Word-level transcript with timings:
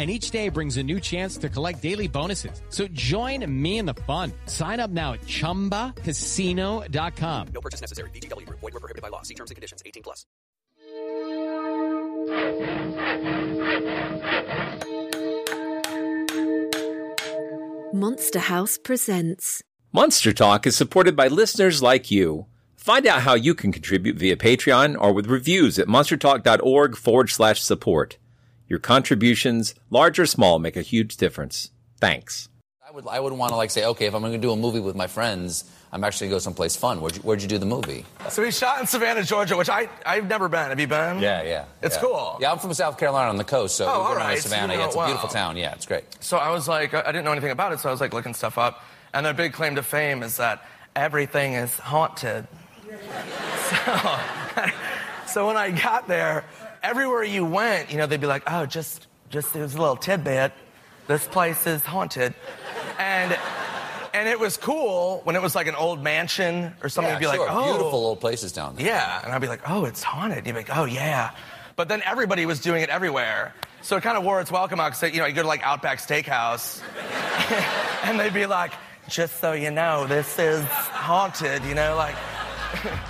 and 0.00 0.10
each 0.10 0.30
day 0.30 0.48
brings 0.48 0.78
a 0.78 0.82
new 0.82 0.98
chance 0.98 1.36
to 1.36 1.50
collect 1.50 1.82
daily 1.82 2.08
bonuses. 2.08 2.62
So 2.70 2.88
join 2.88 3.44
me 3.46 3.76
in 3.76 3.84
the 3.84 3.92
fun. 4.08 4.32
Sign 4.46 4.80
up 4.80 4.90
now 4.90 5.12
at 5.12 5.20
ChumbaCasino.com. 5.20 7.48
No 7.52 7.60
purchase 7.60 7.82
necessary. 7.82 8.08
VGW. 8.14 8.48
Void 8.48 8.62
were 8.62 8.80
prohibited 8.80 9.02
by 9.02 9.08
law. 9.08 9.20
See 9.20 9.34
terms 9.34 9.50
and 9.50 9.56
conditions. 9.56 9.82
18 9.84 10.02
plus. 10.02 10.24
Monster 17.92 18.38
House 18.38 18.78
presents. 18.78 19.62
Monster 19.92 20.32
Talk 20.32 20.66
is 20.66 20.76
supported 20.76 21.14
by 21.14 21.28
listeners 21.28 21.82
like 21.82 22.10
you. 22.10 22.46
Find 22.76 23.06
out 23.06 23.20
how 23.22 23.34
you 23.34 23.54
can 23.54 23.72
contribute 23.72 24.16
via 24.16 24.36
Patreon 24.36 24.96
or 24.98 25.12
with 25.12 25.26
reviews 25.26 25.78
at 25.78 25.88
monstertalk.org 25.88 26.96
forward 26.96 27.28
slash 27.28 27.60
support. 27.60 28.16
Your 28.70 28.78
contributions, 28.78 29.74
large 29.90 30.20
or 30.20 30.26
small, 30.26 30.60
make 30.60 30.76
a 30.76 30.82
huge 30.82 31.16
difference. 31.16 31.72
Thanks. 31.98 32.48
I 32.88 32.92
would, 32.92 33.04
I 33.08 33.18
would 33.18 33.32
want 33.32 33.50
to 33.50 33.56
like 33.56 33.72
say, 33.72 33.84
okay, 33.84 34.06
if 34.06 34.14
I'm 34.14 34.22
going 34.22 34.32
to 34.32 34.38
do 34.38 34.52
a 34.52 34.56
movie 34.56 34.78
with 34.78 34.94
my 34.94 35.08
friends, 35.08 35.68
I'm 35.90 36.04
actually 36.04 36.28
going 36.28 36.38
to 36.38 36.44
go 36.44 36.44
someplace 36.44 36.76
fun. 36.76 37.00
Where'd 37.00 37.16
you, 37.16 37.22
where'd 37.22 37.42
you 37.42 37.48
do 37.48 37.58
the 37.58 37.66
movie? 37.66 38.04
So 38.28 38.42
we 38.42 38.52
shot 38.52 38.80
in 38.80 38.86
Savannah, 38.86 39.24
Georgia, 39.24 39.56
which 39.56 39.68
I, 39.68 39.88
I've 40.06 40.28
never 40.28 40.48
been. 40.48 40.68
Have 40.68 40.78
you 40.78 40.86
been? 40.86 41.18
Yeah, 41.18 41.42
yeah. 41.42 41.64
It's 41.82 41.96
yeah. 41.96 42.00
cool. 42.00 42.38
Yeah, 42.40 42.52
I'm 42.52 42.60
from 42.60 42.72
South 42.72 42.96
Carolina 42.96 43.28
on 43.28 43.38
the 43.38 43.44
coast, 43.44 43.74
so 43.74 43.86
Oh, 43.86 43.98
we've 43.98 44.18
all 44.20 44.28
been. 44.28 44.40
Savannah. 44.40 44.68
So 44.68 44.72
you 44.74 44.78
yeah, 44.78 44.86
it's 44.86 44.94
a 44.94 45.04
beautiful 45.04 45.28
wow. 45.28 45.32
town. 45.32 45.56
Yeah, 45.56 45.72
it's 45.72 45.86
great. 45.86 46.04
So 46.20 46.36
I 46.36 46.50
was 46.50 46.68
like, 46.68 46.94
I 46.94 47.00
I 47.00 47.06
didn't 47.06 47.24
know 47.24 47.32
anything 47.32 47.50
about 47.50 47.72
it, 47.72 47.80
so 47.80 47.88
I 47.88 47.92
was 47.92 48.00
like 48.00 48.14
looking 48.14 48.34
stuff 48.34 48.56
up. 48.56 48.84
And 49.12 49.26
their 49.26 49.34
big 49.34 49.52
claim 49.52 49.74
to 49.74 49.82
fame 49.82 50.22
is 50.22 50.36
that 50.36 50.64
everything 50.94 51.54
is 51.54 51.76
haunted. 51.76 52.46
so, 53.68 54.20
so 55.26 55.46
when 55.48 55.56
I 55.56 55.72
got 55.72 56.06
there, 56.06 56.44
everywhere 56.82 57.24
you 57.24 57.44
went, 57.44 57.90
you 57.90 57.98
know, 57.98 58.06
they'd 58.06 58.20
be 58.20 58.26
like, 58.26 58.42
oh, 58.46 58.66
just, 58.66 59.06
just 59.28 59.52
there's 59.52 59.74
a 59.74 59.78
little 59.78 59.96
tidbit. 59.96 60.52
This 61.06 61.26
place 61.26 61.66
is 61.66 61.84
haunted. 61.84 62.34
And, 62.98 63.36
and 64.14 64.28
it 64.28 64.38
was 64.38 64.56
cool 64.56 65.20
when 65.24 65.36
it 65.36 65.42
was 65.42 65.54
like 65.54 65.66
an 65.66 65.74
old 65.74 66.02
mansion 66.02 66.74
or 66.82 66.88
something. 66.88 67.12
Yeah, 67.12 67.20
You'd 67.20 67.30
be 67.30 67.36
sure. 67.36 67.46
like, 67.46 67.56
oh. 67.56 67.64
Beautiful 67.64 68.06
old 68.06 68.20
places 68.20 68.52
down 68.52 68.76
there. 68.76 68.86
Yeah, 68.86 69.20
and 69.24 69.32
I'd 69.32 69.40
be 69.40 69.48
like, 69.48 69.68
oh, 69.68 69.84
it's 69.84 70.02
haunted. 70.02 70.46
You'd 70.46 70.52
be 70.52 70.58
like, 70.60 70.76
oh, 70.76 70.84
yeah. 70.84 71.30
But 71.76 71.88
then 71.88 72.02
everybody 72.04 72.46
was 72.46 72.60
doing 72.60 72.82
it 72.82 72.90
everywhere. 72.90 73.54
So 73.82 73.96
it 73.96 74.02
kind 74.02 74.18
of 74.18 74.24
wore 74.24 74.40
its 74.40 74.50
welcome 74.50 74.78
out 74.78 74.92
because, 74.92 75.14
you 75.14 75.20
know, 75.20 75.26
you 75.26 75.32
go 75.32 75.42
to 75.42 75.48
like 75.48 75.62
Outback 75.62 75.98
Steakhouse 75.98 76.82
and 78.04 78.20
they'd 78.20 78.34
be 78.34 78.46
like, 78.46 78.72
just 79.08 79.40
so 79.40 79.52
you 79.52 79.70
know, 79.70 80.06
this 80.06 80.38
is 80.38 80.62
haunted, 80.64 81.64
you 81.64 81.74
know, 81.74 81.96
like. 81.96 82.14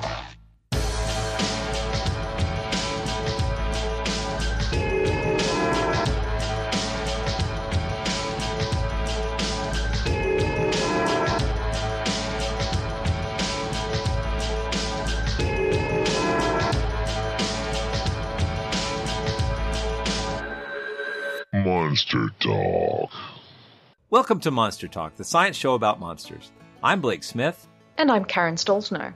Monster 21.91 22.29
Talk. 22.39 23.11
Welcome 24.09 24.39
to 24.39 24.49
Monster 24.49 24.87
Talk, 24.87 25.17
the 25.17 25.25
science 25.25 25.57
show 25.57 25.73
about 25.73 25.99
monsters. 25.99 26.53
I'm 26.81 27.01
Blake 27.01 27.21
Smith. 27.21 27.67
And 27.97 28.09
I'm 28.09 28.23
Karen 28.23 28.55
Stollznow. 28.55 29.13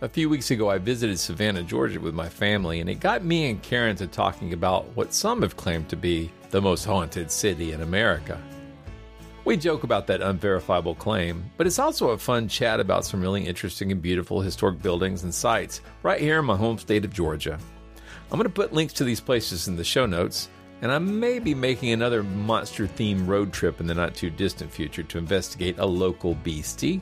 A 0.00 0.08
few 0.08 0.28
weeks 0.28 0.50
ago, 0.50 0.68
I 0.68 0.78
visited 0.78 1.20
Savannah, 1.20 1.62
Georgia 1.62 2.00
with 2.00 2.14
my 2.14 2.28
family, 2.28 2.80
and 2.80 2.90
it 2.90 2.96
got 2.96 3.24
me 3.24 3.48
and 3.48 3.62
Karen 3.62 3.94
to 3.98 4.08
talking 4.08 4.52
about 4.52 4.86
what 4.96 5.14
some 5.14 5.42
have 5.42 5.56
claimed 5.56 5.88
to 5.90 5.96
be 5.96 6.32
the 6.50 6.60
most 6.60 6.84
haunted 6.84 7.30
city 7.30 7.70
in 7.70 7.82
America. 7.82 8.42
We 9.44 9.56
joke 9.56 9.84
about 9.84 10.08
that 10.08 10.20
unverifiable 10.20 10.96
claim, 10.96 11.48
but 11.56 11.68
it's 11.68 11.78
also 11.78 12.08
a 12.08 12.18
fun 12.18 12.48
chat 12.48 12.80
about 12.80 13.04
some 13.04 13.20
really 13.20 13.46
interesting 13.46 13.92
and 13.92 14.02
beautiful 14.02 14.40
historic 14.40 14.82
buildings 14.82 15.22
and 15.22 15.32
sites 15.32 15.80
right 16.02 16.20
here 16.20 16.40
in 16.40 16.44
my 16.44 16.56
home 16.56 16.78
state 16.78 17.04
of 17.04 17.12
Georgia. 17.12 17.56
I'm 18.32 18.38
going 18.38 18.48
to 18.48 18.50
put 18.50 18.72
links 18.72 18.94
to 18.94 19.04
these 19.04 19.20
places 19.20 19.68
in 19.68 19.76
the 19.76 19.84
show 19.84 20.06
notes, 20.06 20.48
and 20.82 20.90
I 20.90 20.98
may 20.98 21.38
be 21.38 21.54
making 21.54 21.90
another 21.90 22.24
monster 22.24 22.86
themed 22.86 23.28
road 23.28 23.52
trip 23.52 23.80
in 23.80 23.86
the 23.86 23.94
not 23.94 24.16
too 24.16 24.30
distant 24.30 24.70
future 24.70 25.04
to 25.04 25.18
investigate 25.18 25.78
a 25.78 25.86
local 25.86 26.34
beastie. 26.34 27.00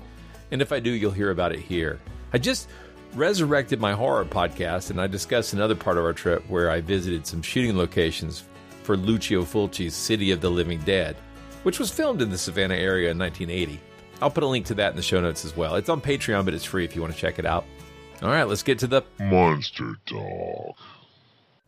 And 0.51 0.61
if 0.61 0.71
I 0.71 0.81
do, 0.81 0.91
you'll 0.91 1.11
hear 1.11 1.31
about 1.31 1.53
it 1.53 1.61
here. 1.61 1.99
I 2.35 2.39
just 2.39 2.69
resurrected 3.15 3.81
my 3.81 3.93
horror 3.93 4.27
podcast, 4.27 4.91
and 4.91 5.01
I 5.01 5.07
discussed 5.07 5.55
another 5.55 5.75
part 5.75 5.97
of 5.97 6.05
our 6.05 6.13
trip 6.13 6.49
where 6.49 6.71
I 6.71 6.83
visited 6.83 7.27
some 7.27 7.41
shooting 7.41 7.77
locations 7.77 8.45
for 8.83 8.97
Lucio 8.97 9.43
Fulci's 9.43 9.95
City 9.95 10.31
of 10.31 10.41
the 10.41 10.51
Living 10.51 10.81
Dead, 10.81 11.17
which 11.63 11.79
was 11.79 11.91
filmed 11.91 12.21
in 12.21 12.31
the 12.31 12.39
Savannah 12.39 12.75
area 12.75 13.11
in 13.11 13.19
1980. 13.19 13.81
I'll 14.21 14.31
put 14.31 14.45
a 14.45 14.47
link 14.47 14.67
to 14.67 14.75
that 14.75 14.91
in 14.91 14.97
the 14.97 15.03
show 15.03 15.21
notes 15.21 15.47
as 15.47 15.57
well. 15.57 15.77
It's 15.77 15.89
on 15.89 16.03
Patreon, 16.03 16.45
but 16.45 16.53
it's 16.53 16.65
free 16.65 16.85
if 16.85 16.95
you 16.95 17.01
want 17.01 17.15
to 17.15 17.19
check 17.19 17.39
it 17.39 17.47
out. 17.47 17.65
All 18.23 18.29
right, 18.29 18.47
let's 18.47 18.63
get 18.63 18.79
to 18.81 18.87
the 18.87 19.03
Monster 19.19 19.95
Talk. 20.05 20.77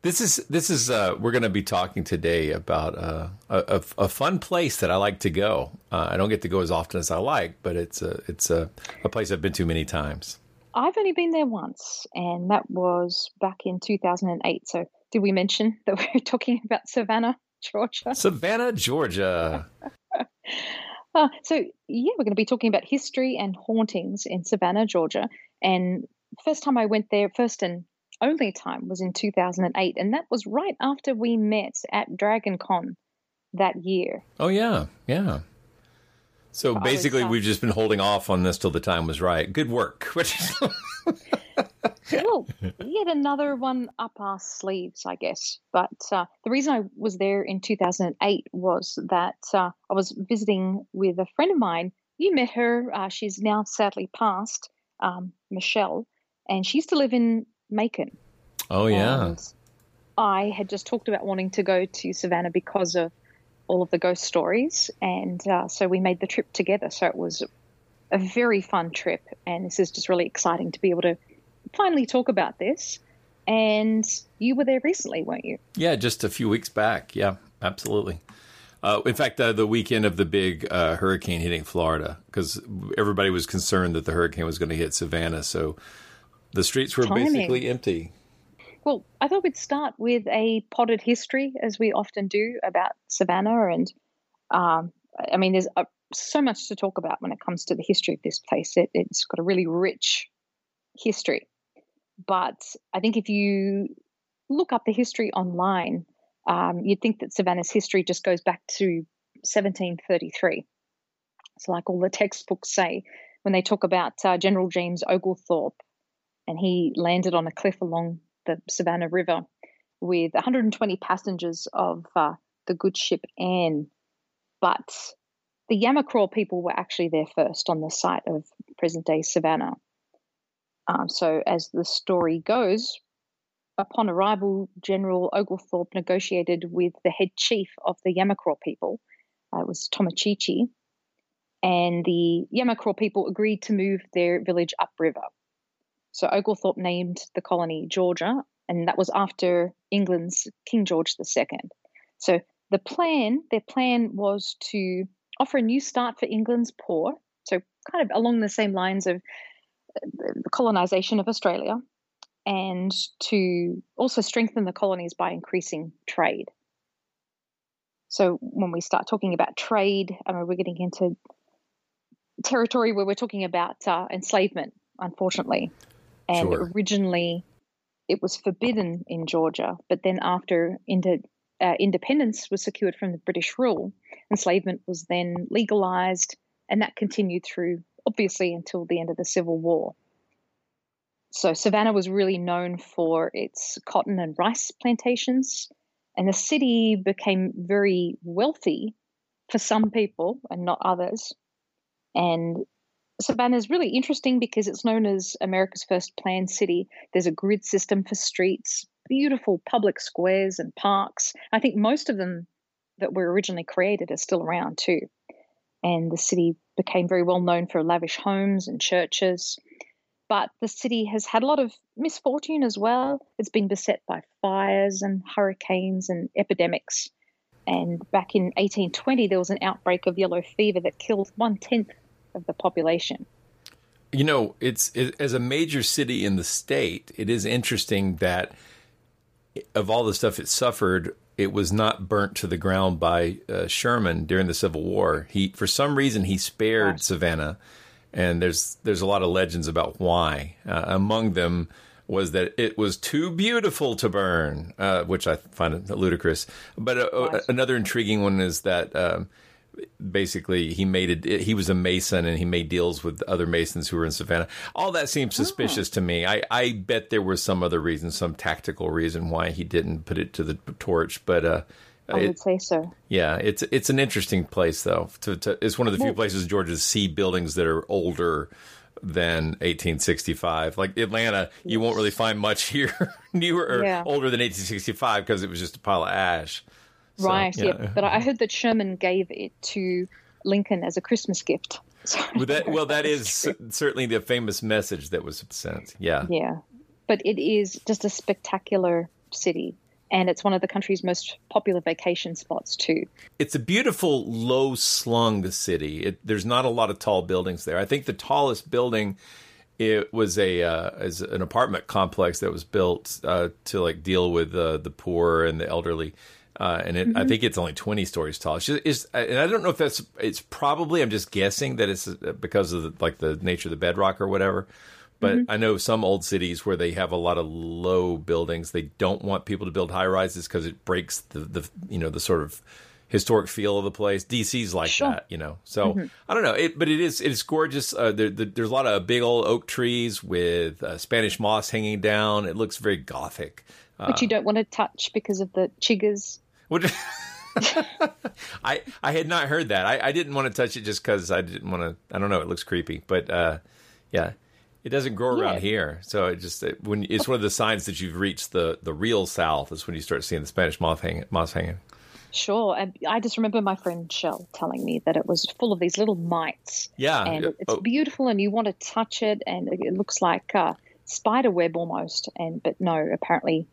This 0.03 0.21
is 0.21 0.37
this 0.51 0.69
is 0.69 0.91
uh, 0.91 1.15
we're 1.21 1.31
going 1.31 1.45
to 1.45 1.49
be 1.49 1.63
talking 1.63 2.03
today 2.03 2.51
about 2.51 2.99
uh, 2.99 3.29
a, 3.49 3.59
a, 3.69 3.83
a 3.99 4.09
fun 4.09 4.41
place 4.41 4.79
that 4.79 4.91
I 4.91 4.97
like 4.97 5.21
to 5.21 5.31
go. 5.31 5.71
Uh, 5.93 6.09
I 6.11 6.17
don't 6.17 6.29
get 6.29 6.43
to 6.43 6.49
go 6.49 6.59
as 6.59 6.73
often 6.73 6.99
as 6.99 7.13
I 7.13 7.19
like, 7.19 7.63
but 7.63 7.77
it's 7.77 8.03
a 8.03 8.21
it's 8.27 8.51
a, 8.51 8.69
a 9.05 9.09
place 9.09 9.31
I've 9.31 9.41
been 9.41 9.53
to 9.53 9.65
many 9.65 9.85
times. 9.85 10.41
I've 10.75 10.99
only 10.99 11.13
been 11.13 11.31
there 11.31 11.47
once, 11.47 12.07
and 12.15 12.51
that 12.51 12.69
was 12.69 13.31
back 13.41 13.59
in 13.65 13.79
2008. 13.79 14.69
So, 14.69 14.87
did 15.13 15.21
we 15.21 15.31
mention 15.31 15.79
that 15.87 15.97
we 15.97 16.09
were 16.15 16.21
talking 16.21 16.61
about 16.65 16.89
Savannah, 16.89 17.37
Georgia? 17.63 18.15
Savannah, 18.15 18.73
Georgia. 18.73 19.67
Uh, 21.15 21.29
so, 21.45 21.57
yeah, 21.89 22.13
we're 22.17 22.25
going 22.25 22.33
to 22.33 22.35
be 22.35 22.47
talking 22.47 22.69
about 22.69 22.87
history 22.87 23.37
and 23.39 23.55
hauntings 23.55 24.23
in 24.25 24.45
Savannah, 24.45 24.87
Georgia. 24.87 25.29
And 25.63 26.07
first 26.43 26.63
time 26.63 26.79
I 26.79 26.87
went 26.87 27.09
there, 27.11 27.29
first 27.29 27.63
and 27.63 27.85
only 28.23 28.53
time 28.53 28.89
was 28.89 29.01
in 29.01 29.13
2008, 29.13 29.97
and 29.99 30.15
that 30.15 30.27
was 30.31 30.47
right 30.47 30.77
after 30.81 31.15
we 31.15 31.37
met 31.37 31.75
at 31.93 32.17
Dragon 32.17 32.57
Con 32.59 32.97
that 33.55 33.85
year. 33.85 34.25
Oh 34.41 34.49
yeah, 34.49 34.87
yeah. 35.07 35.41
So 36.53 36.75
I 36.77 36.79
was, 36.79 36.83
basically, 36.83 37.23
uh, 37.23 37.29
we've 37.29 37.43
just 37.43 37.61
been 37.61 37.71
holding 37.71 38.01
off 38.01 38.29
on 38.31 38.43
this 38.43 38.59
till 38.59 38.71
the 38.71 38.81
time 38.81 39.07
was 39.07 39.21
right. 39.21 39.51
Good 39.51 39.71
work. 39.71 40.13
well, 42.13 42.47
yet 42.63 43.09
another 43.09 43.57
one 43.57 43.91
up 43.99 44.13
our 44.19 44.39
sleeves, 44.39 45.05
I 45.07 45.17
guess. 45.17 45.59
But 45.73 45.91
uh, 46.11 46.27
the 46.45 46.51
reason 46.51 46.75
I 46.75 46.83
was 46.97 47.17
there 47.17 47.43
in 47.43 47.61
2008 47.61 48.47
was 48.53 48.99
that 49.09 49.37
uh, 49.55 49.71
I 49.91 49.95
was 49.95 50.13
visiting 50.17 50.87
with 50.93 51.19
a 51.19 51.27
friend 51.37 51.51
of 51.51 51.59
mine. 51.59 51.93
You 52.19 52.35
met 52.35 52.51
her. 52.51 52.91
Uh, 52.95 53.09
she's 53.09 53.39
now 53.41 53.65
sadly 53.65 54.11
passed, 54.15 54.69
um, 55.01 55.33
Michelle, 55.51 56.07
and 56.49 56.67
she 56.67 56.79
used 56.79 56.91
to 56.91 56.97
live 56.97 57.15
in 57.15 57.47
Macon. 57.73 58.17
oh 58.71 58.87
yeah. 58.87 59.27
And 59.27 59.53
I 60.17 60.51
had 60.51 60.69
just 60.69 60.87
talked 60.87 61.09
about 61.09 61.25
wanting 61.25 61.51
to 61.51 61.63
go 61.63 61.87
to 61.87 62.13
Savannah 62.13 62.51
because 62.51 62.95
of 62.95 63.11
all 63.67 63.83
of 63.83 63.91
the 63.91 63.99
ghost 63.99 64.23
stories, 64.25 64.91
and 65.01 65.45
uh, 65.49 65.69
so 65.69 65.89
we 65.89 66.01
made 66.01 66.21
the 66.21 66.27
trip 66.27 66.53
together. 66.53 66.91
So 66.91 67.07
it 67.07 67.15
was 67.15 67.43
a 68.11 68.19
very 68.19 68.61
fun 68.61 68.91
trip, 68.91 69.23
and 69.47 69.65
this 69.65 69.81
is 69.81 69.91
just 69.91 70.09
really 70.09 70.27
exciting 70.27 70.73
to 70.73 70.81
be 70.81 70.91
able 70.91 71.03
to 71.03 71.17
finally 71.73 72.07
talk 72.07 72.29
about 72.29 72.59
this. 72.59 72.99
And 73.49 74.05
you 74.39 74.55
were 74.55 74.65
there 74.65 74.81
recently, 74.85 75.23
weren't 75.23 75.45
you? 75.45 75.59
Yeah, 75.75 75.97
just 75.97 76.23
a 76.23 76.29
few 76.29 76.49
weeks 76.49 76.69
back. 76.69 77.17
Yeah, 77.17 77.37
absolutely. 77.61 78.21
Uh, 78.83 79.01
in 79.07 79.15
fact, 79.15 79.41
uh, 79.41 79.53
the 79.53 79.67
weekend 79.67 80.05
of 80.05 80.17
the 80.17 80.25
big 80.25 80.67
uh, 80.71 80.97
hurricane 80.97 81.41
hitting 81.41 81.65
Florida, 81.65 82.19
because 82.27 82.61
everybody 82.99 83.31
was 83.31 83.47
concerned 83.47 83.95
that 83.95 84.05
the 84.05 84.13
hurricane 84.13 84.45
was 84.45 84.59
going 84.59 84.69
to 84.69 84.77
hit 84.77 84.93
Savannah, 84.93 85.43
so 85.43 85.77
the 86.53 86.65
streets 86.65 86.97
were 86.97 87.05
Timing. 87.05 87.33
basically 87.33 87.69
empty. 87.69 88.13
Well, 88.85 89.05
I 89.21 89.29
thought 89.29 89.45
we'd 89.45 89.57
start 89.57 89.95
with 89.99 90.27
a 90.27 90.65
potted 90.71 91.01
history, 91.01 91.55
as 91.63 91.79
we 91.79 91.93
often 91.93 92.29
do 92.29 92.59
about 92.65 92.93
Savannah. 93.09 93.69
And 93.73 93.93
um, 94.51 94.93
I 95.33 95.37
mean, 95.37 95.53
there's 95.53 95.69
uh 95.77 95.85
so 96.15 96.43
much 96.43 96.69
to 96.69 96.77
talk 96.77 96.99
about 96.99 97.21
when 97.21 97.33
it 97.33 97.39
comes 97.41 97.65
to 97.67 97.75
the 97.75 97.85
history 97.87 98.15
of 98.15 98.21
this 98.23 98.39
place. 98.39 98.77
It, 98.77 98.91
it's 98.93 99.25
got 99.25 99.41
a 99.41 99.43
really 99.43 99.67
rich 99.67 100.29
history. 100.99 101.49
But 102.27 102.61
I 102.93 103.01
think 103.01 103.17
if 103.17 103.29
you 103.29 103.89
look 104.51 104.73
up 104.73 104.83
the 104.85 104.93
history 104.93 105.33
online, 105.33 106.05
um, 106.47 106.81
you'd 106.85 107.01
think 107.01 107.21
that 107.21 107.33
Savannah's 107.33 107.71
history 107.71 108.05
just 108.05 108.25
goes 108.25 108.41
back 108.41 108.61
to 108.79 109.05
1733. 109.43 110.67
So, 111.59 111.73
like 111.73 111.89
all 111.89 112.01
the 112.01 112.11
textbooks 112.13 112.75
say, 112.75 113.05
when 113.43 113.53
they 113.53 113.63
talk 113.63 113.85
about 113.85 114.13
uh, 114.25 114.39
General 114.39 114.69
James 114.69 115.03
Oglethorpe, 115.07 115.81
and 116.47 116.59
he 116.59 116.93
landed 116.97 117.35
on 117.35 117.47
a 117.47 117.53
cliff 117.53 117.81
along 117.81 118.21
the 118.47 118.61
Savannah 118.69 119.09
River 119.09 119.43
with 120.01 120.35
120 120.35 120.97
passengers 120.97 121.69
of 121.73 122.07
uh, 122.17 122.35
the 122.67 122.75
good 122.75 122.97
ship 122.97 123.21
Anne. 123.39 123.87
But 124.61 124.93
the 125.69 125.81
Yamacraw 125.81 126.31
people 126.31 126.63
were 126.63 126.79
actually 126.79 127.09
there 127.09 127.27
first 127.35 127.69
on 127.69 127.81
the 127.81 127.91
site 127.91 128.23
of 128.27 128.45
present 128.79 129.07
day 129.07 129.23
Savannah. 129.23 129.75
Um, 130.89 131.09
so, 131.09 131.43
as 131.47 131.71
the 131.73 131.85
story 131.85 132.41
goes, 132.41 132.99
upon 133.79 134.11
arrival, 134.11 134.69
General 134.81 135.31
Oglethorpe 135.33 135.95
negotiated 135.95 136.65
with 136.69 136.93
the 137.05 137.11
head 137.11 137.31
chief 137.37 137.69
of 137.85 137.97
the 138.05 138.15
Yamacraw 138.15 138.57
people. 138.61 139.01
Uh, 139.55 139.61
it 139.61 139.69
was 139.69 139.89
Tomochichi. 139.93 140.69
And 141.63 142.05
the 142.05 142.47
Yamacraw 142.53 142.97
people 142.97 143.29
agreed 143.29 143.63
to 143.63 143.73
move 143.73 144.01
their 144.13 144.43
village 144.43 144.75
upriver. 144.81 145.23
So 146.13 146.29
Oglethorpe 146.29 146.77
named 146.77 147.19
the 147.35 147.41
colony 147.41 147.87
Georgia, 147.91 148.43
and 148.69 148.89
that 148.89 148.99
was 148.99 149.11
after 149.15 149.73
England's 149.91 150.47
King 150.67 150.85
George 150.85 151.17
II. 151.19 151.47
So 152.19 152.41
the 152.71 152.79
plan, 152.79 153.43
their 153.51 153.61
plan 153.61 154.15
was 154.15 154.57
to 154.71 155.05
offer 155.41 155.59
a 155.59 155.63
new 155.63 155.81
start 155.81 156.21
for 156.21 156.27
England's 156.27 156.71
poor, 156.71 157.15
so 157.45 157.61
kind 157.91 158.03
of 158.03 158.17
along 158.17 158.41
the 158.41 158.49
same 158.49 158.73
lines 158.73 159.07
of 159.07 159.17
uh, 159.97 160.33
the 160.43 160.51
colonization 160.51 161.19
of 161.19 161.29
Australia, 161.29 161.79
and 162.47 162.93
to 163.21 163.83
also 163.97 164.21
strengthen 164.21 164.65
the 164.65 164.73
colonies 164.73 165.15
by 165.15 165.31
increasing 165.31 165.93
trade. 166.07 166.47
So 168.09 168.39
when 168.43 168.73
we 168.73 168.83
start 168.83 169.07
talking 169.07 169.33
about 169.33 169.57
trade, 169.57 170.15
I 170.27 170.33
mean, 170.33 170.47
we're 170.47 170.57
getting 170.57 170.77
into 170.79 171.17
territory 172.45 172.93
where 172.93 173.07
we're 173.07 173.15
talking 173.15 173.45
about 173.45 173.77
uh, 173.87 174.07
enslavement, 174.13 174.75
unfortunately. 174.99 175.73
And 176.33 176.53
Sure. 176.53 176.71
originally, 176.75 177.45
it 178.09 178.23
was 178.23 178.37
forbidden 178.37 179.05
in 179.07 179.27
Georgia, 179.27 179.77
but 179.89 180.03
then 180.03 180.19
after 180.23 180.79
into, 180.87 181.23
uh, 181.61 181.75
independence 181.79 182.51
was 182.51 182.63
secured 182.63 182.97
from 182.97 183.13
the 183.13 183.19
British 183.19 183.59
rule, 183.59 183.93
enslavement 184.31 184.83
was 184.87 185.05
then 185.05 185.47
legalized, 185.51 186.37
and 186.69 186.83
that 186.83 186.97
continued 186.97 187.45
through, 187.45 187.83
obviously, 188.07 188.55
until 188.55 188.85
the 188.85 189.01
end 189.01 189.11
of 189.11 189.17
the 189.17 189.25
Civil 189.25 189.59
War. 189.59 189.95
So 191.31 191.55
Savannah 191.55 191.93
was 191.93 192.09
really 192.09 192.39
known 192.39 192.79
for 192.79 193.31
its 193.33 193.79
cotton 193.85 194.19
and 194.19 194.35
rice 194.39 194.71
plantations, 194.71 195.71
and 196.17 196.29
the 196.29 196.33
city 196.33 196.97
became 196.97 197.53
very 197.57 198.19
wealthy 198.23 198.95
for 199.51 199.59
some 199.59 199.91
people 199.91 200.41
and 200.51 200.65
not 200.65 200.79
others. 200.83 201.35
And 202.15 202.67
Savannah 203.21 203.57
is 203.57 203.71
really 203.71 203.91
interesting 203.91 204.39
because 204.39 204.69
it's 204.69 204.85
known 204.85 205.07
as 205.07 205.37
America's 205.41 205.85
first 205.85 206.17
planned 206.17 206.51
city. 206.51 206.89
There's 207.13 207.27
a 207.27 207.33
grid 207.33 207.65
system 207.65 208.05
for 208.05 208.15
streets, 208.15 208.87
beautiful 209.09 209.61
public 209.69 210.01
squares 210.01 210.59
and 210.59 210.75
parks. 210.75 211.35
I 211.53 211.61
think 211.61 211.77
most 211.77 212.11
of 212.11 212.17
them 212.17 212.47
that 212.99 213.13
were 213.13 213.31
originally 213.31 213.65
created 213.65 214.11
are 214.11 214.17
still 214.17 214.43
around 214.43 214.79
too. 214.79 215.01
And 215.83 216.11
the 216.11 216.17
city 216.17 216.57
became 216.77 217.09
very 217.09 217.23
well 217.23 217.41
known 217.41 217.67
for 217.67 217.83
lavish 217.83 218.17
homes 218.17 218.69
and 218.69 218.81
churches. 218.81 219.59
But 220.29 220.51
the 220.61 220.69
city 220.69 221.05
has 221.05 221.27
had 221.27 221.43
a 221.43 221.47
lot 221.47 221.59
of 221.59 221.75
misfortune 221.97 222.63
as 222.63 222.79
well. 222.79 223.21
It's 223.39 223.51
been 223.51 223.69
beset 223.69 224.01
by 224.07 224.23
fires 224.41 225.03
and 225.03 225.23
hurricanes 225.37 226.09
and 226.09 226.31
epidemics. 226.37 227.11
And 227.67 228.01
back 228.11 228.35
in 228.35 228.45
1820, 228.57 229.29
there 229.29 229.39
was 229.39 229.51
an 229.51 229.59
outbreak 229.63 230.07
of 230.07 230.19
yellow 230.19 230.43
fever 230.43 230.81
that 230.81 230.99
killed 230.99 231.31
one 231.37 231.59
tenth 231.59 231.91
of 232.35 232.47
the 232.47 232.53
population. 232.53 233.27
You 234.13 234.25
know, 234.25 234.55
it's 234.61 234.91
it, 234.95 235.15
as 235.19 235.33
a 235.33 235.39
major 235.39 235.83
city 235.83 236.25
in 236.25 236.37
the 236.37 236.45
state, 236.45 237.13
it 237.17 237.31
is 237.31 237.45
interesting 237.47 238.17
that 238.17 238.53
of 239.75 239.91
all 239.91 240.05
the 240.05 240.15
stuff 240.15 240.39
it 240.39 240.49
suffered, 240.49 241.17
it 241.37 241.53
was 241.53 241.73
not 241.73 242.09
burnt 242.09 242.37
to 242.37 242.47
the 242.47 242.57
ground 242.57 243.01
by 243.01 243.39
uh, 243.49 243.67
Sherman 243.67 244.25
during 244.25 244.47
the 244.47 244.55
Civil 244.55 244.83
War. 244.83 245.27
He, 245.31 245.49
for 245.49 245.67
some 245.67 245.97
reason, 245.97 246.25
he 246.25 246.37
spared 246.37 247.01
Savannah, 247.01 247.59
and 248.13 248.43
there's 248.43 248.77
there's 248.83 249.01
a 249.01 249.07
lot 249.07 249.23
of 249.23 249.31
legends 249.31 249.69
about 249.69 249.99
why. 249.99 250.57
Uh, 250.67 250.85
among 250.87 251.33
them 251.33 251.69
was 252.07 252.33
that 252.33 252.53
it 252.59 252.77
was 252.77 252.99
too 252.99 253.31
beautiful 253.31 253.97
to 253.97 254.09
burn, 254.09 254.75
uh, 254.79 255.05
which 255.05 255.27
I 255.27 255.37
find 255.37 255.89
ludicrous. 255.89 256.47
But 256.77 256.99
uh, 256.99 257.41
another 257.49 257.77
intriguing 257.77 258.23
one 258.23 258.41
is 258.41 258.63
that. 258.63 258.95
Um, 258.95 259.29
basically 260.11 260.73
he 260.75 260.85
made 260.85 261.25
it 261.25 261.41
he 261.43 261.55
was 261.55 261.69
a 261.71 261.75
mason 261.75 262.25
and 262.27 262.39
he 262.39 262.45
made 262.45 262.69
deals 262.69 263.03
with 263.03 263.23
other 263.23 263.47
masons 263.47 263.89
who 263.89 263.97
were 263.97 264.05
in 264.05 264.11
savannah. 264.11 264.49
All 264.75 264.93
that 264.93 265.09
seems 265.09 265.35
suspicious 265.35 265.89
to 265.91 266.01
me. 266.01 266.27
I 266.27 266.43
i 266.51 266.73
bet 266.73 267.11
there 267.11 267.23
was 267.23 267.43
some 267.43 267.63
other 267.63 267.81
reason 267.81 268.11
some 268.11 268.35
tactical 268.35 268.91
reason 268.91 269.31
why 269.31 269.51
he 269.51 269.65
didn't 269.65 270.05
put 270.05 270.19
it 270.19 270.33
to 270.35 270.45
the 270.45 270.55
torch 270.79 271.25
but 271.25 271.45
uh 271.45 271.63
I 272.09 272.19
it- 272.21 272.27
would 272.29 272.39
say 272.39 272.59
so. 272.59 272.93
yeah 273.09 273.37
it's 273.37 273.63
it's 273.71 273.89
an 273.89 273.99
interesting 273.99 274.45
place 274.45 274.83
though 274.83 275.09
to, 275.23 275.37
to, 275.37 275.59
it's 275.65 275.79
one 275.79 275.89
of 275.89 275.97
the 275.97 276.03
few 276.05 276.13
places 276.13 276.43
in 276.43 276.49
georgia 276.49 276.73
to 276.73 276.79
see 276.79 277.09
buildings 277.09 277.55
that 277.55 277.67
are 277.67 277.85
older 277.91 278.51
than 279.03 279.45
1865 279.63 280.77
like 280.79 280.97
atlanta 280.99 281.49
you 281.65 281.81
won't 281.81 281.97
really 281.97 282.11
find 282.11 282.39
much 282.39 282.63
here 282.69 283.15
newer 283.33 283.65
or 283.67 283.85
Yeah. 283.85 284.03
older 284.05 284.31
than 284.31 284.41
1865 284.41 285.25
because 285.25 285.43
it 285.43 285.51
was 285.51 285.59
just 285.61 285.77
a 285.77 285.81
pile 285.81 286.03
of 286.05 286.11
ash 286.11 286.65
So, 287.19 287.29
right, 287.29 287.57
yeah. 287.57 287.65
yeah. 287.65 287.91
But 287.95 288.05
I 288.05 288.21
heard 288.21 288.39
that 288.39 288.51
Sherman 288.51 288.97
gave 288.97 289.31
it 289.31 289.53
to 289.63 290.09
Lincoln 290.45 290.85
as 290.85 290.97
a 290.97 291.01
Christmas 291.01 291.43
gift. 291.43 291.81
So, 292.05 292.19
Well, 292.35 292.47
that, 292.47 292.67
well, 292.67 292.87
that 292.87 293.07
is 293.07 293.29
cer- 293.29 293.55
certainly 293.71 294.07
the 294.07 294.21
famous 294.21 294.61
message 294.61 295.11
that 295.11 295.23
was 295.23 295.45
sent. 295.51 295.95
Yeah. 296.01 296.27
yeah. 296.29 296.57
But 297.07 297.23
it 297.25 297.41
is 297.41 297.81
just 297.87 298.05
a 298.05 298.11
spectacular 298.11 299.09
city. 299.31 299.77
And 300.11 300.29
it's 300.29 300.43
one 300.43 300.53
of 300.53 300.61
the 300.61 300.67
country's 300.67 301.05
most 301.05 301.39
popular 301.49 301.81
vacation 301.81 302.35
spots, 302.35 302.75
too. 302.75 303.07
It's 303.39 303.55
a 303.55 303.61
beautiful, 303.61 304.29
low 304.29 304.75
slung 304.75 305.49
city. 305.53 306.01
It, 306.01 306.27
there's 306.27 306.45
not 306.45 306.65
a 306.65 306.71
lot 306.71 306.91
of 306.91 306.99
tall 306.99 307.23
buildings 307.23 307.65
there. 307.67 307.79
I 307.79 307.85
think 307.85 308.07
the 308.07 308.13
tallest 308.13 308.69
building 308.69 309.17
it 309.79 310.13
was 310.13 310.39
a 310.39 310.63
uh, 310.63 310.91
is 311.05 311.21
an 311.21 311.43
apartment 311.43 311.87
complex 311.87 312.41
that 312.41 312.53
was 312.53 312.65
built 312.65 313.21
uh, 313.25 313.51
to 313.65 313.81
like 313.81 314.03
deal 314.03 314.31
with 314.33 314.55
uh, 314.55 314.79
the 314.79 314.91
poor 314.91 315.45
and 315.45 315.61
the 315.61 315.69
elderly. 315.69 316.15
Uh, 316.63 316.81
and 316.87 316.97
it, 316.97 317.09
I 317.17 317.25
Mhm. 317.25 317.29
think 317.29 317.43
it's 317.43 317.59
only 317.59 317.73
20 317.73 318.05
stories 318.05 318.39
tall. 318.39 318.57
It's, 318.57 318.67
just, 318.67 318.83
it's 318.85 319.05
and 319.13 319.37
I 319.39 319.49
don't 319.49 319.65
know 319.65 319.71
if 319.71 319.79
that's 319.79 320.01
it's 320.21 320.41
probably 320.41 321.03
I'm 321.03 321.11
just 321.11 321.33
guessing 321.33 321.77
that 321.77 321.89
it's 321.89 322.07
uh, 322.07 322.35
because 322.39 322.73
of 322.73 322.83
the, 322.85 322.93
like 323.05 323.19
the 323.19 323.35
nature 323.43 323.69
of 323.69 323.71
the 323.71 323.77
bedrock 323.87 324.21
or 324.21 324.29
whatever. 324.29 324.69
But 325.19 325.39
Mhm. 325.39 325.45
I 325.49 325.57
know 325.57 325.77
some 325.77 326.05
old 326.05 326.25
cities 326.25 326.65
where 326.65 326.77
they 326.77 326.93
have 326.93 327.11
a 327.13 327.17
lot 327.17 327.37
of 327.39 327.47
low 327.47 328.17
buildings. 328.17 328.71
They 328.71 328.91
don't 328.99 329.23
want 329.23 329.45
people 329.45 329.67
to 329.67 329.73
build 329.73 329.91
high 329.91 330.07
rises 330.07 330.47
because 330.47 330.65
it 330.67 330.85
breaks 330.85 331.21
the, 331.31 331.41
the 331.41 331.69
you 331.89 331.99
know 331.99 332.11
the 332.11 332.21
sort 332.21 332.43
of 332.43 332.61
historic 333.09 333.49
feel 333.49 333.77
of 333.79 333.85
the 333.85 333.91
place. 333.91 334.25
DC's 334.25 334.73
like 334.73 334.89
Sure. 334.91 335.11
that, 335.11 335.27
you 335.29 335.39
know. 335.39 335.59
So 335.65 335.95
Mhm. 335.95 336.11
I 336.29 336.35
don't 336.35 336.43
know, 336.45 336.55
it, 336.55 336.79
but 336.79 336.89
it 336.89 337.01
is 337.01 337.21
it 337.21 337.31
is 337.33 337.43
gorgeous. 337.43 337.93
Uh, 337.93 338.13
there, 338.13 338.31
there- 338.31 338.47
there's 338.47 338.71
a 338.71 338.73
lot 338.73 338.87
of 338.87 339.07
big 339.07 339.23
old 339.23 339.47
oak 339.47 339.67
trees 339.67 340.23
with 340.23 340.83
uh, 340.83 340.97
Spanish 340.97 341.41
moss 341.41 341.71
hanging 341.71 342.01
down. 342.01 342.47
It 342.47 342.57
looks 342.57 342.77
very 342.79 342.97
gothic. 342.99 343.65
Uh, 344.01 344.07
But 344.09 344.23
you 344.23 344.29
don't 344.29 344.45
want 344.45 344.59
to 344.59 344.65
touch 344.65 345.11
because 345.13 345.41
of 345.41 345.53
the 345.53 345.71
chiggers. 345.81 346.39
What- 346.73 346.93
I 348.65 348.81
I 349.03 349.13
had 349.13 349.29
not 349.29 349.49
heard 349.49 349.69
that. 349.69 349.85
I, 349.87 350.09
I 350.09 350.13
didn't 350.13 350.35
want 350.35 350.53
to 350.53 350.63
touch 350.63 350.77
it 350.77 350.83
just 350.83 351.03
because 351.03 351.31
I 351.31 351.43
didn't 351.43 351.71
want 351.71 351.83
to. 351.83 352.15
I 352.15 352.19
don't 352.19 352.31
know. 352.31 352.41
It 352.41 352.49
looks 352.49 352.63
creepy, 352.65 353.03
but 353.07 353.29
uh, 353.31 353.59
yeah, 354.11 354.33
it 354.85 354.89
doesn't 354.89 355.15
grow 355.15 355.37
Yeah. 355.37 355.43
around 355.45 355.61
here. 355.61 355.99
So 356.03 356.27
it 356.27 356.37
just 356.37 356.63
it, 356.63 356.83
when 356.83 357.07
it's 357.11 357.29
one 357.29 357.35
of 357.35 357.43
the 357.43 357.51
signs 357.51 357.85
that 357.87 358.01
you've 358.01 358.17
reached 358.17 358.53
the 358.53 358.79
the 358.83 358.95
real 358.95 359.27
South 359.27 359.71
is 359.73 359.87
when 359.87 359.95
you 359.97 360.03
start 360.03 360.25
seeing 360.25 360.41
the 360.43 360.49
Spanish 360.49 360.81
moth 360.81 361.01
hanging, 361.01 361.25
moss 361.31 361.53
hanging. 361.53 361.79
Sure. 362.31 362.75
And 362.79 362.97
I 363.07 363.21
just 363.21 363.37
remember 363.37 363.61
my 363.61 363.77
friend 363.77 364.11
Shell 364.11 364.49
telling 364.55 364.83
me 364.83 365.03
that 365.05 365.19
it 365.19 365.27
was 365.27 365.45
full 365.59 365.71
of 365.75 365.79
these 365.81 365.99
little 365.99 366.15
mites. 366.15 366.89
Yeah. 366.97 367.23
And 367.25 367.45
it's 367.45 367.57
Oh, 367.69 367.77
beautiful 367.81 368.29
and 368.29 368.41
you 368.41 368.51
want 368.51 368.69
to 368.69 368.73
touch 368.73 369.23
it 369.23 369.43
and 369.47 369.69
it- 369.69 369.81
it 369.83 369.93
looks 369.93 370.23
like 370.23 370.55
uh, 370.55 370.73
spider 371.05 371.51
web 371.51 371.77
almost. 371.77 372.31
And 372.37 372.63
But 372.63 372.81
no, 372.81 372.97
apparently 372.97 373.67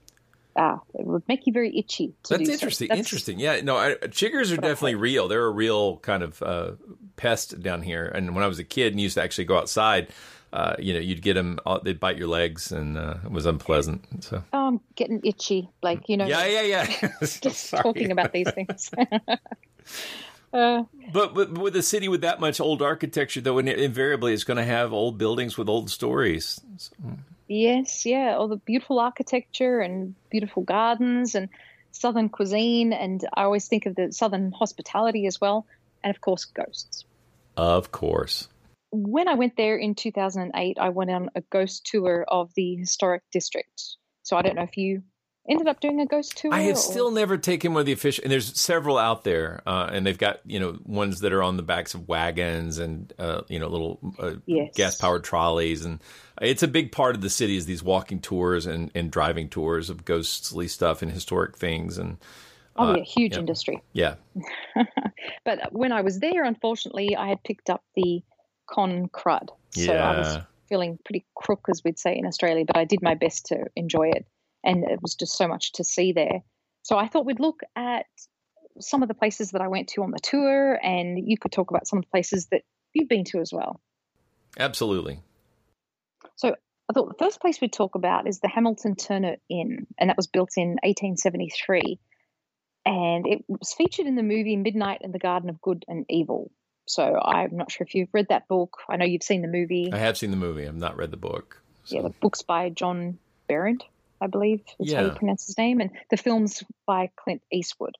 uh, 0.56 0.78
it 0.94 1.06
would 1.06 1.24
make 1.28 1.46
you 1.48 1.54
very 1.54 1.78
itchy 1.78 2.14
to 2.24 2.38
That's 2.38 2.50
interesting. 2.50 2.88
That's- 2.90 3.06
Interesting. 3.06 3.40
Yeah. 3.40 3.62
No, 3.62 3.78
I, 3.78 3.96
chiggers 4.08 4.52
are 4.52 4.58
definitely 4.58 4.96
real. 4.96 5.28
They're 5.28 5.46
a 5.46 5.52
real 5.52 5.98
kind 5.98 6.24
of 6.24 6.42
uh, 6.44 6.72
pest 7.16 7.62
down 7.62 7.82
here. 7.82 8.06
And 8.06 8.36
when 8.36 8.44
I 8.44 8.48
was 8.48 8.60
a 8.60 8.64
kid 8.64 8.94
and 8.94 9.00
used 9.02 9.16
to 9.16 9.24
actually 9.24 9.46
go 9.46 9.58
outside, 9.58 10.10
uh, 10.52 10.76
you 10.80 10.94
know, 10.94 11.00
you'd 11.00 11.22
get 11.22 11.36
them. 11.36 11.60
They'd 11.84 12.00
bite 12.00 12.18
your 12.18 12.28
legs, 12.28 12.72
and 12.72 12.98
uh, 12.98 13.18
it 13.24 13.32
was 13.32 13.46
unpleasant. 13.46 14.24
So. 14.24 14.44
Oh, 14.52 14.68
I'm 14.68 14.82
getting 14.96 15.22
itchy. 15.24 15.70
Like, 15.84 16.10
you 16.10 16.18
know, 16.18 16.26
Yeah, 16.26 16.46
yeah, 16.46 16.62
yeah. 16.62 17.12
just 17.22 17.70
talking 17.70 18.12
about 18.12 18.34
these 18.34 18.50
things. 18.52 18.90
uh, 20.54 20.84
But, 21.14 21.36
but 21.36 21.52
with 21.56 21.76
a 21.76 21.84
city 21.84 22.08
with 22.08 22.22
that 22.22 22.40
much 22.40 22.60
old 22.60 22.82
architecture, 22.82 23.42
though, 23.42 23.60
invariably 23.60 24.34
it's 24.34 24.44
going 24.44 24.58
to 24.58 24.66
have 24.66 24.92
old 24.92 25.18
buildings 25.20 25.58
with 25.58 25.70
old 25.70 25.90
stories. 25.92 26.60
So- 26.78 26.94
Yes, 27.50 28.06
yeah, 28.06 28.36
all 28.38 28.48
the 28.48 28.58
beautiful 28.58 29.00
architecture 29.00 29.80
and 29.80 30.14
beautiful 30.30 30.62
gardens 30.62 31.34
and 31.34 31.50
southern 31.92 32.30
cuisine, 32.30 32.94
and 32.94 33.28
I 33.36 33.44
always 33.44 33.68
think 33.68 33.88
of 33.88 33.96
the 33.96 34.12
southern 34.12 34.52
hospitality 34.52 35.26
as 35.26 35.42
well, 35.42 35.66
and 36.04 36.16
of 36.16 36.22
course 36.22 36.46
ghosts. 36.46 37.06
Of 37.58 37.92
course. 37.92 38.48
When 38.92 39.28
I 39.28 39.34
went 39.34 39.58
there 39.58 39.78
in 39.78 39.96
2008, 39.96 40.78
I 40.80 40.90
went 40.90 41.10
on 41.10 41.30
a 41.34 41.42
ghost 41.42 41.88
tour 41.88 42.24
of 42.28 42.54
the 42.56 42.76
historic 42.76 43.24
district. 43.32 43.84
So 44.22 44.38
I 44.38 44.44
don't 44.44 44.56
know 44.56 44.64
if 44.64 44.78
you 44.78 45.02
ended 45.48 45.68
up 45.68 45.80
doing 45.80 46.00
a 46.02 46.06
ghost 46.06 46.38
tour. 46.38 46.54
I 46.54 46.62
have 46.62 46.76
or- 46.76 46.80
still 46.80 47.12
never 47.12 47.38
taken 47.38 47.74
one 47.74 47.82
of 47.82 47.86
the 47.86 47.92
official, 47.92 48.24
and 48.24 48.32
there's 48.32 48.60
several 48.60 48.98
out 48.98 49.24
there, 49.24 49.62
uh, 49.66 49.90
and 49.92 50.06
they've 50.06 50.18
got 50.18 50.40
you 50.46 50.60
know 50.60 50.78
ones 50.86 51.20
that 51.22 51.34
are 51.34 51.44
on 51.44 51.58
the 51.58 51.64
backs 51.64 51.94
of 51.94 52.08
wagons 52.08 52.78
and 52.80 53.14
uh, 53.20 53.42
you 53.48 53.60
know 53.60 53.68
little 53.68 54.00
uh, 54.20 54.34
Yes. 54.46 54.74
gas 54.76 54.96
powered 54.98 55.24
trolleys, 55.24 55.86
and 55.86 56.00
it's 56.42 56.64
a 56.64 56.68
big 56.68 56.92
part 56.92 57.16
of 57.16 57.22
the 57.22 57.30
city 57.30 57.56
is 57.58 57.66
these 57.66 57.84
walking 57.84 58.20
tours 58.20 58.66
and, 58.66 58.92
and 58.96 59.12
driving 59.12 59.50
tours 59.50 59.90
of 59.90 60.06
ghostly 60.06 60.68
stuff 60.68 61.02
and 61.02 61.12
historic 61.12 61.58
things, 61.58 61.98
and 61.98 62.18
Oh 62.76 62.90
uh, 62.92 62.96
yeah, 62.98 63.04
huge 63.04 63.34
yeah. 63.34 63.40
industry. 63.40 63.82
yeah, 63.94 64.16
But 65.46 65.72
when 65.74 65.92
I 65.92 66.02
was 66.02 66.20
there, 66.20 66.44
unfortunately, 66.44 67.16
I 67.16 67.28
had 67.28 67.44
picked 67.44 67.70
up 67.70 67.84
the 67.96 68.22
con 68.70 69.08
crud. 69.10 69.50
So 69.72 69.94
I 69.94 70.18
was 70.18 70.38
feeling 70.68 70.98
pretty 71.04 71.26
crook, 71.36 71.66
as 71.70 71.84
we'd 71.84 72.00
say 72.00 72.16
in 72.16 72.26
Australia, 72.26 72.64
but 72.66 72.78
I 72.78 72.86
did 72.86 73.02
my 73.02 73.16
best 73.16 73.48
to 73.48 73.66
enjoy 73.76 74.10
it. 74.10 74.26
And 74.64 74.84
it 74.84 75.02
was 75.02 75.16
just 75.16 75.38
so 75.38 75.48
much 75.48 75.74
to 75.74 75.84
see 75.84 76.12
there. 76.12 76.42
So 76.84 76.98
I 76.98 77.08
thought 77.08 77.26
we'd 77.26 77.40
look 77.40 77.62
at 77.76 78.06
some 78.80 79.02
of 79.02 79.08
the 79.08 79.14
places 79.14 79.52
that 79.52 79.62
I 79.62 79.68
went 79.68 79.90
to 79.90 80.04
on 80.04 80.12
the 80.12 80.20
tour, 80.20 80.80
and 80.82 81.18
you 81.28 81.38
could 81.38 81.52
talk 81.52 81.70
about 81.70 81.88
some 81.88 82.00
of 82.00 82.06
the 82.06 82.12
places 82.12 82.48
that 82.52 82.64
you've 82.94 83.10
been 83.10 83.26
to 83.26 83.40
as 83.40 83.52
well. 83.54 83.82
absolutely. 84.58 85.20
So 86.36 86.56
I 86.90 86.94
thought 86.94 87.10
the 87.10 87.24
first 87.24 87.42
place 87.42 87.62
we'd 87.62 87.74
talk 87.74 87.96
about 87.96 88.28
is 88.28 88.40
the 88.40 88.48
Hamilton 88.48 88.96
Turner 88.96 89.36
Inn, 89.50 89.86
and 89.98 90.10
that 90.10 90.18
was 90.18 90.28
built 90.28 90.52
in 90.58 90.70
1873. 90.84 92.00
And 92.86 93.28
it 93.28 93.44
was 93.48 93.74
featured 93.74 94.08
in 94.08 94.16
the 94.16 94.24
movie 94.24 94.56
Midnight 94.56 95.02
in 95.04 95.12
the 95.12 95.20
Garden 95.20 95.50
of 95.50 95.62
Good 95.62 95.86
and 95.88 96.06
Evil. 96.10 96.52
So 96.88 97.20
I'm 97.22 97.56
not 97.56 97.72
sure 97.72 97.86
if 97.86 97.94
you've 97.94 98.10
read 98.14 98.30
that 98.30 98.48
book. 98.48 98.78
I 98.90 98.98
know 98.98 99.06
you've 99.06 99.22
seen 99.22 99.44
the 99.44 99.48
movie. 99.48 99.92
I 99.94 99.98
have 99.98 100.18
seen 100.18 100.32
the 100.32 100.38
movie. 100.38 100.68
I've 100.68 100.76
not 100.76 100.98
read 100.98 101.12
the 101.12 101.18
book. 101.18 101.62
Yeah, 101.86 102.02
the 102.02 102.10
book's 102.10 102.42
by 102.42 102.70
John 102.70 103.20
Berendt, 103.48 103.84
I 104.22 104.28
believe 104.28 104.62
is 104.80 104.94
how 104.94 105.06
you 105.06 105.12
pronounce 105.12 105.46
his 105.46 105.58
name, 105.58 105.80
and 105.80 105.92
the 106.10 106.18
film's 106.18 106.64
by 106.86 107.10
Clint 107.16 107.42
Eastwood. 107.52 107.96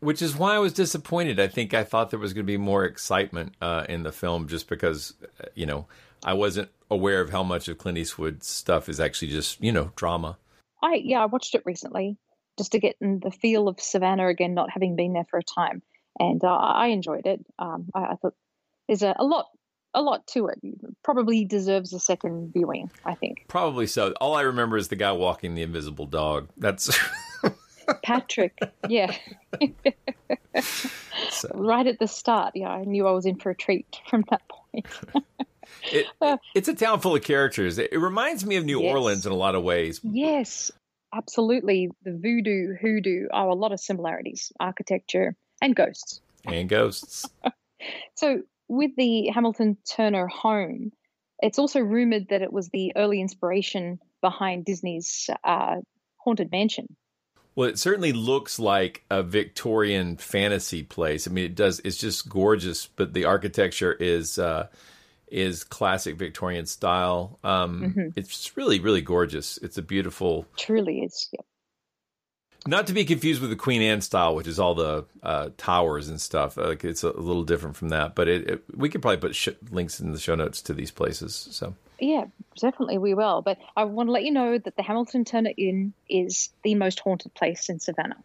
Which 0.00 0.20
is 0.20 0.36
why 0.36 0.56
I 0.56 0.58
was 0.58 0.72
disappointed. 0.72 1.38
I 1.38 1.46
think 1.46 1.74
I 1.74 1.84
thought 1.84 2.10
there 2.10 2.18
was 2.18 2.32
going 2.32 2.44
to 2.44 2.52
be 2.52 2.56
more 2.56 2.84
excitement 2.84 3.54
uh, 3.60 3.86
in 3.88 4.02
the 4.02 4.12
film, 4.12 4.48
just 4.48 4.68
because 4.68 5.14
uh, 5.40 5.46
you 5.54 5.66
know 5.66 5.86
I 6.24 6.34
wasn't 6.34 6.70
aware 6.90 7.20
of 7.20 7.30
how 7.30 7.42
much 7.42 7.68
of 7.68 7.78
Clint 7.78 7.98
Eastwood's 7.98 8.46
stuff 8.46 8.88
is 8.88 9.00
actually 9.00 9.28
just 9.28 9.62
you 9.62 9.72
know 9.72 9.92
drama. 9.96 10.38
I 10.82 11.00
yeah, 11.04 11.22
I 11.22 11.26
watched 11.26 11.54
it 11.54 11.62
recently 11.64 12.16
just 12.58 12.72
to 12.72 12.80
get 12.80 12.96
in 13.00 13.20
the 13.20 13.30
feel 13.30 13.68
of 13.68 13.80
Savannah 13.80 14.28
again, 14.28 14.54
not 14.54 14.70
having 14.70 14.96
been 14.96 15.12
there 15.12 15.26
for 15.30 15.38
a 15.38 15.42
time, 15.42 15.82
and 16.18 16.42
uh, 16.44 16.54
I 16.54 16.88
enjoyed 16.88 17.26
it. 17.26 17.44
Um, 17.58 17.86
I, 17.94 18.00
I 18.00 18.14
thought 18.16 18.34
there's 18.88 19.02
a, 19.02 19.14
a 19.18 19.24
lot, 19.24 19.46
a 19.94 20.02
lot 20.02 20.26
to 20.28 20.48
it. 20.48 20.58
Probably 21.02 21.44
deserves 21.44 21.92
a 21.92 22.00
second 22.00 22.52
viewing. 22.52 22.90
I 23.04 23.14
think 23.14 23.44
Probably 23.48 23.86
so. 23.86 24.12
All 24.20 24.34
I 24.34 24.42
remember 24.42 24.76
is 24.76 24.88
the 24.88 24.96
guy 24.96 25.12
walking 25.12 25.54
the 25.54 25.62
invisible 25.62 26.06
dog. 26.06 26.48
That's 26.56 26.96
Patrick, 28.04 28.58
yeah, 28.88 29.14
right 31.54 31.86
at 31.86 31.98
the 31.98 32.06
start, 32.06 32.52
yeah, 32.54 32.68
I 32.68 32.84
knew 32.84 33.06
I 33.06 33.12
was 33.12 33.26
in 33.26 33.36
for 33.36 33.50
a 33.50 33.54
treat 33.54 33.98
from 34.08 34.24
that 34.30 34.42
point. 34.48 34.86
it, 35.92 36.06
uh, 36.20 36.36
it's 36.54 36.68
a 36.68 36.74
town 36.74 37.00
full 37.00 37.16
of 37.16 37.22
characters. 37.22 37.78
It, 37.78 37.92
it 37.92 37.98
reminds 37.98 38.46
me 38.46 38.56
of 38.56 38.64
New 38.64 38.80
Yes. 38.82 38.92
Orleans 38.92 39.26
in 39.26 39.32
a 39.32 39.36
lot 39.36 39.54
of 39.54 39.62
ways. 39.64 40.00
Yes, 40.04 40.70
absolutely. 41.12 41.90
The 42.04 42.12
voodoo, 42.12 42.76
hoodoo 42.80 43.26
are 43.32 43.48
a 43.48 43.54
lot 43.54 43.72
of 43.72 43.80
similarities, 43.80 44.52
architecture 44.60 45.34
and 45.60 45.74
ghosts. 45.74 46.20
And 46.44 46.68
ghosts. 46.68 47.28
So, 48.14 48.42
with 48.72 48.96
the 48.96 49.28
Hamilton 49.28 49.76
Turner 49.84 50.26
home, 50.28 50.92
it's 51.40 51.58
also 51.58 51.80
rumored 51.80 52.28
that 52.30 52.40
it 52.40 52.52
was 52.52 52.70
the 52.70 52.92
early 52.96 53.20
inspiration 53.20 53.98
behind 54.22 54.64
Disney's 54.64 55.28
uh, 55.44 55.76
Haunted 56.16 56.50
Mansion. 56.50 56.86
Well, 57.54 57.68
it 57.68 57.78
certainly 57.78 58.12
looks 58.14 58.58
like 58.58 59.04
a 59.10 59.22
Victorian 59.22 60.16
fantasy 60.16 60.82
place. 60.82 61.28
I 61.28 61.30
mean, 61.32 61.44
it 61.44 61.54
does. 61.54 61.80
It's 61.84 61.98
just 61.98 62.30
gorgeous, 62.30 62.86
but 62.86 63.12
the 63.12 63.26
architecture 63.26 63.92
is 63.92 64.38
uh, 64.38 64.68
is 65.26 65.64
classic 65.64 66.16
Victorian 66.16 66.64
style. 66.64 67.38
Um, 67.44 67.92
Mhm. 67.94 68.12
It's 68.16 68.56
really, 68.56 68.80
really 68.80 69.02
gorgeous. 69.02 69.58
It's 69.58 69.76
a 69.76 69.82
beautiful. 69.82 70.46
Truly 70.56 71.00
is. 71.00 71.28
Yeah. 71.30 71.40
Not 72.66 72.86
to 72.86 72.92
be 72.92 73.04
confused 73.04 73.40
with 73.40 73.50
the 73.50 73.56
Queen 73.56 73.82
Anne 73.82 74.00
style, 74.00 74.36
which 74.36 74.46
is 74.46 74.60
all 74.60 74.74
the 74.74 75.04
uh, 75.22 75.50
towers 75.56 76.08
and 76.08 76.20
stuff. 76.20 76.56
Uh, 76.56 76.68
Like 76.68 76.84
it's 76.84 77.02
a 77.02 77.10
little 77.10 77.42
different 77.42 77.76
from 77.76 77.88
that, 77.88 78.14
but 78.14 78.28
it, 78.28 78.48
it, 78.48 78.64
we 78.76 78.88
could 78.88 79.02
probably 79.02 79.16
put 79.16 79.34
sh- 79.34 79.48
links 79.70 79.98
in 79.98 80.12
the 80.12 80.18
show 80.18 80.36
notes 80.36 80.62
to 80.62 80.74
these 80.74 80.92
places. 80.92 81.48
So 81.50 81.74
Yeah, 81.98 82.26
definitely 82.60 82.98
we 82.98 83.14
will. 83.14 83.42
But 83.42 83.58
I 83.76 83.84
want 83.84 84.06
to 84.08 84.12
let 84.12 84.22
you 84.22 84.30
know 84.30 84.58
that 84.58 84.76
the 84.76 84.82
Hamilton 84.82 85.24
Turner 85.24 85.52
Inn 85.56 85.92
is 86.08 86.50
the 86.62 86.76
most 86.76 87.00
haunted 87.00 87.34
place 87.34 87.68
in 87.68 87.80
Savannah. 87.80 88.22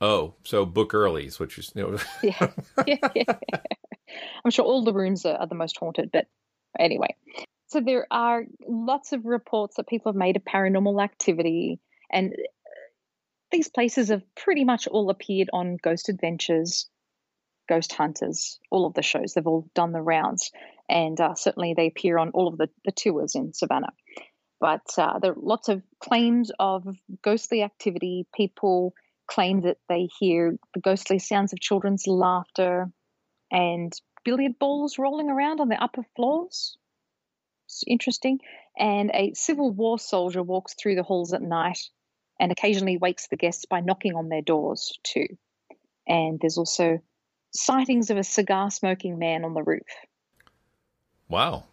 Oh, 0.00 0.32
so 0.44 0.64
book 0.64 0.94
early 0.94 1.26
is 1.26 1.38
what 1.38 1.54
you're. 1.56 1.64
You 1.74 1.92
know, 1.92 1.98
yeah. 2.22 3.02
yeah. 3.14 3.34
I'm 4.44 4.50
sure 4.50 4.64
all 4.64 4.82
the 4.82 4.94
rooms 4.94 5.26
are, 5.26 5.36
are 5.36 5.46
the 5.46 5.54
most 5.54 5.76
haunted, 5.76 6.10
but 6.10 6.26
anyway. 6.78 7.14
So 7.70 7.80
there 7.80 8.06
are 8.10 8.44
lots 8.66 9.12
of 9.12 9.24
reports 9.24 9.76
that 9.76 9.86
people 9.86 10.10
have 10.10 10.18
made 10.18 10.36
of 10.36 10.42
paranormal 10.42 11.02
activity, 11.02 11.78
and 12.10 12.32
uh, 12.32 12.42
these 13.52 13.68
places 13.68 14.08
have 14.08 14.22
pretty 14.34 14.64
much 14.64 14.88
all 14.88 15.08
appeared 15.08 15.50
on 15.52 15.78
Ghost 15.80 16.08
Adventures, 16.08 16.88
Ghost 17.68 17.92
Hunters, 17.92 18.58
all 18.72 18.86
of 18.86 18.94
the 18.94 19.02
shows. 19.02 19.34
They've 19.34 19.46
all 19.46 19.68
done 19.72 19.92
the 19.92 20.02
rounds, 20.02 20.50
and 20.88 21.20
uh, 21.20 21.36
certainly 21.36 21.74
they 21.74 21.86
appear 21.86 22.18
on 22.18 22.30
all 22.30 22.48
of 22.48 22.58
the, 22.58 22.70
the 22.84 22.90
tours 22.90 23.36
in 23.36 23.52
Savannah. 23.52 23.92
But 24.58 24.86
uh, 24.98 25.20
there 25.20 25.32
are 25.32 25.36
lots 25.40 25.68
of 25.68 25.80
claims 26.00 26.50
of 26.58 26.84
ghostly 27.22 27.62
activity. 27.62 28.26
People 28.34 28.94
claim 29.28 29.60
that 29.60 29.78
they 29.88 30.08
hear 30.18 30.58
the 30.74 30.80
ghostly 30.80 31.20
sounds 31.20 31.52
of 31.52 31.60
children's 31.60 32.08
laughter 32.08 32.90
and 33.52 33.92
billiard 34.24 34.58
balls 34.58 34.98
rolling 34.98 35.30
around 35.30 35.60
on 35.60 35.68
the 35.68 35.80
upper 35.80 36.04
floors. 36.16 36.76
Interesting. 37.86 38.40
And 38.78 39.10
a 39.12 39.32
Civil 39.34 39.70
War 39.70 39.98
soldier 39.98 40.42
walks 40.42 40.74
through 40.74 40.94
the 40.94 41.02
halls 41.02 41.32
at 41.32 41.42
night 41.42 41.88
and 42.38 42.50
occasionally 42.50 42.96
wakes 42.96 43.28
the 43.28 43.36
guests 43.36 43.66
by 43.66 43.80
knocking 43.80 44.14
on 44.14 44.28
their 44.28 44.42
doors, 44.42 44.98
too. 45.02 45.26
And 46.06 46.40
there's 46.40 46.58
also 46.58 47.00
sightings 47.52 48.10
of 48.10 48.16
a 48.16 48.24
cigar 48.24 48.70
smoking 48.70 49.18
man 49.18 49.44
on 49.44 49.54
the 49.54 49.62
roof. 49.62 49.86
wow. 51.28 51.64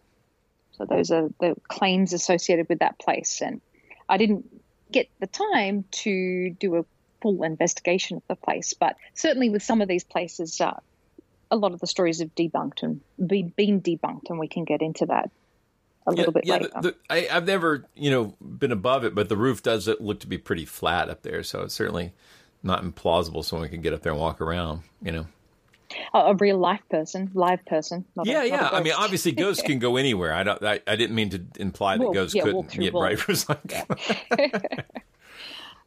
So 0.72 0.84
those 0.84 1.10
are 1.10 1.28
the 1.40 1.56
claims 1.66 2.12
associated 2.12 2.68
with 2.68 2.78
that 2.78 3.00
place. 3.00 3.42
And 3.42 3.60
I 4.08 4.16
didn't 4.16 4.46
get 4.92 5.08
the 5.18 5.26
time 5.26 5.84
to 5.90 6.50
do 6.50 6.76
a 6.76 6.84
full 7.20 7.42
investigation 7.42 8.16
of 8.16 8.22
the 8.28 8.36
place, 8.36 8.74
but 8.74 8.96
certainly 9.14 9.50
with 9.50 9.62
some 9.62 9.80
of 9.80 9.88
these 9.88 10.04
places, 10.04 10.60
uh, 10.60 10.78
a 11.50 11.56
lot 11.56 11.72
of 11.72 11.80
the 11.80 11.86
stories 11.86 12.20
have 12.20 12.34
debunked 12.34 12.82
and 12.82 13.00
been 13.18 13.80
debunked, 13.80 14.30
and 14.30 14.38
we 14.38 14.48
can 14.48 14.64
get 14.64 14.82
into 14.82 15.06
that 15.06 15.30
a 16.08 16.12
little 16.12 16.32
bit 16.32 16.46
yeah, 16.46 16.54
later. 16.54 16.70
The, 16.74 16.80
the, 16.80 16.96
I, 17.10 17.28
I've 17.36 17.46
never, 17.46 17.86
you 17.94 18.10
know, 18.10 18.34
been 18.40 18.72
above 18.72 19.04
it, 19.04 19.14
but 19.14 19.28
the 19.28 19.36
roof 19.36 19.62
does 19.62 19.88
look 20.00 20.20
to 20.20 20.26
be 20.26 20.38
pretty 20.38 20.64
flat 20.64 21.10
up 21.10 21.22
there, 21.22 21.42
so 21.42 21.62
it's 21.62 21.74
certainly 21.74 22.12
not 22.62 22.82
implausible 22.82 23.44
someone 23.44 23.68
can 23.68 23.80
get 23.80 23.92
up 23.92 24.02
there 24.02 24.12
and 24.12 24.20
walk 24.20 24.40
around. 24.40 24.82
You 25.02 25.12
know. 25.12 25.26
a, 26.14 26.18
a 26.18 26.34
real 26.34 26.58
life 26.58 26.82
person, 26.90 27.30
live 27.34 27.64
person. 27.66 28.04
Not 28.16 28.26
yeah, 28.26 28.42
a, 28.42 28.46
yeah. 28.46 28.68
I 28.72 28.82
mean, 28.82 28.94
obviously, 28.96 29.32
ghosts 29.32 29.62
can 29.62 29.78
go 29.78 29.96
anywhere. 29.96 30.32
I 30.32 30.42
don't. 30.42 30.62
I, 30.62 30.80
I 30.86 30.96
didn't 30.96 31.14
mean 31.14 31.30
to 31.30 31.42
imply 31.58 31.96
that 31.96 32.04
Well, 32.04 32.12
ghosts 32.12 32.34
yeah, 32.34 32.42
couldn't. 32.42 32.70
Get 32.70 32.94
Yeah, 32.94 33.00
right. 33.00 33.28
was 33.28 33.48
like, 33.48 33.62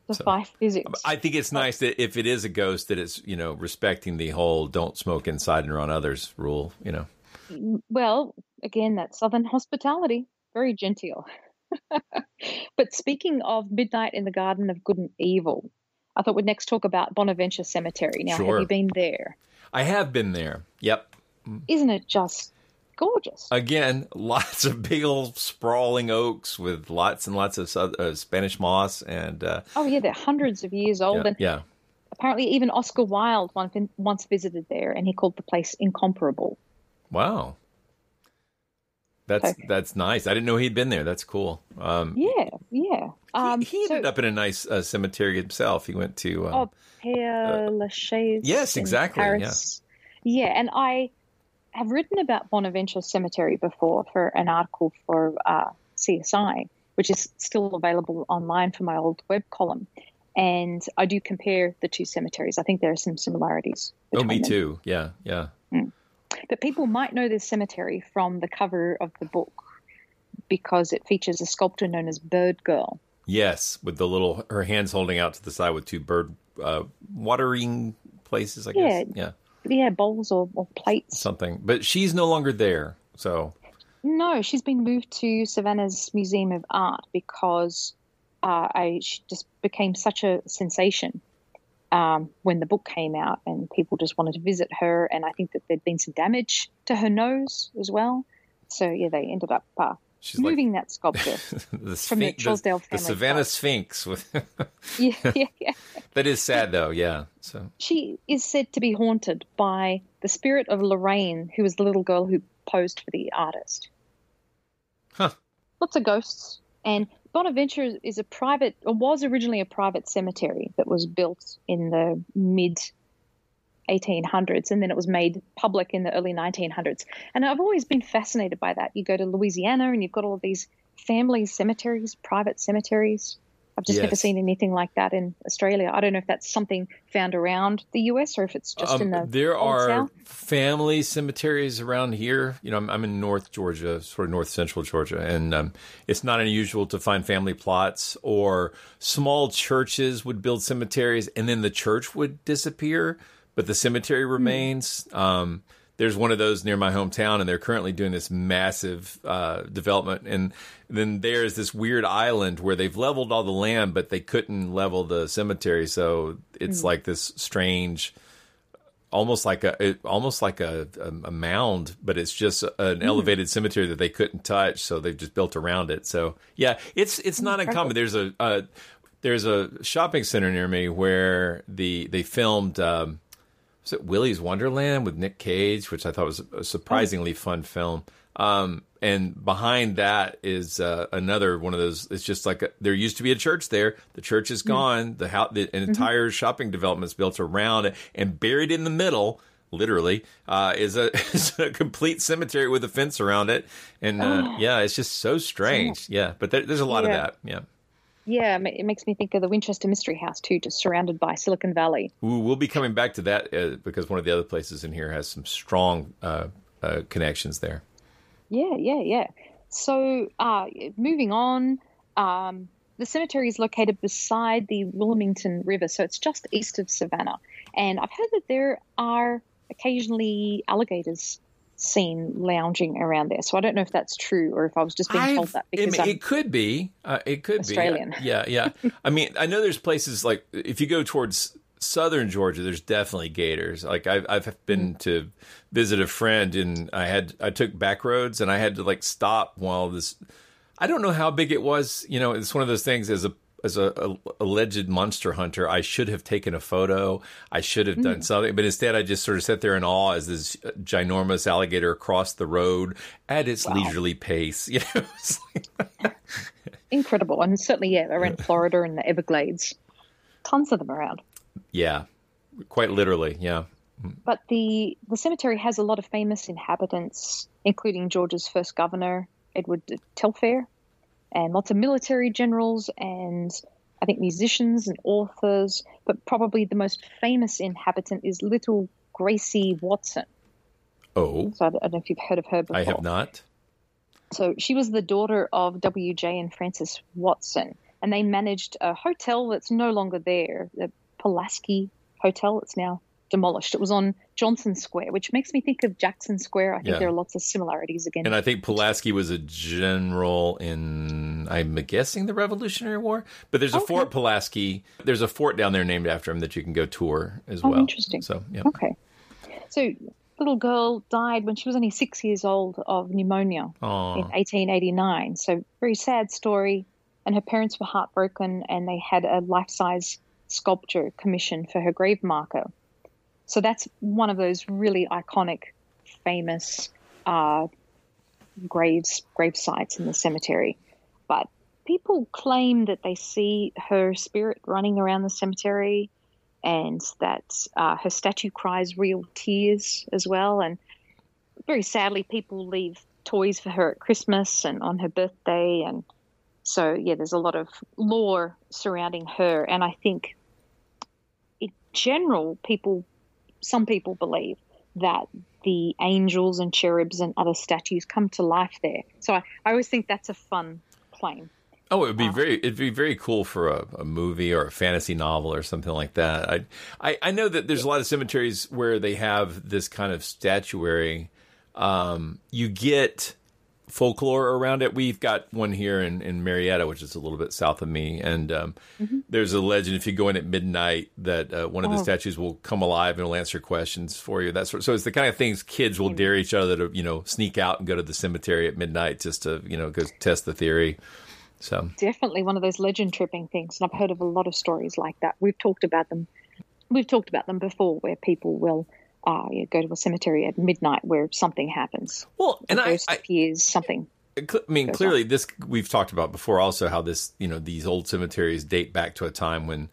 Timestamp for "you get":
382.49-383.35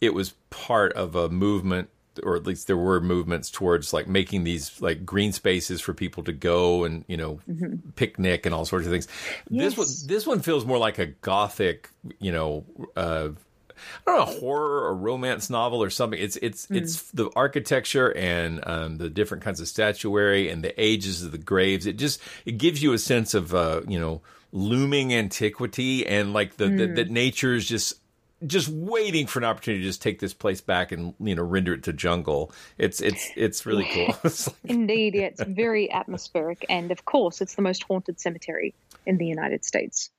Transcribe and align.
it 0.00 0.12
was 0.12 0.34
part 0.50 0.92
of 0.92 1.14
a 1.14 1.30
movement, 1.30 1.88
or 2.22 2.36
at 2.36 2.44
least 2.44 2.66
there 2.66 2.76
were 2.76 3.00
movements 3.00 3.50
towards 3.50 3.92
like 3.92 4.06
making 4.06 4.44
these 4.44 4.80
like 4.82 5.06
green 5.06 5.32
spaces 5.32 5.80
for 5.80 5.94
people 5.94 6.22
to 6.24 6.32
go 6.32 6.84
and 6.84 7.04
you 7.08 7.16
know 7.16 7.40
picnic 7.96 8.44
and 8.44 8.54
all 8.54 8.66
sorts 8.66 8.84
of 8.84 8.92
things. 8.92 9.08
This 9.50 9.76
one, 9.76 9.86
this 10.06 10.26
one 10.26 10.40
feels 10.40 10.66
more 10.66 10.78
like 10.78 10.98
a 10.98 11.06
gothic, 11.06 11.88
you 12.18 12.32
know. 12.32 12.64
Uh, 12.94 13.30
I 14.06 14.16
don't 14.16 14.28
know, 14.28 14.38
horror 14.40 14.84
or 14.88 14.94
romance 14.94 15.50
novel 15.50 15.82
or 15.82 15.90
something. 15.90 16.18
It's 16.20 16.36
it's 16.36 16.66
it's 16.70 17.10
the 17.12 17.30
architecture 17.36 18.12
and 18.16 18.60
um, 18.66 18.96
the 18.98 19.08
different 19.10 19.42
kinds 19.44 19.60
of 19.60 19.68
statuary 19.68 20.48
and 20.48 20.62
the 20.64 20.78
ages 20.82 21.22
of 21.22 21.32
the 21.32 21.38
graves. 21.38 21.86
It 21.86 21.96
just 21.98 22.20
it 22.44 22.58
gives 22.58 22.82
you 22.82 22.92
a 22.92 22.98
sense 22.98 23.34
of 23.34 23.54
uh, 23.54 23.82
you 23.88 23.98
know 24.00 24.22
looming 24.52 25.14
antiquity 25.14 26.06
and 26.06 26.32
like 26.32 26.56
the, 26.56 26.66
the 26.68 26.86
Mm. 26.88 26.96
that 26.96 27.10
nature 27.10 27.54
is 27.54 27.66
just 27.66 27.94
just 28.44 28.68
waiting 28.68 29.28
for 29.28 29.38
an 29.38 29.44
opportunity 29.44 29.82
to 29.84 29.88
just 29.88 30.02
take 30.02 30.18
this 30.18 30.34
place 30.34 30.60
back 30.60 30.90
and 30.90 31.14
you 31.20 31.34
know 31.34 31.42
render 31.44 31.72
it 31.74 31.84
to 31.84 31.92
jungle. 31.92 32.52
It's 32.76 33.00
it's 33.00 33.30
it's 33.36 33.64
really 33.66 33.88
cool. 33.94 34.16
It's 34.24 34.48
like- 34.48 34.56
indeed 34.64 35.14
yeah, 35.14 35.22
it's 35.22 35.42
very 35.44 35.90
atmospheric 35.92 36.66
and 36.68 36.90
of 36.90 37.04
course 37.04 37.40
it's 37.40 37.54
the 37.54 37.62
most 37.62 37.84
haunted 37.84 38.18
cemetery 38.20 38.74
in 39.06 39.16
the 39.18 39.26
united 39.26 39.64
states 39.64 40.10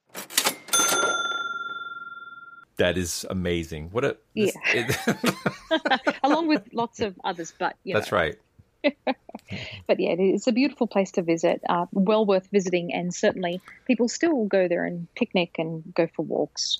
that 2.78 2.98
is 2.98 3.26
amazing. 3.30 3.90
What 3.92 4.06
a 4.06 4.18
yeah 4.34 4.52
it- 4.66 6.20
along 6.24 6.48
with 6.48 6.74
lots 6.74 7.00
of 7.00 7.16
others 7.24 7.54
but 7.58 7.76
yeah. 7.84 7.96
that's 7.96 8.12
know, 8.12 8.18
right. 8.18 8.38
but 9.88 10.00
yeah, 10.00 10.16
it's 10.18 10.48
a 10.48 10.52
beautiful 10.52 10.88
place 10.88 11.12
to 11.12 11.22
visit, 11.22 11.62
uh, 11.70 11.86
well 11.94 12.26
worth 12.26 12.48
visiting, 12.52 12.94
and 12.94 13.14
certainly 13.14 13.62
people 13.86 14.10
still 14.10 14.46
go 14.46 14.68
there 14.68 14.86
and 14.86 15.08
picnic 15.16 15.56
and 15.58 15.84
go 15.94 16.08
for 16.08 16.24
walks. 16.24 16.80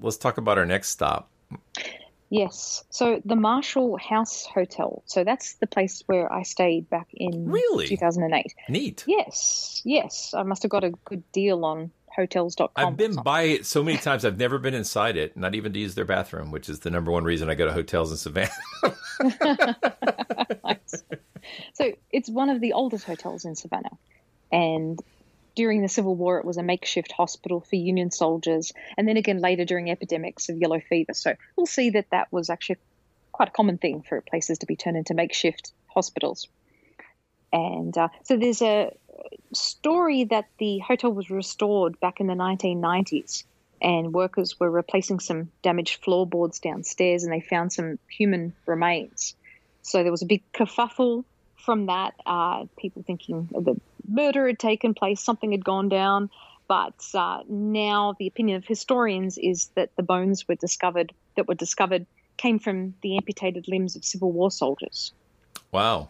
let's 0.00 0.16
talk 0.16 0.38
about 0.38 0.58
our 0.58 0.66
next 0.66 0.90
stop. 0.90 1.30
Yes, 2.30 2.84
so 2.88 3.20
the 3.24 3.36
Marshall 3.36 3.98
House 3.98 4.46
Hotel. 4.46 5.02
So 5.06 5.22
that's 5.22 5.54
the 5.54 5.66
place 5.66 6.02
where 6.06 6.32
I 6.32 6.44
stayed 6.44 6.88
back 6.88 7.08
in 7.12 7.50
Really? 7.50 7.88
2008. 7.88 8.54
Neat. 8.70 9.04
Yes, 9.06 9.82
yes, 9.84 10.32
I 10.34 10.42
must 10.42 10.62
have 10.62 10.70
got 10.70 10.82
a 10.82 10.90
good 11.04 11.22
deal 11.32 11.64
on 11.64 11.90
hotels.com. 12.16 12.70
I've 12.76 12.96
been 12.96 13.16
by 13.16 13.42
it 13.42 13.66
so 13.66 13.82
many 13.82 13.98
times. 13.98 14.24
I've 14.24 14.38
never 14.38 14.58
been 14.58 14.74
inside 14.74 15.16
it, 15.16 15.36
not 15.36 15.54
even 15.54 15.72
to 15.74 15.78
use 15.78 15.94
their 15.94 16.04
bathroom, 16.06 16.50
which 16.50 16.70
is 16.70 16.80
the 16.80 16.90
number 16.90 17.10
one 17.10 17.24
reason 17.24 17.50
I 17.50 17.54
go 17.54 17.66
to 17.66 17.72
hotels 17.72 18.10
in 18.10 18.16
Savannah. 18.16 18.50
So 21.74 21.92
it's 22.10 22.28
one 22.30 22.50
of 22.50 22.60
the 22.60 22.72
oldest 22.72 23.04
hotels 23.04 23.44
in 23.44 23.56
Savannah. 23.56 23.98
And 24.50 24.98
during 25.54 25.82
the 25.82 25.88
Civil 25.88 26.14
War, 26.14 26.38
it 26.38 26.44
was 26.44 26.56
a 26.56 26.62
makeshift 26.62 27.12
hospital 27.12 27.60
for 27.60 27.76
Union 27.76 28.10
soldiers. 28.10 28.72
And 28.96 29.06
then 29.06 29.16
again 29.16 29.40
later 29.40 29.64
during 29.64 29.90
epidemics 29.90 30.48
of 30.48 30.58
yellow 30.58 30.80
fever. 30.80 31.14
So 31.14 31.34
we'll 31.56 31.66
see 31.66 31.90
that 31.90 32.10
that 32.10 32.32
was 32.32 32.50
actually 32.50 32.78
quite 33.32 33.48
a 33.48 33.52
common 33.52 33.78
thing 33.78 34.02
for 34.02 34.20
places 34.20 34.58
to 34.58 34.66
be 34.66 34.76
turned 34.76 34.96
into 34.96 35.14
makeshift 35.14 35.72
hospitals. 35.88 36.48
And 37.52 37.96
uh, 37.96 38.08
so 38.24 38.36
there's 38.36 38.62
a 38.62 38.92
story 39.52 40.24
that 40.24 40.46
the 40.58 40.78
hotel 40.78 41.12
was 41.12 41.30
restored 41.30 42.00
back 42.00 42.20
in 42.20 42.26
the 42.26 42.34
1990s. 42.34 43.44
And 43.80 44.14
workers 44.14 44.60
were 44.60 44.70
replacing 44.70 45.18
some 45.18 45.50
damaged 45.62 46.04
floorboards 46.04 46.60
downstairs 46.60 47.24
and 47.24 47.32
they 47.32 47.40
found 47.40 47.72
some 47.72 47.98
human 48.08 48.54
remains. 48.64 49.34
So 49.82 50.02
there 50.02 50.12
was 50.12 50.22
a 50.22 50.26
big 50.26 50.42
kerfuffle 50.52 51.24
from 51.56 51.86
that, 51.86 52.14
uh, 52.24 52.64
people 52.78 53.02
thinking 53.02 53.48
the 53.52 53.80
murder 54.12 54.46
had 54.46 54.58
taken 54.58 54.94
place, 54.94 55.20
something 55.20 55.52
had 55.52 55.64
gone 55.64 55.88
down. 55.88 56.30
But 56.68 57.04
uh, 57.14 57.42
now 57.48 58.14
the 58.18 58.26
opinion 58.26 58.56
of 58.56 58.64
historians 58.64 59.36
is 59.36 59.70
that 59.74 59.90
the 59.96 60.02
bones 60.02 60.46
were 60.48 60.54
discovered 60.54 61.12
that 61.36 61.48
were 61.48 61.54
discovered 61.54 62.06
came 62.36 62.58
from 62.58 62.94
the 63.02 63.16
amputated 63.16 63.68
limbs 63.68 63.94
of 63.96 64.04
Civil 64.04 64.32
War 64.32 64.50
soldiers. 64.50 65.12
Wow. 65.70 66.08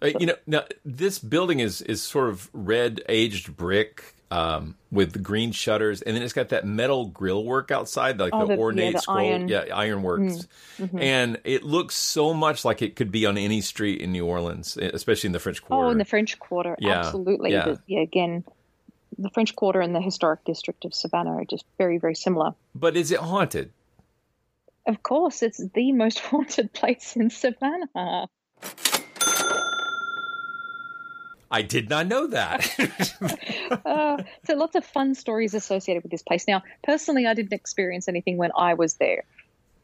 Uh, 0.00 0.10
you 0.18 0.26
know, 0.26 0.36
now 0.46 0.64
this 0.84 1.18
building 1.18 1.60
is 1.60 1.82
is 1.82 2.02
sort 2.02 2.28
of 2.28 2.50
red 2.52 3.02
aged 3.08 3.56
brick 3.56 4.15
um, 4.30 4.76
with 4.90 5.12
the 5.12 5.18
green 5.20 5.52
shutters, 5.52 6.02
and 6.02 6.16
then 6.16 6.22
it's 6.22 6.32
got 6.32 6.48
that 6.48 6.66
metal 6.66 7.06
grill 7.06 7.44
work 7.44 7.70
outside, 7.70 8.18
like 8.18 8.32
Oh, 8.34 8.40
the, 8.40 8.46
the- 8.46 8.52
yeah, 8.54 8.58
ornate 8.58 8.92
the 8.94 9.00
scroll, 9.00 9.18
iron- 9.18 9.48
yeah, 9.48 9.64
ironworks, 9.72 10.48
Mm, 10.78 10.90
mhm. 10.90 11.00
and 11.00 11.40
it 11.44 11.62
looks 11.62 11.94
so 11.96 12.34
much 12.34 12.64
like 12.64 12.82
it 12.82 12.96
could 12.96 13.12
be 13.12 13.24
on 13.26 13.38
any 13.38 13.60
street 13.60 14.00
in 14.00 14.10
New 14.12 14.26
Orleans, 14.26 14.76
especially 14.76 15.28
in 15.28 15.32
the 15.32 15.38
French 15.38 15.62
Quarter. 15.62 15.86
Oh, 15.86 15.90
in 15.90 15.98
the 15.98 16.04
French 16.04 16.38
Quarter, 16.40 16.76
Yeah, 16.80 16.98
absolutely. 16.98 17.52
yeah. 17.52 17.64
The- 17.66 17.80
yeah, 17.86 18.00
again, 18.00 18.44
the 19.18 19.30
French 19.30 19.54
Quarter 19.54 19.80
and 19.80 19.94
the 19.94 20.00
historic 20.00 20.44
district 20.44 20.84
of 20.84 20.92
Savannah 20.92 21.36
are 21.36 21.44
just 21.44 21.64
very, 21.78 21.98
very 21.98 22.14
similar. 22.16 22.52
but 22.74 22.96
is 22.96 23.12
it 23.12 23.20
haunted? 23.20 23.70
Of 24.86 25.02
course, 25.02 25.42
it's 25.42 25.58
the 25.74 25.92
most 25.92 26.18
haunted 26.30 26.72
place 26.72 27.14
in 27.16 27.30
Savannah. 27.30 28.28
I 31.50 31.62
did 31.62 31.88
not 31.88 32.06
know 32.06 32.26
that. 32.28 33.80
uh, 33.84 34.22
so 34.44 34.54
lots 34.54 34.76
of 34.76 34.84
fun 34.84 35.14
stories 35.14 35.54
associated 35.54 36.02
with 36.02 36.10
this 36.10 36.22
place. 36.22 36.46
Now, 36.48 36.62
personally, 36.82 37.26
I 37.26 37.34
didn't 37.34 37.52
experience 37.52 38.08
anything 38.08 38.36
when 38.36 38.50
I 38.56 38.74
was 38.74 38.94
there, 38.94 39.24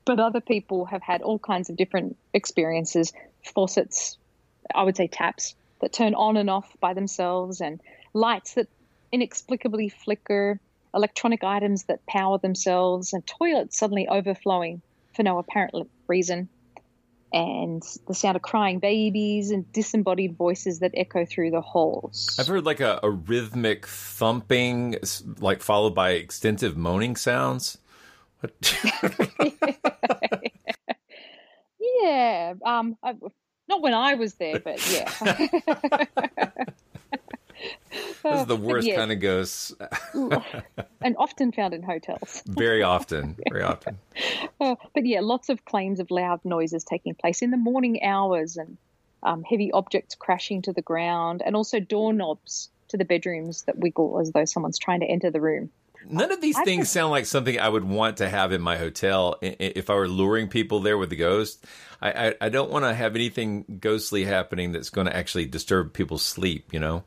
but 0.05 0.19
other 0.19 0.41
people 0.41 0.87
have 0.87 1.03
had 1.03 1.23
all 1.23 1.39
kinds 1.39 1.71
of 1.71 1.77
different 1.77 2.17
experiences. 2.35 3.13
Faucets, 3.55 4.17
I 4.75 4.83
would 4.83 4.97
say 4.97 5.07
taps 5.07 5.55
that 5.81 5.93
turn 5.93 6.15
on 6.15 6.37
and 6.37 6.51
off 6.51 6.77
by 6.81 6.95
themselves, 6.95 7.61
and 7.61 7.81
lights 8.13 8.55
that 8.55 8.69
inexplicably 9.11 9.89
flicker, 9.89 10.59
electronic 10.95 11.45
items 11.45 11.85
that 11.85 12.05
power 12.07 12.39
themselves, 12.39 13.13
and 13.13 13.27
toilets 13.27 13.79
suddenly 13.79 14.09
overflowing 14.09 14.83
for 15.15 15.23
no 15.23 15.39
apparent 15.39 15.89
reason. 16.07 16.49
And 17.33 17.83
the 18.07 18.15
sound 18.15 18.37
of 18.37 18.43
crying 18.43 18.79
babies 18.79 19.51
and 19.51 19.71
disembodied 19.73 20.37
voices 20.37 20.81
that 20.81 20.91
echo 20.95 21.25
through 21.25 21.51
the 21.51 21.63
halls. 21.63 22.37
I've 22.39 22.47
heard 22.47 22.67
like 22.67 22.81
a, 22.81 23.01
a 23.03 23.11
rhythmic 23.11 23.87
thumping, 23.87 24.97
like 25.39 25.63
followed 25.63 25.95
by 25.95 26.11
extensive 26.11 26.77
moaning 26.77 27.17
sounds. 27.17 27.79
What? 28.41 28.53
Yeah, 32.03 32.55
um, 32.65 32.97
I, 33.03 33.15
not 33.69 33.81
when 33.81 33.95
I 33.95 34.15
was 34.15 34.35
there, 34.35 34.59
but 34.59 34.81
yeah. 34.93 35.09
This 38.23 38.41
is 38.41 38.47
the 38.47 38.57
worst 38.61 38.87
yeah. 38.87 38.97
kind 38.97 39.13
of 39.13 39.21
ghosts. 39.21 39.75
And 41.05 41.17
often 41.19 41.53
found 41.53 41.75
in 41.75 41.83
hotels. 41.83 42.43
very 42.47 42.83
often, 42.83 43.37
very 43.51 43.63
often. 43.63 43.99
Uh, 44.61 44.77
but 44.95 45.07
yeah, 45.07 45.21
lots 45.21 45.49
of 45.49 45.65
claims 45.65 46.01
of 46.01 46.11
loud 46.11 46.45
noises 46.45 46.85
taking 46.85 47.15
place 47.15 47.43
in 47.43 47.51
the 47.51 47.57
morning 47.57 48.03
hours 48.03 48.57
and 48.57 48.77
um, 49.23 49.43
heavy 49.45 49.71
objects 49.73 50.15
crashing 50.15 50.63
to 50.63 50.73
the 50.73 50.83
ground, 50.83 51.43
and 51.45 51.55
also 51.55 51.79
doorknobs 51.79 52.71
to 52.89 52.97
the 52.97 53.05
bedrooms 53.05 53.63
that 53.63 53.79
wiggle 53.79 54.19
as 54.21 54.33
though 54.33 54.45
someone's 54.45 54.79
trying 54.79 55.01
to 55.01 55.07
enter 55.07 55.31
the 55.31 55.41
room. 55.41 55.71
None 56.09 56.33
of 56.33 56.41
these 56.41 56.59
I 56.59 56.65
things 56.65 56.91
sound 56.91 57.11
like 57.11 57.27
something 57.27 57.59
I 57.59 57.69
would 57.69 57.85
want 57.85 58.17
to 58.19 58.29
have 58.29 58.53
in 58.53 58.61
my 58.61 58.77
hotel 58.77 59.37
if 59.41 59.89
I 59.89 59.95
were 59.95 60.09
luring 60.09 60.49
people 60.49 60.81
there 60.81 60.99
with 60.99 61.11
the 61.11 61.17
ghost. 61.17 61.65
I, 62.01 62.29
I, 62.29 62.35
I 62.43 62.49
don't 62.49 62.71
want 62.71 62.85
to 62.85 62.93
have 62.93 63.15
anything 63.15 63.79
ghostly 63.81 64.25
happening 64.25 64.73
that's 64.73 64.91
going 64.91 65.07
to 65.07 65.17
actually 65.17 65.47
disturb 65.47 65.93
people's 65.93 66.23
sleep, 66.23 66.73
you 66.73 66.81
know? 66.81 67.05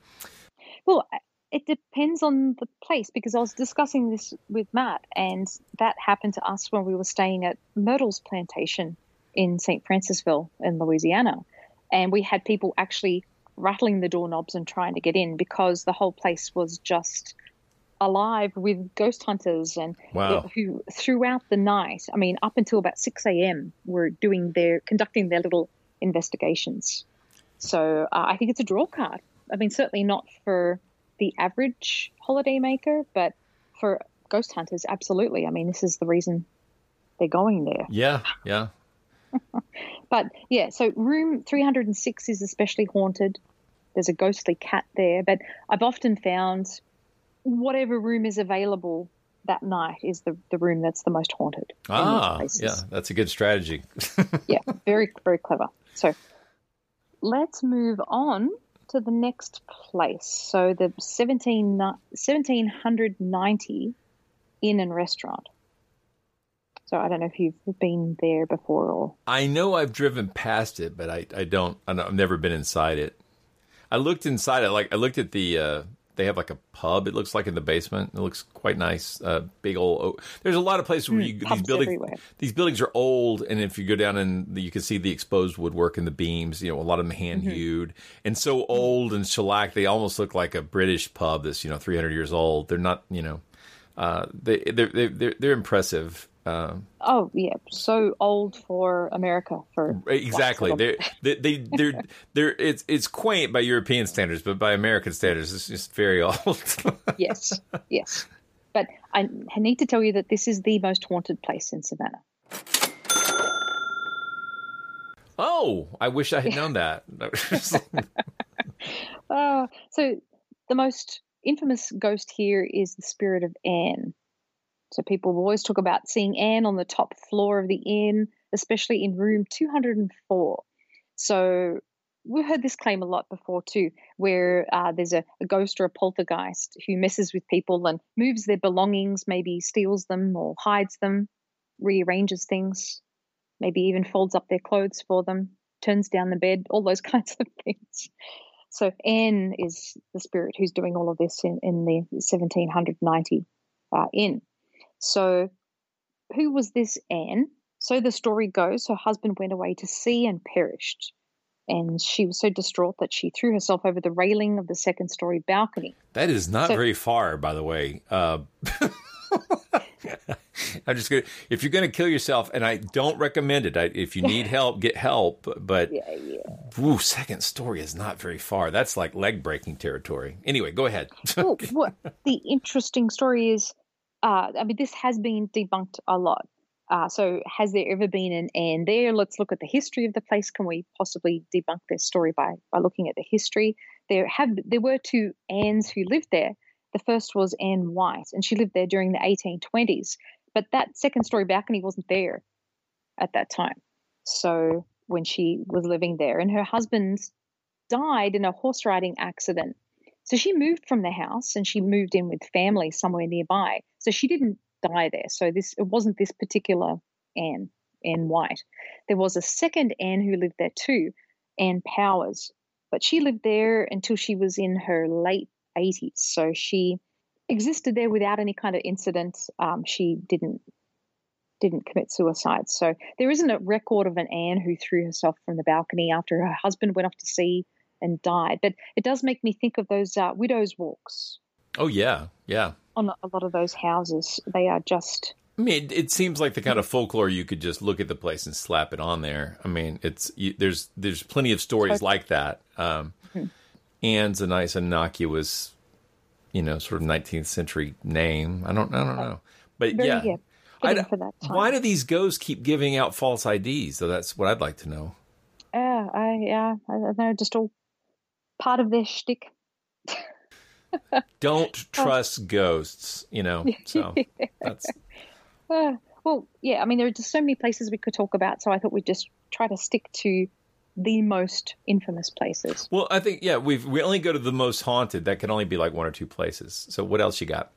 Well, 0.86 1.08
it 1.56 1.66
depends 1.66 2.22
on 2.22 2.54
the 2.60 2.68
place 2.84 3.10
because 3.12 3.34
I 3.34 3.40
was 3.40 3.54
discussing 3.54 4.10
this 4.10 4.34
with 4.50 4.68
Matt, 4.74 5.06
and 5.16 5.48
that 5.80 5.96
happened 6.06 6.34
to 6.34 6.44
us 6.44 6.70
when 6.70 6.84
we 6.84 6.94
were 6.94 7.06
staying 7.06 7.46
at 7.46 7.58
Myrtle's 7.76 8.20
plantation 8.20 8.98
in 9.34 9.58
St. 9.58 9.82
Francisville 9.86 10.50
in 10.60 10.80
Louisiana. 10.80 11.46
And 11.94 12.12
we 12.12 12.24
had 12.24 12.44
people 12.44 12.74
actually 12.78 13.24
rattling 13.56 14.02
the 14.02 14.10
doorknobs 14.10 14.56
and 14.56 14.68
trying 14.68 14.96
to 14.96 15.00
get 15.00 15.16
in 15.16 15.38
because 15.38 15.86
the 15.86 15.94
whole 15.94 16.12
place 16.12 16.52
was 16.54 16.80
just 16.80 17.36
alive 18.02 18.52
with 18.58 18.94
ghost 18.94 19.24
hunters 19.24 19.78
and 19.78 19.96
Wow. 20.14 20.52
who 20.54 20.84
throughout 20.92 21.44
the 21.50 21.56
night, 21.56 22.04
I 22.14 22.18
mean, 22.18 22.36
up 22.44 22.58
until 22.58 22.80
about 22.80 23.00
6 23.00 23.26
a.m., 23.28 23.72
were 23.86 24.10
doing 24.10 24.52
their 24.52 24.82
conducting 24.82 25.30
their 25.30 25.40
little 25.40 25.70
investigations. 26.02 27.06
So 27.60 28.10
uh, 28.12 28.26
I 28.28 28.36
think 28.36 28.52
it's 28.52 28.60
a 28.60 28.66
draw 28.66 28.88
card. 28.88 29.22
I 29.50 29.56
mean, 29.56 29.70
certainly 29.70 30.04
not 30.04 30.26
for 30.44 30.82
the 31.20 31.34
average 31.38 32.12
holidaymaker, 32.28 33.06
but 33.14 33.34
for 33.80 34.02
ghost 34.30 34.54
hunters, 34.54 34.86
absolutely. 34.88 35.46
I 35.46 35.50
mean, 35.50 35.68
this 35.68 35.84
is 35.84 35.98
the 35.98 36.06
reason 36.06 36.46
they're 37.20 37.28
going 37.28 37.66
there. 37.66 37.88
Yeah, 37.90 38.22
yeah. 38.44 38.68
But 40.10 40.28
yeah, 40.50 40.70
so 40.70 40.94
room 40.96 41.44
306 41.44 42.30
is 42.30 42.42
especially 42.42 42.86
haunted. 42.86 43.40
There's 43.94 44.08
a 44.08 44.14
ghostly 44.14 44.56
cat 44.56 44.86
there, 44.96 45.24
but 45.24 45.40
I've 45.70 45.82
often 45.82 46.16
found 46.16 46.68
whatever 47.44 48.00
room 48.00 48.26
is 48.26 48.38
available 48.38 49.10
that 49.46 49.62
night 49.62 49.98
is 50.04 50.22
the, 50.22 50.38
the 50.52 50.58
room 50.58 50.82
that's 50.82 51.04
the 51.04 51.12
most 51.12 51.32
haunted. 51.32 51.74
Ah, 51.90 52.42
yeah, 52.60 52.76
that's 52.90 53.10
a 53.10 53.14
good 53.14 53.30
strategy. 53.30 53.84
yeah, 54.48 54.60
very, 54.86 55.12
very 55.24 55.38
clever. 55.38 55.68
So 55.94 56.14
let's 57.22 57.64
move 57.64 58.00
on 58.08 58.50
to 58.90 59.00
the 59.00 59.12
next 59.12 59.62
place. 59.68 60.26
So 60.26 60.74
the 60.74 60.94
17, 61.00 61.78
1790 61.78 63.94
Inn 64.62 64.80
and 64.80 64.94
Restaurant. 64.94 65.48
So 66.86 66.98
I 66.98 67.08
don't 67.08 67.20
know 67.20 67.26
if 67.26 67.40
you've 67.40 67.80
been 67.80 68.16
there 68.22 68.46
before 68.46 68.92
or. 68.92 69.16
I 69.26 69.48
know 69.48 69.74
I've 69.74 69.92
driven 69.92 70.30
past 70.30 70.80
it, 70.80 70.96
but 70.96 71.10
I, 71.10 71.26
I 71.36 71.44
don't, 71.44 71.78
I've 71.88 72.14
never 72.14 72.38
been 72.38 72.52
inside 72.52 73.00
it. 73.00 73.20
I 73.92 73.98
looked 73.98 74.26
inside 74.26 74.64
it, 74.64 74.70
like 74.70 74.94
I 74.94 74.98
looked 74.98 75.18
at 75.18 75.32
the, 75.32 75.58
uh, 75.58 75.84
they 76.16 76.26
have 76.26 76.38
like 76.38 76.50
a 76.50 76.56
pub. 76.74 77.08
It 77.08 77.14
looks 77.14 77.36
like 77.36 77.48
in 77.48 77.56
the 77.56 77.62
basement. 77.62 78.12
It 78.14 78.20
looks 78.20 78.44
quite 78.44 78.78
nice. 78.78 79.22
Uh, 79.22 79.46
big 79.62 79.78
old. 79.78 80.02
oak. 80.02 80.24
There's 80.44 80.56
a 80.56 80.60
lot 80.60 80.80
of 80.80 80.86
places 80.86 81.10
where 81.10 81.20
Mm, 81.20 81.28
you 81.28 81.34
these 81.34 81.44
pubs 81.44 81.62
buildings. 81.64 81.88
everywhere. 81.88 82.16
These 82.38 82.54
buildings 82.54 82.82
are 82.82 82.92
old, 82.94 83.42
and 83.44 83.60
if 83.60 83.78
you 83.78 83.86
go 83.86 83.96
down 83.96 84.18
and 84.18 84.58
you 84.58 84.72
can 84.72 84.82
see 84.82 84.98
the 84.98 85.12
exposed 85.12 85.58
woodwork 85.58 85.98
and 85.98 86.06
the 86.08 86.12
beams. 86.12 86.62
You 86.62 86.72
know, 86.74 86.80
a 86.80 86.84
lot 86.84 87.00
of 87.00 87.06
them 87.08 87.16
hand 87.16 87.44
hewed 87.44 87.94
and 88.24 88.38
so 88.38 88.66
old 88.66 89.14
and 89.14 89.28
shellac. 89.28 89.74
They 89.74 89.86
almost 89.86 90.20
look 90.20 90.34
like 90.36 90.56
a 90.56 90.62
British 90.62 91.14
pub 91.14 91.44
that's 91.44 91.64
you 91.64 91.70
know 91.70 91.78
300 91.78 92.12
years 92.12 92.34
old. 92.34 92.68
They're 92.70 92.78
not. 92.78 93.04
You 93.10 93.22
know, 93.22 93.42
uh, 93.98 94.26
they 94.34 94.60
they're 94.60 94.90
they're, 95.10 95.34
they're 95.40 95.52
impressive. 95.52 96.28
Um, 96.46 96.86
Oh, 97.02 97.32
yeah. 97.34 97.54
So 97.72 98.16
old 98.20 98.56
for 98.56 99.10
America. 99.12 99.62
For 99.74 100.02
Exactly. 100.08 100.70
lots 100.72 100.82
of 100.82 100.88
them. 100.88 100.96
They're, 101.22 101.36
they 101.36 101.58
they 101.58 101.68
they're 101.78 102.02
they're 102.34 102.56
it's 102.60 102.84
it's 102.88 103.08
quaint 103.08 103.52
by 103.52 103.62
European 103.62 104.06
standards, 104.08 104.42
but 104.44 104.60
by 104.60 104.74
American 104.74 105.12
standards, 105.14 105.54
it's 105.54 105.68
just 105.68 105.94
very 105.96 106.22
old. 106.22 106.64
yes, 107.18 107.60
yes. 107.90 108.26
But 108.74 108.88
I, 109.14 109.30
I 109.56 109.60
need 109.60 109.80
to 109.80 109.86
tell 109.86 110.04
you 110.04 110.14
that 110.14 110.30
this 110.30 110.48
is 110.48 110.62
the 110.62 110.80
most 110.80 111.06
haunted 111.06 111.42
place 111.42 111.72
in 111.74 111.82
Savannah. 111.82 112.22
oh, 115.40 115.88
I 116.00 116.10
wish 116.10 116.34
I 116.34 116.42
had 116.42 116.56
known 116.56 116.74
that. 116.82 117.04
Uh, 119.30 119.68
so 119.92 120.16
the 120.70 120.76
most 120.76 121.22
infamous 121.44 121.92
ghost 121.98 122.32
here 122.36 122.64
is 122.70 122.96
the 122.96 123.02
spirit 123.02 123.44
of 123.44 123.56
Anne. 123.66 124.14
So 124.96 125.04
people 125.04 125.36
always 125.36 125.62
talk 125.62 125.78
about 125.78 126.08
seeing 126.08 126.40
Anne 126.40 126.66
on 126.66 126.78
the 126.78 126.86
top 126.86 127.16
floor 127.30 127.60
of 127.60 127.68
the 127.68 127.76
inn, 127.76 128.30
especially 128.54 129.04
in 129.04 129.18
room 129.18 129.44
204. 129.50 130.64
So 131.18 131.80
we've 132.24 132.48
heard 132.48 132.64
this 132.64 132.78
claim 132.78 133.02
a 133.02 133.06
lot 133.06 133.28
before 133.30 133.62
too, 133.62 133.92
where 134.16 134.66
uh, 134.72 134.94
there's 134.94 135.12
a, 135.12 135.26
a 135.42 135.46
ghost 135.46 135.82
or 135.82 135.86
a 135.86 135.90
poltergeist 135.90 136.78
who 136.88 136.96
messes 136.96 137.34
with 137.34 137.46
people 137.50 137.86
and 137.88 138.00
moves 138.16 138.46
their 138.46 138.56
belongings, 138.56 139.26
maybe 139.28 139.60
steals 139.60 140.06
them 140.06 140.34
or 140.38 140.56
hides 140.58 140.98
them, 141.02 141.28
rearranges 141.82 142.46
things, 142.46 143.02
maybe 143.60 143.82
even 143.82 144.06
folds 144.06 144.34
up 144.34 144.48
their 144.48 144.60
clothes 144.60 145.04
for 145.06 145.24
them, 145.24 145.50
turns 145.82 146.08
down 146.08 146.30
the 146.30 146.38
bed, 146.38 146.68
all 146.70 146.84
those 146.84 147.02
kinds 147.12 147.36
of 147.38 147.48
things. 147.66 148.08
So 148.70 148.94
Anne 149.04 149.56
is 149.60 149.98
the 150.14 150.22
spirit 150.22 150.56
who's 150.58 150.72
doing 150.72 150.96
all 150.96 151.10
of 151.10 151.18
this 151.18 151.42
in, 151.44 151.60
in 151.64 151.84
the 151.84 152.06
1790 152.12 153.46
uh, 153.92 154.06
inn. 154.14 154.42
So 155.06 155.50
who 156.36 156.52
was 156.52 156.72
this 156.72 156.98
Anne? 157.10 157.48
So 157.80 158.00
the 158.02 158.12
story 158.12 158.48
goes, 158.48 158.88
her 158.88 158.96
husband 158.96 159.38
went 159.40 159.52
away 159.54 159.76
to 159.76 159.88
sea 159.88 160.26
and 160.26 160.42
perished. 160.44 161.14
And 161.68 162.00
she 162.02 162.26
was 162.28 162.40
so 162.40 162.50
distraught 162.50 162.96
that 163.00 163.12
she 163.14 163.32
threw 163.32 163.52
herself 163.54 163.82
over 163.86 164.00
the 164.00 164.12
railing 164.12 164.60
of 164.60 164.68
the 164.68 164.76
second 164.76 165.10
story 165.10 165.40
balcony. 165.48 165.96
that 166.14 166.30
is 166.30 166.48
not 166.48 166.68
So- 166.68 166.76
very 166.76 166.94
far, 166.94 167.38
by 167.38 167.54
the 167.54 167.64
way. 167.64 168.02
Uh, 168.10 168.40
I'm 170.88 170.96
just 170.96 171.10
gonna. 171.10 171.24
If 171.50 171.64
you're 171.64 171.72
gonna 171.72 171.88
kill 171.90 172.08
yourself, 172.08 172.50
and 172.54 172.64
I 172.66 172.78
don't 172.78 173.18
recommend 173.18 173.66
it. 173.66 173.76
I, 173.76 173.86
if 173.94 174.16
you 174.16 174.22
need 174.22 174.48
help, 174.48 174.80
get 174.80 174.96
help. 174.96 175.48
But 175.60 175.92
Yeah, 175.92 176.10
yeah. 176.16 176.80
ooh, 176.86 177.00
second 177.00 177.42
story 177.44 177.82
is 177.82 177.96
not 177.96 178.20
very 178.22 178.38
far. 178.38 178.72
That's 178.72 178.96
like 178.96 179.16
leg 179.16 179.42
breaking 179.44 179.78
territory. 179.78 180.38
Anyway, 180.46 180.72
go 180.72 180.86
ahead. 180.86 181.10
well, 181.36 181.58
what 181.72 181.94
the 182.24 182.36
interesting 182.36 183.10
story 183.10 183.50
is, 183.50 183.74
uh, 184.26 184.52
I 184.60 184.64
mean, 184.64 184.76
this 184.76 184.94
has 184.96 185.20
been 185.20 185.48
debunked 185.50 186.00
a 186.08 186.18
lot. 186.18 186.48
Uh, 186.90 187.08
so, 187.10 187.42
has 187.46 187.72
there 187.74 187.86
ever 187.92 188.08
been 188.08 188.34
an 188.34 188.50
Anne 188.56 188.86
there? 188.86 189.14
Let's 189.14 189.38
look 189.38 189.52
at 189.52 189.60
the 189.60 189.68
history 189.68 190.06
of 190.06 190.14
the 190.14 190.22
place. 190.22 190.50
Can 190.50 190.66
we 190.66 190.84
possibly 190.98 191.44
debunk 191.54 191.80
this 191.88 192.06
story 192.06 192.32
by 192.36 192.54
by 192.72 192.80
looking 192.80 193.08
at 193.08 193.16
the 193.16 193.26
history? 193.30 193.76
There 194.10 194.28
have 194.28 194.50
there 194.66 194.82
were 194.82 194.98
two 194.98 195.34
Annes 195.48 195.90
who 195.90 196.04
lived 196.08 196.28
there. 196.32 196.54
The 196.94 197.00
first 197.06 197.36
was 197.36 197.56
Anne 197.60 197.94
White, 197.94 198.30
and 198.34 198.44
she 198.44 198.56
lived 198.56 198.72
there 198.74 198.88
during 198.88 199.12
the 199.12 199.20
1820s. 199.20 200.18
But 200.56 200.66
that 200.72 200.98
second 200.98 201.26
story 201.26 201.46
balcony 201.46 201.82
wasn't 201.82 202.08
there 202.08 202.42
at 203.20 203.34
that 203.34 203.52
time. 203.52 203.80
So 204.24 204.88
when 205.06 205.24
she 205.24 205.60
was 205.68 205.86
living 205.86 206.18
there, 206.18 206.40
and 206.40 206.50
her 206.50 206.64
husband 206.64 207.20
died 207.90 208.34
in 208.34 208.46
a 208.46 208.52
horse 208.52 208.86
riding 208.88 209.16
accident. 209.20 209.76
So 210.26 210.38
she 210.38 210.54
moved 210.54 210.88
from 210.88 211.02
the 211.02 211.12
house 211.12 211.56
and 211.56 211.66
she 211.66 211.82
moved 211.82 212.16
in 212.16 212.28
with 212.28 212.42
family 212.52 212.92
somewhere 212.92 213.28
nearby. 213.28 213.82
So 214.00 214.12
she 214.12 214.28
didn't 214.28 214.58
die 214.82 215.10
there. 215.12 215.30
So 215.30 215.52
this 215.52 215.74
it 215.78 215.88
wasn't 215.88 216.18
this 216.18 216.32
particular 216.32 216.96
Anne, 217.38 217.70
Anne 218.04 218.28
White. 218.28 218.64
There 219.08 219.18
was 219.18 219.36
a 219.36 219.42
second 219.42 219.96
Anne 220.00 220.22
who 220.22 220.38
lived 220.38 220.56
there 220.58 220.72
too, 220.76 221.12
Anne 221.60 221.82
Powers, 221.82 222.52
but 222.92 223.04
she 223.04 223.20
lived 223.20 223.42
there 223.44 223.88
until 223.90 224.16
she 224.16 224.36
was 224.36 224.58
in 224.58 224.78
her 224.78 225.08
late 225.08 225.50
80s. 225.78 226.14
So 226.16 226.52
she 226.54 226.98
existed 227.48 227.94
there 227.94 228.10
without 228.10 228.40
any 228.40 228.54
kind 228.54 228.76
of 228.76 228.82
incident. 228.84 229.38
Um, 229.60 229.84
she 229.86 230.18
didn't 230.28 230.62
didn't 231.62 231.86
commit 231.86 232.12
suicide. 232.12 232.70
So 232.70 232.96
there 233.18 233.30
isn't 233.30 233.50
a 233.50 233.60
record 233.60 234.08
of 234.08 234.18
an 234.18 234.28
Anne 234.28 234.60
who 234.60 234.76
threw 234.76 235.06
herself 235.06 235.38
from 235.46 235.56
the 235.56 235.64
balcony 235.64 236.12
after 236.12 236.38
her 236.40 236.54
husband 236.62 236.96
went 236.96 237.06
off 237.06 237.16
to 237.16 237.26
sea 237.26 237.66
and 238.02 238.22
died. 238.22 238.60
But 238.62 238.74
it 238.96 239.04
does 239.04 239.24
make 239.24 239.44
me 239.44 239.54
think 239.54 239.78
of 239.78 239.88
those 239.88 240.18
uh, 240.18 240.32
widows' 240.36 240.78
walks. 240.78 241.40
Oh 241.78 241.88
yeah, 241.88 242.28
yeah. 242.46 242.74
On 242.96 243.10
a 243.10 243.28
lot 243.32 243.44
of 243.44 243.52
those 243.52 243.74
houses, 243.74 244.40
they 244.46 244.68
are 244.68 244.80
just. 244.80 245.34
I 245.58 245.62
mean, 245.62 245.86
it, 245.86 245.92
it, 245.92 246.12
seems 246.12 246.42
like 246.42 246.54
the 246.54 246.62
kind 246.62 246.78
of 246.78 246.86
folklore 246.86 247.30
you 247.30 247.46
could 247.46 247.62
just 247.62 247.82
look 247.82 248.02
at 248.02 248.10
the 248.10 248.16
place 248.16 248.46
and 248.46 248.54
slap 248.54 248.94
it 248.94 249.00
on 249.00 249.22
there. 249.22 249.58
I 249.64 249.70
mean, 249.70 250.00
it's 250.02 250.32
you, 250.36 250.54
there's 250.58 250.90
there's 250.98 251.24
plenty 251.24 251.52
of 251.52 251.62
stories 251.62 252.00
totally. 252.00 252.06
like 252.06 252.28
that. 252.28 252.62
Um, 252.78 253.14
mm-hmm. 253.34 253.46
Anne's 254.04 254.42
a 254.42 254.48
nice 254.48 254.76
innocuous, 254.76 255.74
you 256.52 256.62
know, 256.62 256.80
sort 256.80 257.02
of 257.02 257.08
19th 257.08 257.46
century 257.46 257.96
name. 258.04 258.64
I 258.66 258.74
don't 258.74 258.94
I 258.94 259.04
don't 259.04 259.16
know, 259.16 259.40
but 259.78 259.96
Very 259.96 260.10
yeah. 260.10 260.36
Good 260.82 261.08
for 261.08 261.18
that 261.18 261.32
time. 261.42 261.56
Why 261.56 261.72
do 261.72 261.80
these 261.80 262.04
ghosts 262.04 262.38
keep 262.38 262.62
giving 262.62 262.96
out 262.96 263.16
false 263.16 263.46
IDs? 263.46 263.98
So 263.98 264.08
that's 264.08 264.38
what 264.38 264.48
I'd 264.48 264.62
like 264.62 264.78
to 264.78 264.90
know. 264.90 265.16
Yeah, 265.74 266.08
I 266.14 266.38
yeah, 266.42 266.76
I 266.88 266.98
know, 267.18 267.34
just 267.34 267.56
all 267.56 267.72
part 268.58 268.80
of 268.80 268.90
their 268.90 269.06
shtick. 269.06 269.52
don't 271.40 271.74
trust 271.92 272.48
ghosts, 272.48 273.26
you 273.32 273.44
know. 273.44 273.66
So 273.86 274.16
that's. 274.62 274.86
Uh, 275.70 275.94
well, 276.24 276.48
yeah. 276.62 276.82
I 276.82 276.86
mean, 276.86 276.98
there 276.98 277.08
are 277.08 277.12
just 277.12 277.32
so 277.32 277.42
many 277.42 277.56
places 277.56 277.92
we 277.92 277.98
could 277.98 278.14
talk 278.14 278.34
about. 278.34 278.62
So 278.62 278.72
I 278.72 278.80
thought 278.80 278.94
we'd 278.94 279.06
just 279.06 279.30
try 279.52 279.68
to 279.68 279.78
stick 279.78 280.12
to 280.14 280.48
the 280.98 281.22
most 281.22 281.76
infamous 281.86 282.30
places. 282.30 282.88
Well, 282.90 283.08
I 283.12 283.20
think 283.20 283.40
yeah, 283.42 283.58
we 283.58 283.78
we 283.78 284.02
only 284.02 284.20
go 284.20 284.32
to 284.32 284.40
the 284.40 284.52
most 284.52 284.82
haunted. 284.82 285.26
That 285.26 285.40
can 285.40 285.52
only 285.52 285.66
be 285.66 285.78
like 285.78 285.94
one 285.94 286.06
or 286.06 286.12
two 286.12 286.26
places. 286.26 286.88
So 286.90 287.04
what 287.04 287.22
else 287.22 287.42
you 287.42 287.48
got? 287.48 287.72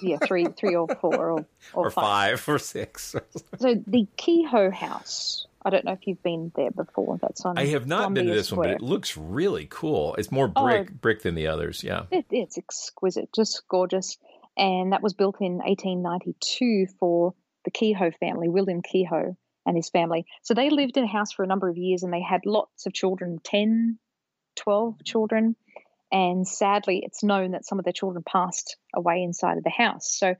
Yeah, 0.00 0.18
three, 0.18 0.46
three 0.46 0.76
or 0.76 0.88
four, 1.00 1.14
or, 1.14 1.30
or, 1.74 1.86
or 1.86 1.90
five. 1.90 2.40
five. 2.40 2.48
or 2.48 2.58
six. 2.58 3.16
so 3.58 3.82
the 3.86 4.06
Kehoe 4.16 4.70
House. 4.70 5.46
I 5.64 5.70
don't 5.70 5.84
know 5.84 5.92
if 5.92 6.06
you've 6.06 6.22
been 6.22 6.50
there 6.56 6.70
before. 6.70 7.18
That's 7.20 7.44
on. 7.44 7.58
I 7.58 7.66
have 7.66 7.86
not 7.86 7.98
Columbia 7.98 8.24
been 8.24 8.30
to 8.30 8.36
this 8.36 8.48
Square. 8.48 8.58
one, 8.58 8.68
but 8.68 8.82
it 8.82 8.82
looks 8.82 9.16
really 9.16 9.66
cool. 9.70 10.14
It's 10.16 10.32
more 10.32 10.48
brick 10.48 10.88
oh, 10.90 10.94
brick 11.00 11.22
than 11.22 11.34
the 11.34 11.46
others. 11.46 11.84
Yeah, 11.84 12.04
it, 12.10 12.26
it's 12.30 12.58
exquisite, 12.58 13.30
just 13.34 13.62
gorgeous. 13.68 14.18
And 14.56 14.92
that 14.92 15.02
was 15.02 15.14
built 15.14 15.36
in 15.40 15.58
1892 15.58 16.86
for 16.98 17.34
the 17.64 17.70
Kehoe 17.70 18.10
family, 18.10 18.48
William 18.48 18.82
Kehoe 18.82 19.36
and 19.64 19.76
his 19.76 19.88
family. 19.88 20.26
So 20.42 20.54
they 20.54 20.70
lived 20.70 20.96
in 20.96 21.04
a 21.04 21.08
house 21.08 21.32
for 21.32 21.42
a 21.42 21.46
number 21.46 21.68
of 21.68 21.76
years 21.76 22.02
and 22.02 22.12
they 22.12 22.22
had 22.22 22.44
lots 22.44 22.86
of 22.86 22.92
children 22.92 23.38
10, 23.44 23.98
12 24.56 25.04
children. 25.04 25.56
And 26.10 26.46
sadly, 26.46 27.02
it's 27.04 27.22
known 27.22 27.52
that 27.52 27.64
some 27.64 27.78
of 27.78 27.84
their 27.84 27.92
children 27.92 28.22
passed 28.26 28.76
away 28.94 29.22
inside 29.22 29.56
of 29.56 29.64
the 29.64 29.70
house. 29.70 30.14
So 30.14 30.34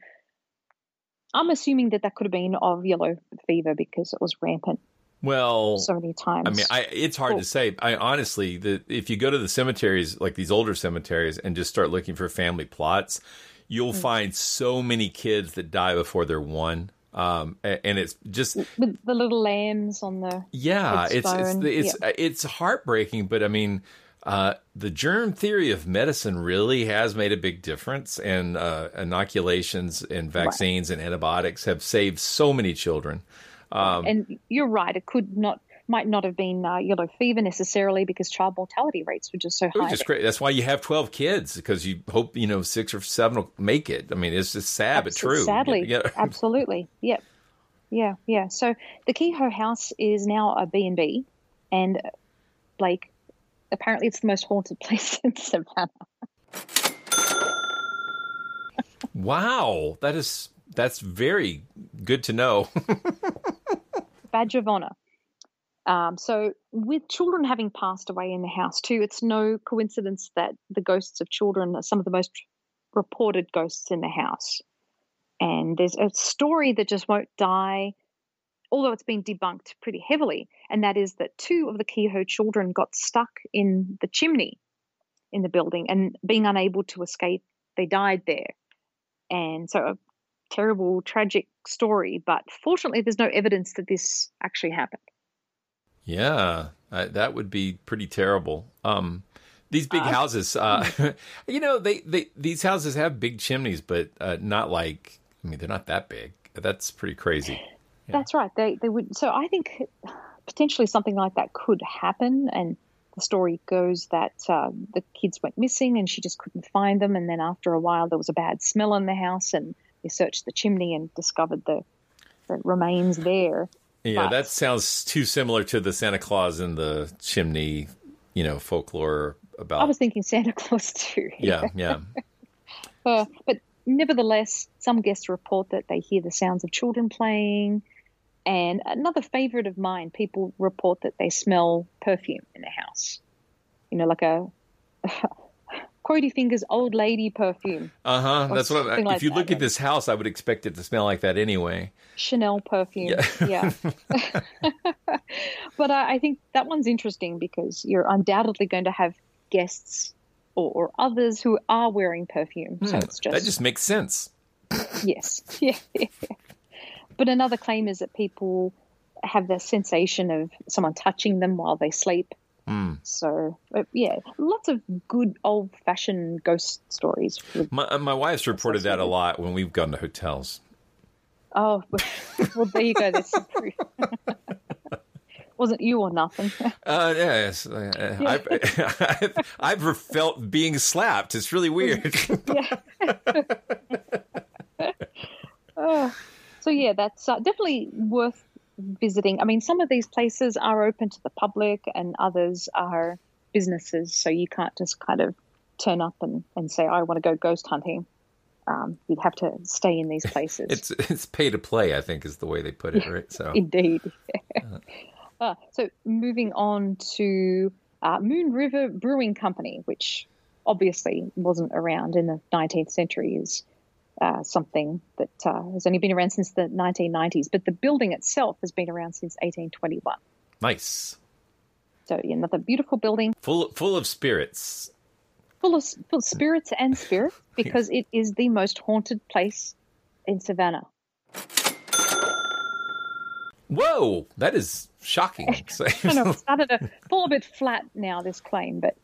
I'm 1.32 1.48
assuming 1.48 1.90
that 1.90 2.02
that 2.02 2.14
could 2.14 2.26
have 2.26 2.32
been 2.32 2.54
of 2.60 2.84
yellow 2.84 3.16
fever 3.46 3.74
because 3.74 4.12
it 4.12 4.20
was 4.20 4.36
rampant. 4.42 4.80
Well, 5.22 5.78
so 5.78 5.94
many 5.94 6.14
times. 6.14 6.48
I 6.48 6.50
mean, 6.50 6.66
I, 6.70 6.88
it's 6.92 7.16
hard 7.16 7.38
to 7.38 7.44
say. 7.44 7.76
I 7.78 7.94
honestly, 7.94 8.56
the, 8.56 8.82
if 8.88 9.08
you 9.08 9.16
go 9.16 9.30
to 9.30 9.38
the 9.38 9.48
cemeteries, 9.48 10.20
like 10.20 10.34
these 10.34 10.50
older 10.50 10.74
cemeteries, 10.74 11.38
and 11.38 11.54
just 11.54 11.70
start 11.70 11.90
looking 11.90 12.16
for 12.16 12.28
family 12.28 12.64
plots, 12.64 13.20
you'll 13.68 13.92
mm. 13.92 14.00
find 14.00 14.34
so 14.34 14.82
many 14.82 15.08
kids 15.08 15.52
that 15.52 15.70
die 15.70 15.94
before 15.94 16.24
they're 16.24 16.40
one. 16.40 16.90
Um, 17.14 17.58
and 17.62 17.98
it's 17.98 18.16
just 18.30 18.56
with 18.56 18.98
the 19.04 19.14
little 19.14 19.42
lambs 19.42 20.02
on 20.02 20.20
the 20.20 20.44
yeah, 20.50 21.08
it's 21.10 21.30
it's 21.30 21.54
it's, 21.62 21.96
yeah. 22.00 22.12
it's 22.16 22.42
heartbreaking, 22.42 23.26
but 23.26 23.42
I 23.42 23.48
mean, 23.48 23.82
uh, 24.22 24.54
the 24.74 24.90
germ 24.90 25.34
theory 25.34 25.70
of 25.72 25.86
medicine 25.86 26.38
really 26.38 26.86
has 26.86 27.14
made 27.14 27.32
a 27.32 27.36
big 27.36 27.60
difference, 27.60 28.18
and 28.18 28.56
uh, 28.56 28.88
inoculations 28.96 30.02
and 30.02 30.32
vaccines 30.32 30.88
right. 30.88 30.98
and 30.98 31.06
antibiotics 31.06 31.66
have 31.66 31.82
saved 31.82 32.18
so 32.18 32.52
many 32.54 32.72
children. 32.72 33.20
Um, 33.72 34.04
and 34.06 34.38
you're 34.48 34.68
right; 34.68 34.94
it 34.94 35.06
could 35.06 35.36
not 35.36 35.60
might 35.88 36.06
not 36.06 36.24
have 36.24 36.36
been 36.36 36.64
uh, 36.64 36.78
yellow 36.78 37.08
fever 37.18 37.42
necessarily 37.42 38.04
because 38.04 38.30
child 38.30 38.54
mortality 38.56 39.02
rates 39.02 39.32
were 39.32 39.38
just 39.38 39.58
so 39.58 39.68
high. 39.68 39.90
Just 39.90 40.06
great. 40.06 40.22
That's 40.22 40.40
why 40.40 40.50
you 40.50 40.62
have 40.62 40.80
12 40.80 41.10
kids 41.10 41.56
because 41.56 41.86
you 41.86 42.00
hope, 42.10 42.36
you 42.36 42.46
know, 42.46 42.62
six 42.62 42.94
or 42.94 43.00
seven 43.00 43.36
will 43.36 43.52
make 43.58 43.90
it. 43.90 44.08
I 44.10 44.14
mean, 44.14 44.32
it's 44.32 44.52
just 44.52 44.72
sad, 44.72 45.04
but 45.04 45.14
true. 45.14 45.44
Sadly. 45.44 45.84
Yeah. 45.92 46.02
Absolutely. 46.16 46.88
Yep. 47.02 47.22
Yeah. 47.90 48.14
Yeah. 48.26 48.48
So 48.48 48.74
the 49.06 49.12
Kehoe 49.12 49.50
house 49.50 49.92
is 49.98 50.26
now 50.26 50.54
a 50.54 50.64
B&B 50.64 51.26
and 51.70 52.00
Blake, 52.78 53.10
apparently 53.70 54.06
it's 54.06 54.20
the 54.20 54.28
most 54.28 54.44
haunted 54.44 54.80
place 54.80 55.20
in 55.22 55.36
Savannah. 55.36 55.90
wow. 59.12 59.98
That 60.00 60.14
is, 60.14 60.48
that's 60.74 61.00
very 61.00 61.64
good 62.04 62.22
to 62.24 62.32
know. 62.32 62.68
Badge 64.32 64.54
of 64.54 64.66
honor. 64.66 64.90
Um, 65.84 66.16
so, 66.16 66.52
with 66.70 67.08
children 67.08 67.44
having 67.44 67.70
passed 67.70 68.08
away 68.08 68.32
in 68.32 68.42
the 68.42 68.48
house 68.48 68.80
too, 68.80 69.00
it's 69.02 69.22
no 69.22 69.58
coincidence 69.58 70.30
that 70.36 70.52
the 70.70 70.80
ghosts 70.80 71.20
of 71.20 71.28
children 71.28 71.74
are 71.74 71.82
some 71.82 71.98
of 71.98 72.04
the 72.04 72.10
most 72.10 72.30
reported 72.94 73.50
ghosts 73.52 73.90
in 73.90 74.00
the 74.00 74.08
house. 74.08 74.60
And 75.40 75.76
there's 75.76 75.96
a 75.96 76.10
story 76.14 76.72
that 76.74 76.88
just 76.88 77.08
won't 77.08 77.28
die, 77.36 77.94
although 78.70 78.92
it's 78.92 79.02
been 79.02 79.24
debunked 79.24 79.74
pretty 79.80 80.04
heavily, 80.06 80.48
and 80.70 80.84
that 80.84 80.96
is 80.96 81.14
that 81.14 81.36
two 81.36 81.68
of 81.68 81.78
the 81.78 81.84
Kehoe 81.84 82.24
children 82.24 82.70
got 82.70 82.94
stuck 82.94 83.30
in 83.52 83.98
the 84.00 84.06
chimney 84.06 84.60
in 85.32 85.42
the 85.42 85.48
building 85.48 85.86
and 85.88 86.16
being 86.24 86.46
unable 86.46 86.84
to 86.84 87.02
escape, 87.02 87.42
they 87.76 87.86
died 87.86 88.22
there. 88.26 88.54
And 89.30 89.68
so, 89.68 89.80
a 89.80 89.98
terrible, 90.50 91.02
tragic 91.02 91.48
story, 91.68 92.22
but 92.24 92.42
fortunately, 92.62 93.02
there's 93.02 93.18
no 93.18 93.28
evidence 93.28 93.74
that 93.74 93.86
this 93.88 94.30
actually 94.42 94.70
happened. 94.70 95.02
Yeah, 96.04 96.68
uh, 96.90 97.06
that 97.06 97.34
would 97.34 97.50
be 97.50 97.78
pretty 97.86 98.06
terrible. 98.06 98.66
Um, 98.84 99.22
these 99.70 99.86
big 99.86 100.02
uh, 100.02 100.12
houses, 100.12 100.56
uh, 100.56 101.12
you 101.46 101.60
know, 101.60 101.78
they, 101.78 102.00
they 102.00 102.28
these 102.36 102.62
houses 102.62 102.94
have 102.94 103.20
big 103.20 103.38
chimneys, 103.38 103.80
but 103.80 104.10
uh, 104.20 104.36
not 104.40 104.70
like 104.70 105.20
I 105.44 105.48
mean, 105.48 105.58
they're 105.58 105.68
not 105.68 105.86
that 105.86 106.08
big. 106.08 106.32
That's 106.54 106.90
pretty 106.90 107.14
crazy. 107.14 107.60
Yeah. 108.08 108.18
That's 108.18 108.34
right. 108.34 108.50
They 108.56 108.78
they 108.80 108.88
would. 108.88 109.16
So 109.16 109.28
I 109.28 109.48
think 109.48 109.82
potentially 110.46 110.86
something 110.86 111.14
like 111.14 111.34
that 111.36 111.52
could 111.52 111.80
happen, 111.82 112.50
and 112.52 112.76
the 113.14 113.22
story 113.22 113.60
goes 113.66 114.06
that 114.06 114.32
uh, 114.48 114.70
the 114.94 115.02
kids 115.14 115.40
went 115.42 115.56
missing, 115.56 115.98
and 115.98 116.08
she 116.08 116.20
just 116.20 116.38
couldn't 116.38 116.66
find 116.66 117.00
them, 117.00 117.16
and 117.16 117.28
then 117.28 117.40
after 117.40 117.72
a 117.72 117.80
while 117.80 118.08
there 118.08 118.18
was 118.18 118.28
a 118.28 118.34
bad 118.34 118.62
smell 118.62 118.94
in 118.94 119.06
the 119.06 119.14
house, 119.14 119.54
and 119.54 119.74
they 120.02 120.08
searched 120.08 120.44
the 120.44 120.52
chimney 120.52 120.94
and 120.94 121.12
discovered 121.14 121.64
the, 121.64 121.82
the 122.48 122.60
remains 122.64 123.16
there. 123.16 123.68
Yeah, 124.04 124.24
but, 124.24 124.30
that 124.30 124.46
sounds 124.48 125.04
too 125.04 125.24
similar 125.24 125.64
to 125.64 125.80
the 125.80 125.92
Santa 125.92 126.18
Claus 126.18 126.60
in 126.60 126.74
the 126.74 127.12
chimney, 127.20 127.88
you 128.34 128.44
know, 128.44 128.58
folklore 128.58 129.36
about. 129.58 129.80
I 129.80 129.84
was 129.84 129.98
thinking 129.98 130.22
Santa 130.22 130.52
Claus 130.56 130.92
too. 130.92 131.30
Yeah, 131.38 131.68
yeah. 131.74 132.00
uh, 133.06 133.26
but 133.46 133.58
nevertheless, 133.86 134.68
some 134.78 135.00
guests 135.02 135.28
report 135.28 135.70
that 135.70 135.86
they 135.88 136.00
hear 136.00 136.20
the 136.20 136.32
sounds 136.32 136.64
of 136.64 136.70
children 136.70 137.08
playing. 137.08 137.82
And 138.44 138.82
another 138.84 139.22
favorite 139.22 139.68
of 139.68 139.78
mine, 139.78 140.10
people 140.10 140.52
report 140.58 141.02
that 141.02 141.14
they 141.16 141.30
smell 141.30 141.86
perfume 142.00 142.44
in 142.56 142.62
the 142.62 142.68
house. 142.68 143.20
You 143.90 143.98
know, 143.98 144.06
like 144.06 144.22
a 144.22 144.46
Quody 146.04 146.32
Fingers 146.32 146.64
old 146.68 146.94
lady 146.94 147.30
perfume. 147.30 147.90
Uh 148.04 148.20
huh. 148.20 148.54
That's 148.54 148.70
what. 148.70 148.84
Something 148.86 149.00
if 149.00 149.06
like 149.06 149.22
you 149.22 149.30
that, 149.30 149.36
look 149.36 149.50
at 149.50 149.58
this 149.58 149.76
house, 149.76 150.08
I 150.08 150.14
would 150.14 150.26
expect 150.26 150.66
it 150.66 150.74
to 150.74 150.82
smell 150.82 151.04
like 151.04 151.20
that 151.20 151.38
anyway. 151.38 151.92
Chanel 152.16 152.60
perfume. 152.60 153.18
Yeah. 153.46 153.72
but 155.76 155.90
I, 155.90 156.14
I 156.14 156.18
think 156.18 156.38
that 156.54 156.66
one's 156.66 156.86
interesting 156.86 157.38
because 157.38 157.84
you're 157.84 158.06
undoubtedly 158.08 158.66
going 158.66 158.84
to 158.84 158.90
have 158.90 159.14
guests 159.50 160.12
or, 160.54 160.70
or 160.72 160.90
others 160.98 161.40
who 161.40 161.58
are 161.68 161.90
wearing 161.90 162.26
perfume. 162.26 162.78
So 162.84 162.90
Hmm, 162.90 162.96
it's 162.96 163.18
just, 163.18 163.34
that 163.34 163.44
just 163.44 163.60
makes 163.60 163.82
sense. 163.82 164.30
yes, 165.04 165.42
yeah, 165.60 165.76
yeah. 165.94 166.06
yeah. 166.22 166.36
But 167.16 167.28
another 167.28 167.56
claim 167.56 167.88
is 167.88 168.00
that 168.00 168.12
people 168.14 168.72
have 169.22 169.46
the 169.46 169.60
sensation 169.60 170.30
of 170.30 170.50
someone 170.68 170.94
touching 170.94 171.38
them 171.38 171.56
while 171.56 171.76
they 171.76 171.90
sleep. 171.90 172.34
Hmm. 172.66 172.94
So 173.02 173.58
uh, 173.74 173.84
yeah, 173.92 174.16
lots 174.38 174.68
of 174.68 174.80
good 175.08 175.36
old-fashioned 175.42 176.44
ghost 176.44 176.80
stories. 176.92 177.38
My 177.70 177.84
uh, 177.84 177.98
my 177.98 178.14
wife's 178.14 178.46
reported 178.46 178.82
that 178.82 178.98
a 178.98 179.04
lot 179.04 179.40
when 179.40 179.52
we've 179.52 179.72
gone 179.72 179.90
to 179.92 179.96
hotels. 179.96 180.60
Oh, 181.54 181.82
well, 182.56 182.66
there 182.66 182.82
you 182.82 182.94
go. 182.94 183.10
There's 183.10 183.28
some 183.28 183.44
proof. 183.46 183.74
Wasn't 185.58 185.80
you 185.80 186.00
or 186.00 186.10
nothing. 186.10 186.50
Uh, 186.84 187.14
yes, 187.16 187.66
uh, 187.66 188.16
I've, 188.26 188.48
I've, 188.50 189.34
I've 189.60 189.96
felt 189.98 190.50
being 190.50 190.78
slapped. 190.78 191.34
It's 191.34 191.52
really 191.52 191.70
weird. 191.70 192.14
Uh, 195.74 196.10
so 196.60 196.70
yeah, 196.70 196.92
that's 196.92 197.28
uh, 197.28 197.36
definitely 197.38 197.88
worth 197.92 198.44
visiting. 199.00 199.40
I 199.40 199.44
mean, 199.44 199.60
some 199.60 199.80
of 199.80 199.88
these 199.88 200.06
places 200.06 200.56
are 200.56 200.84
open 200.84 201.10
to 201.10 201.22
the 201.22 201.30
public, 201.30 201.84
and 201.94 202.14
others 202.18 202.68
are 202.74 203.18
businesses. 203.52 204.14
So 204.14 204.30
you 204.30 204.46
can't 204.46 204.76
just 204.76 204.98
kind 204.98 205.20
of 205.20 205.34
turn 205.78 206.00
up 206.00 206.14
and, 206.20 206.44
and 206.56 206.70
say, 206.70 206.86
"I 206.86 207.02
want 207.02 207.22
to 207.22 207.28
go 207.28 207.36
ghost 207.36 207.66
hunting." 207.66 208.06
Um, 208.66 208.98
you'd 209.08 209.18
have 209.22 209.34
to 209.36 209.58
stay 209.64 209.98
in 209.98 210.08
these 210.08 210.24
places. 210.24 210.66
it's 210.70 210.90
it's 210.90 211.26
pay 211.26 211.50
to 211.50 211.58
play. 211.58 211.96
I 211.96 212.00
think 212.00 212.24
is 212.24 212.36
the 212.36 212.46
way 212.46 212.62
they 212.62 212.72
put 212.72 212.94
it. 212.94 213.06
Right. 213.06 213.32
So 213.32 213.52
Indeed. 213.54 214.00
Uh, 215.40 215.56
so 215.72 215.90
moving 216.04 216.52
on 216.52 216.94
to 217.16 217.72
uh, 218.00 218.20
Moon 218.20 218.52
River 218.52 218.88
Brewing 218.88 219.34
Company, 219.34 219.82
which 219.86 220.28
obviously 220.64 221.32
wasn't 221.34 221.72
around 221.74 222.14
in 222.14 222.28
the 222.28 222.40
19th 222.52 222.92
century, 222.92 223.34
is 223.34 223.64
uh, 224.20 224.42
something 224.42 225.00
that 225.18 225.30
uh, 225.46 225.62
has 225.72 225.86
only 225.86 225.98
been 225.98 226.12
around 226.12 226.30
since 226.30 226.50
the 226.52 226.62
1990s. 226.62 227.48
But 227.50 227.64
the 227.64 227.72
building 227.72 228.12
itself 228.12 228.56
has 228.60 228.70
been 228.72 228.90
around 228.90 229.14
since 229.14 229.34
1821. 229.42 230.16
nice, 230.60 231.16
So 232.06 232.20
yeah, 232.22 232.34
another 232.34 232.58
beautiful 232.58 232.98
building, 232.98 233.34
full 233.42 233.70
full 233.70 233.96
of 233.96 234.06
spirits. 234.06 234.90
full 235.60 235.74
of, 235.74 235.84
full 236.10 236.18
of 236.18 236.24
spirits 236.24 236.72
and 236.78 236.96
spirit, 236.96 237.32
because 237.56 237.88
it 237.90 238.06
is 238.12 238.32
the 238.34 238.48
most 238.48 238.78
haunted 238.78 239.20
place 239.28 239.74
in 240.26 240.40
Savannah. 240.40 240.86
Whoa, 243.68 244.26
that 244.36 244.54
is 244.54 244.88
shocking. 245.00 245.46
Know, 246.04 246.30
it 246.30 246.38
started 246.38 246.68
to 246.68 246.90
fall 247.08 247.24
a 247.24 247.28
bit 247.28 247.44
flat 247.44 247.84
now, 247.94 248.20
this 248.20 248.40
claim, 248.40 248.80
but 248.80 248.96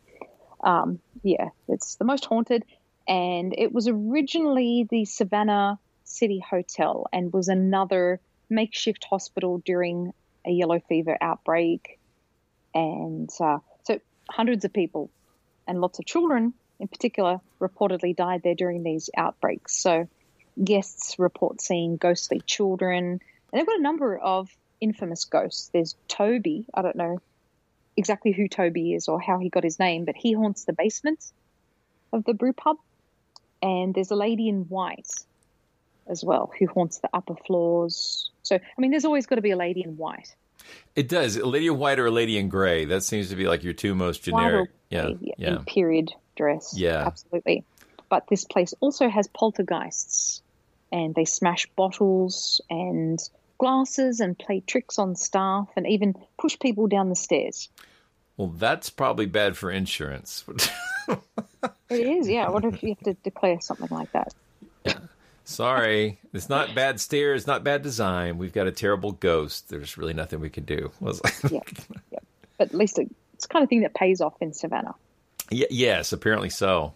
um, 0.62 0.98
yeah, 1.22 1.48
it's 1.68 1.96
the 1.96 2.04
most 2.04 2.26
haunted. 2.26 2.64
And 3.08 3.54
it 3.56 3.72
was 3.72 3.88
originally 3.88 4.86
the 4.90 5.06
Savannah 5.06 5.78
City 6.04 6.40
Hotel 6.40 7.06
and 7.12 7.32
was 7.32 7.48
another 7.48 8.20
makeshift 8.50 9.04
hospital 9.04 9.62
during 9.64 10.12
a 10.46 10.50
yellow 10.50 10.80
fever 10.88 11.16
outbreak. 11.20 11.98
And 12.74 13.30
uh, 13.40 13.58
so 13.84 14.00
hundreds 14.30 14.64
of 14.64 14.72
people 14.72 15.10
and 15.66 15.80
lots 15.80 15.98
of 15.98 16.04
children 16.04 16.52
in 16.80 16.88
particular 16.88 17.40
reportedly 17.60 18.14
died 18.14 18.42
there 18.42 18.54
during 18.54 18.82
these 18.82 19.10
outbreaks. 19.16 19.74
So 19.74 20.08
guests 20.62 21.18
report 21.18 21.60
seeing 21.60 21.96
ghostly 21.96 22.40
children. 22.40 23.04
And 23.04 23.20
they've 23.52 23.66
got 23.66 23.78
a 23.78 23.82
number 23.82 24.16
of 24.16 24.50
infamous 24.80 25.24
ghosts. 25.24 25.70
There's 25.72 25.96
Toby. 26.08 26.66
I 26.72 26.82
don't 26.82 26.96
know 26.96 27.18
exactly 27.96 28.32
who 28.32 28.48
Toby 28.48 28.94
is 28.94 29.08
or 29.08 29.20
how 29.20 29.38
he 29.38 29.48
got 29.48 29.64
his 29.64 29.78
name, 29.78 30.04
but 30.04 30.16
he 30.16 30.32
haunts 30.32 30.64
the 30.64 30.72
basement 30.72 31.24
of 32.12 32.24
the 32.24 32.34
brew 32.34 32.52
pub. 32.52 32.76
And 33.62 33.94
there's 33.94 34.10
a 34.10 34.16
lady 34.16 34.48
in 34.48 34.62
white 34.68 35.10
as 36.08 36.24
well 36.24 36.50
who 36.58 36.66
haunts 36.66 36.98
the 36.98 37.10
upper 37.12 37.34
floors. 37.34 38.30
So, 38.42 38.56
I 38.56 38.80
mean, 38.80 38.90
there's 38.90 39.04
always 39.04 39.26
got 39.26 39.36
to 39.36 39.42
be 39.42 39.50
a 39.50 39.56
lady 39.56 39.82
in 39.82 39.96
white. 39.96 40.34
It 40.96 41.08
does. 41.08 41.36
A 41.36 41.46
lady 41.46 41.66
in 41.66 41.78
white 41.78 41.98
or 41.98 42.06
a 42.06 42.10
lady 42.10 42.38
in 42.38 42.48
gray. 42.48 42.84
That 42.84 43.02
seems 43.02 43.28
to 43.30 43.36
be 43.36 43.46
like 43.46 43.62
your 43.62 43.72
two 43.72 43.94
most 43.94 44.22
generic. 44.22 44.70
Yeah. 44.90 45.10
Yeah. 45.20 45.56
In 45.56 45.64
period 45.64 46.12
dress. 46.36 46.74
Yeah. 46.76 47.06
Absolutely. 47.06 47.64
But 48.08 48.26
this 48.28 48.44
place 48.44 48.74
also 48.80 49.08
has 49.08 49.28
poltergeists 49.28 50.42
and 50.90 51.14
they 51.14 51.24
smash 51.24 51.66
bottles 51.76 52.60
and 52.70 53.18
glasses 53.58 54.20
and 54.20 54.38
play 54.38 54.60
tricks 54.60 54.98
on 54.98 55.14
staff 55.14 55.68
and 55.76 55.86
even 55.86 56.14
push 56.38 56.58
people 56.58 56.86
down 56.86 57.08
the 57.08 57.16
stairs. 57.16 57.68
Well, 58.36 58.48
that's 58.48 58.88
probably 58.88 59.26
bad 59.26 59.56
for 59.56 59.70
insurance. 59.70 60.44
It 61.90 62.06
is, 62.06 62.28
yeah. 62.28 62.48
What 62.50 62.64
if 62.64 62.82
you 62.82 62.90
have 62.90 63.00
to 63.04 63.14
declare 63.14 63.60
something 63.60 63.88
like 63.90 64.12
that? 64.12 64.34
Sorry, 65.44 66.18
it's 66.34 66.50
not 66.50 66.74
bad 66.74 67.00
stairs, 67.00 67.46
not 67.46 67.64
bad 67.64 67.80
design. 67.80 68.36
We've 68.36 68.52
got 68.52 68.66
a 68.66 68.70
terrible 68.70 69.12
ghost. 69.12 69.70
There's 69.70 69.96
really 69.96 70.12
nothing 70.12 70.40
we 70.40 70.50
can 70.50 70.64
do. 70.64 70.90
Was 71.00 71.22
yeah, 71.50 71.60
yeah. 72.10 72.18
But 72.58 72.68
at 72.68 72.74
least 72.74 72.98
it, 72.98 73.08
it's 73.32 73.46
the 73.46 73.52
kind 73.52 73.62
of 73.62 73.70
thing 73.70 73.80
that 73.80 73.94
pays 73.94 74.20
off 74.20 74.34
in 74.42 74.52
Savannah. 74.52 74.94
Y- 75.50 75.66
yes, 75.70 76.12
apparently 76.12 76.50
so. 76.50 76.92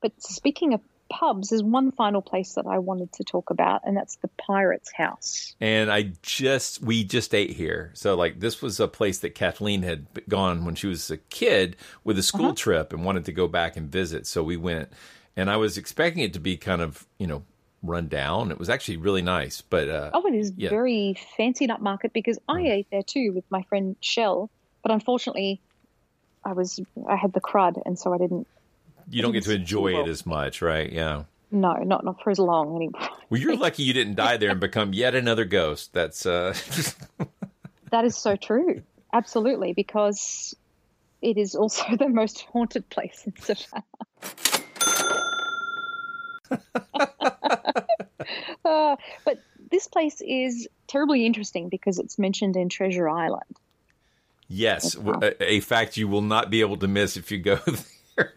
But 0.00 0.12
speaking 0.18 0.72
of 0.72 0.80
pubs, 1.08 1.50
there's 1.50 1.62
one 1.62 1.92
final 1.92 2.22
place 2.22 2.54
that 2.54 2.66
I 2.66 2.78
wanted 2.78 3.12
to 3.14 3.24
talk 3.24 3.50
about, 3.50 3.82
and 3.84 3.96
that's 3.96 4.16
the 4.16 4.28
Pirates 4.38 4.90
House. 4.92 5.54
And 5.60 5.90
I 5.90 6.12
just 6.22 6.82
we 6.82 7.04
just 7.04 7.34
ate 7.34 7.50
here, 7.50 7.90
so 7.94 8.14
like 8.16 8.40
this 8.40 8.60
was 8.62 8.80
a 8.80 8.88
place 8.88 9.18
that 9.20 9.34
Kathleen 9.34 9.82
had 9.82 10.06
gone 10.28 10.64
when 10.64 10.74
she 10.74 10.86
was 10.86 11.10
a 11.10 11.16
kid 11.16 11.76
with 12.04 12.18
a 12.18 12.22
school 12.22 12.54
trip 12.54 12.92
and 12.92 13.04
wanted 13.04 13.24
to 13.26 13.32
go 13.32 13.48
back 13.48 13.76
and 13.76 13.90
visit. 13.90 14.26
So 14.26 14.42
we 14.42 14.56
went, 14.56 14.90
and 15.36 15.50
I 15.50 15.56
was 15.56 15.78
expecting 15.78 16.22
it 16.22 16.32
to 16.34 16.40
be 16.40 16.56
kind 16.56 16.80
of 16.82 17.06
you 17.18 17.26
know 17.26 17.42
run 17.82 18.08
down. 18.08 18.50
It 18.50 18.58
was 18.58 18.68
actually 18.68 18.96
really 18.96 19.22
nice, 19.22 19.60
but 19.60 19.88
uh, 19.88 20.10
Oh, 20.12 20.26
it 20.26 20.34
is 20.34 20.52
yeah. 20.56 20.70
very 20.70 21.16
fancy 21.36 21.66
and 21.66 21.72
upmarket 21.72 22.12
because 22.12 22.38
I 22.48 22.62
ate 22.62 22.88
there 22.90 23.02
too 23.02 23.32
with 23.32 23.44
my 23.50 23.62
friend 23.64 23.94
Shell, 24.00 24.50
but 24.82 24.90
unfortunately, 24.92 25.60
I 26.44 26.52
was 26.52 26.80
I 27.08 27.16
had 27.16 27.32
the 27.32 27.40
crud, 27.40 27.80
and 27.84 27.98
so 27.98 28.12
I 28.12 28.18
didn't. 28.18 28.46
You 29.10 29.22
don't 29.22 29.32
get 29.32 29.44
to 29.44 29.54
enjoy 29.54 30.00
it 30.00 30.08
as 30.08 30.26
much, 30.26 30.62
right? 30.62 30.90
Yeah. 30.90 31.24
No, 31.50 31.74
not 31.74 32.04
not 32.04 32.20
for 32.22 32.30
as 32.30 32.38
long 32.38 32.74
anymore. 32.76 33.08
Well, 33.30 33.40
you're 33.40 33.56
lucky 33.56 33.82
you 33.84 33.92
didn't 33.92 34.16
die 34.16 34.36
there 34.36 34.50
and 34.50 34.60
become 34.60 34.92
yet 34.92 35.14
another 35.14 35.44
ghost. 35.44 35.92
That's 35.92 36.26
uh 36.26 36.54
That 37.90 38.04
is 38.04 38.16
so 38.16 38.34
true. 38.36 38.82
Absolutely, 39.12 39.72
because 39.72 40.54
it 41.22 41.38
is 41.38 41.54
also 41.54 41.84
the 41.98 42.08
most 42.08 42.42
haunted 42.52 42.88
place 42.90 43.22
in 43.26 43.34
Savannah. 43.40 43.84
Uh, 48.64 48.96
but 49.24 49.38
this 49.70 49.86
place 49.86 50.20
is 50.20 50.68
terribly 50.88 51.24
interesting 51.24 51.68
because 51.68 52.00
it's 52.00 52.18
mentioned 52.18 52.56
in 52.56 52.68
Treasure 52.68 53.08
Island. 53.08 53.44
yes, 54.48 54.96
a 55.40 55.60
fact 55.60 55.96
you 55.96 56.08
will 56.08 56.22
not 56.22 56.50
be 56.50 56.60
able 56.60 56.76
to 56.78 56.88
miss 56.88 57.16
if 57.16 57.30
you 57.30 57.38
go 57.38 57.60
there. 58.16 58.34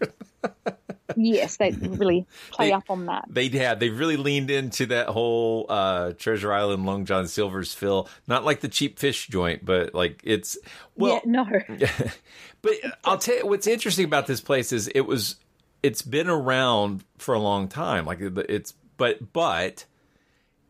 Yes, 1.15 1.57
they 1.57 1.71
really 1.71 2.27
play 2.51 2.67
They- 2.67 2.71
up 2.73 2.83
on 2.89 3.07
that. 3.07 3.25
They 3.29 3.49
had 3.49 3.79
they 3.79 3.89
really 3.89 4.15
leaned 4.15 4.51
into 4.51 4.85
that 4.87 5.07
whole 5.07 5.65
uh, 5.67 6.13
Treasure 6.13 6.53
Island 6.53 6.85
Long 6.85 7.05
John 7.05 7.27
Silver's 7.27 7.73
fill. 7.73 8.07
Not 8.27 8.45
like 8.45 8.59
the 8.61 8.67
cheap 8.67 8.99
fish 8.99 9.27
joint, 9.27 9.65
but 9.65 9.93
like 9.95 10.21
it's 10.23 10.57
well. 10.95 11.15
yeah, 11.15 11.19
no. 11.25 11.47
But 12.61 12.73
I'll 13.05 13.17
tell 13.17 13.37
you 13.37 13.47
what's 13.47 13.67
interesting 13.67 14.03
about 14.05 14.27
this 14.27 14.41
place 14.41 14.71
is 14.73 14.89
it 14.89 15.01
was 15.01 15.37
it's 15.81 16.01
been 16.01 16.29
around 16.29 17.03
for 17.17 17.33
a 17.33 17.39
long 17.39 17.69
time. 17.69 18.05
Like 18.05 18.19
it's 18.21 18.73
but 18.97 19.31
but 19.33 19.85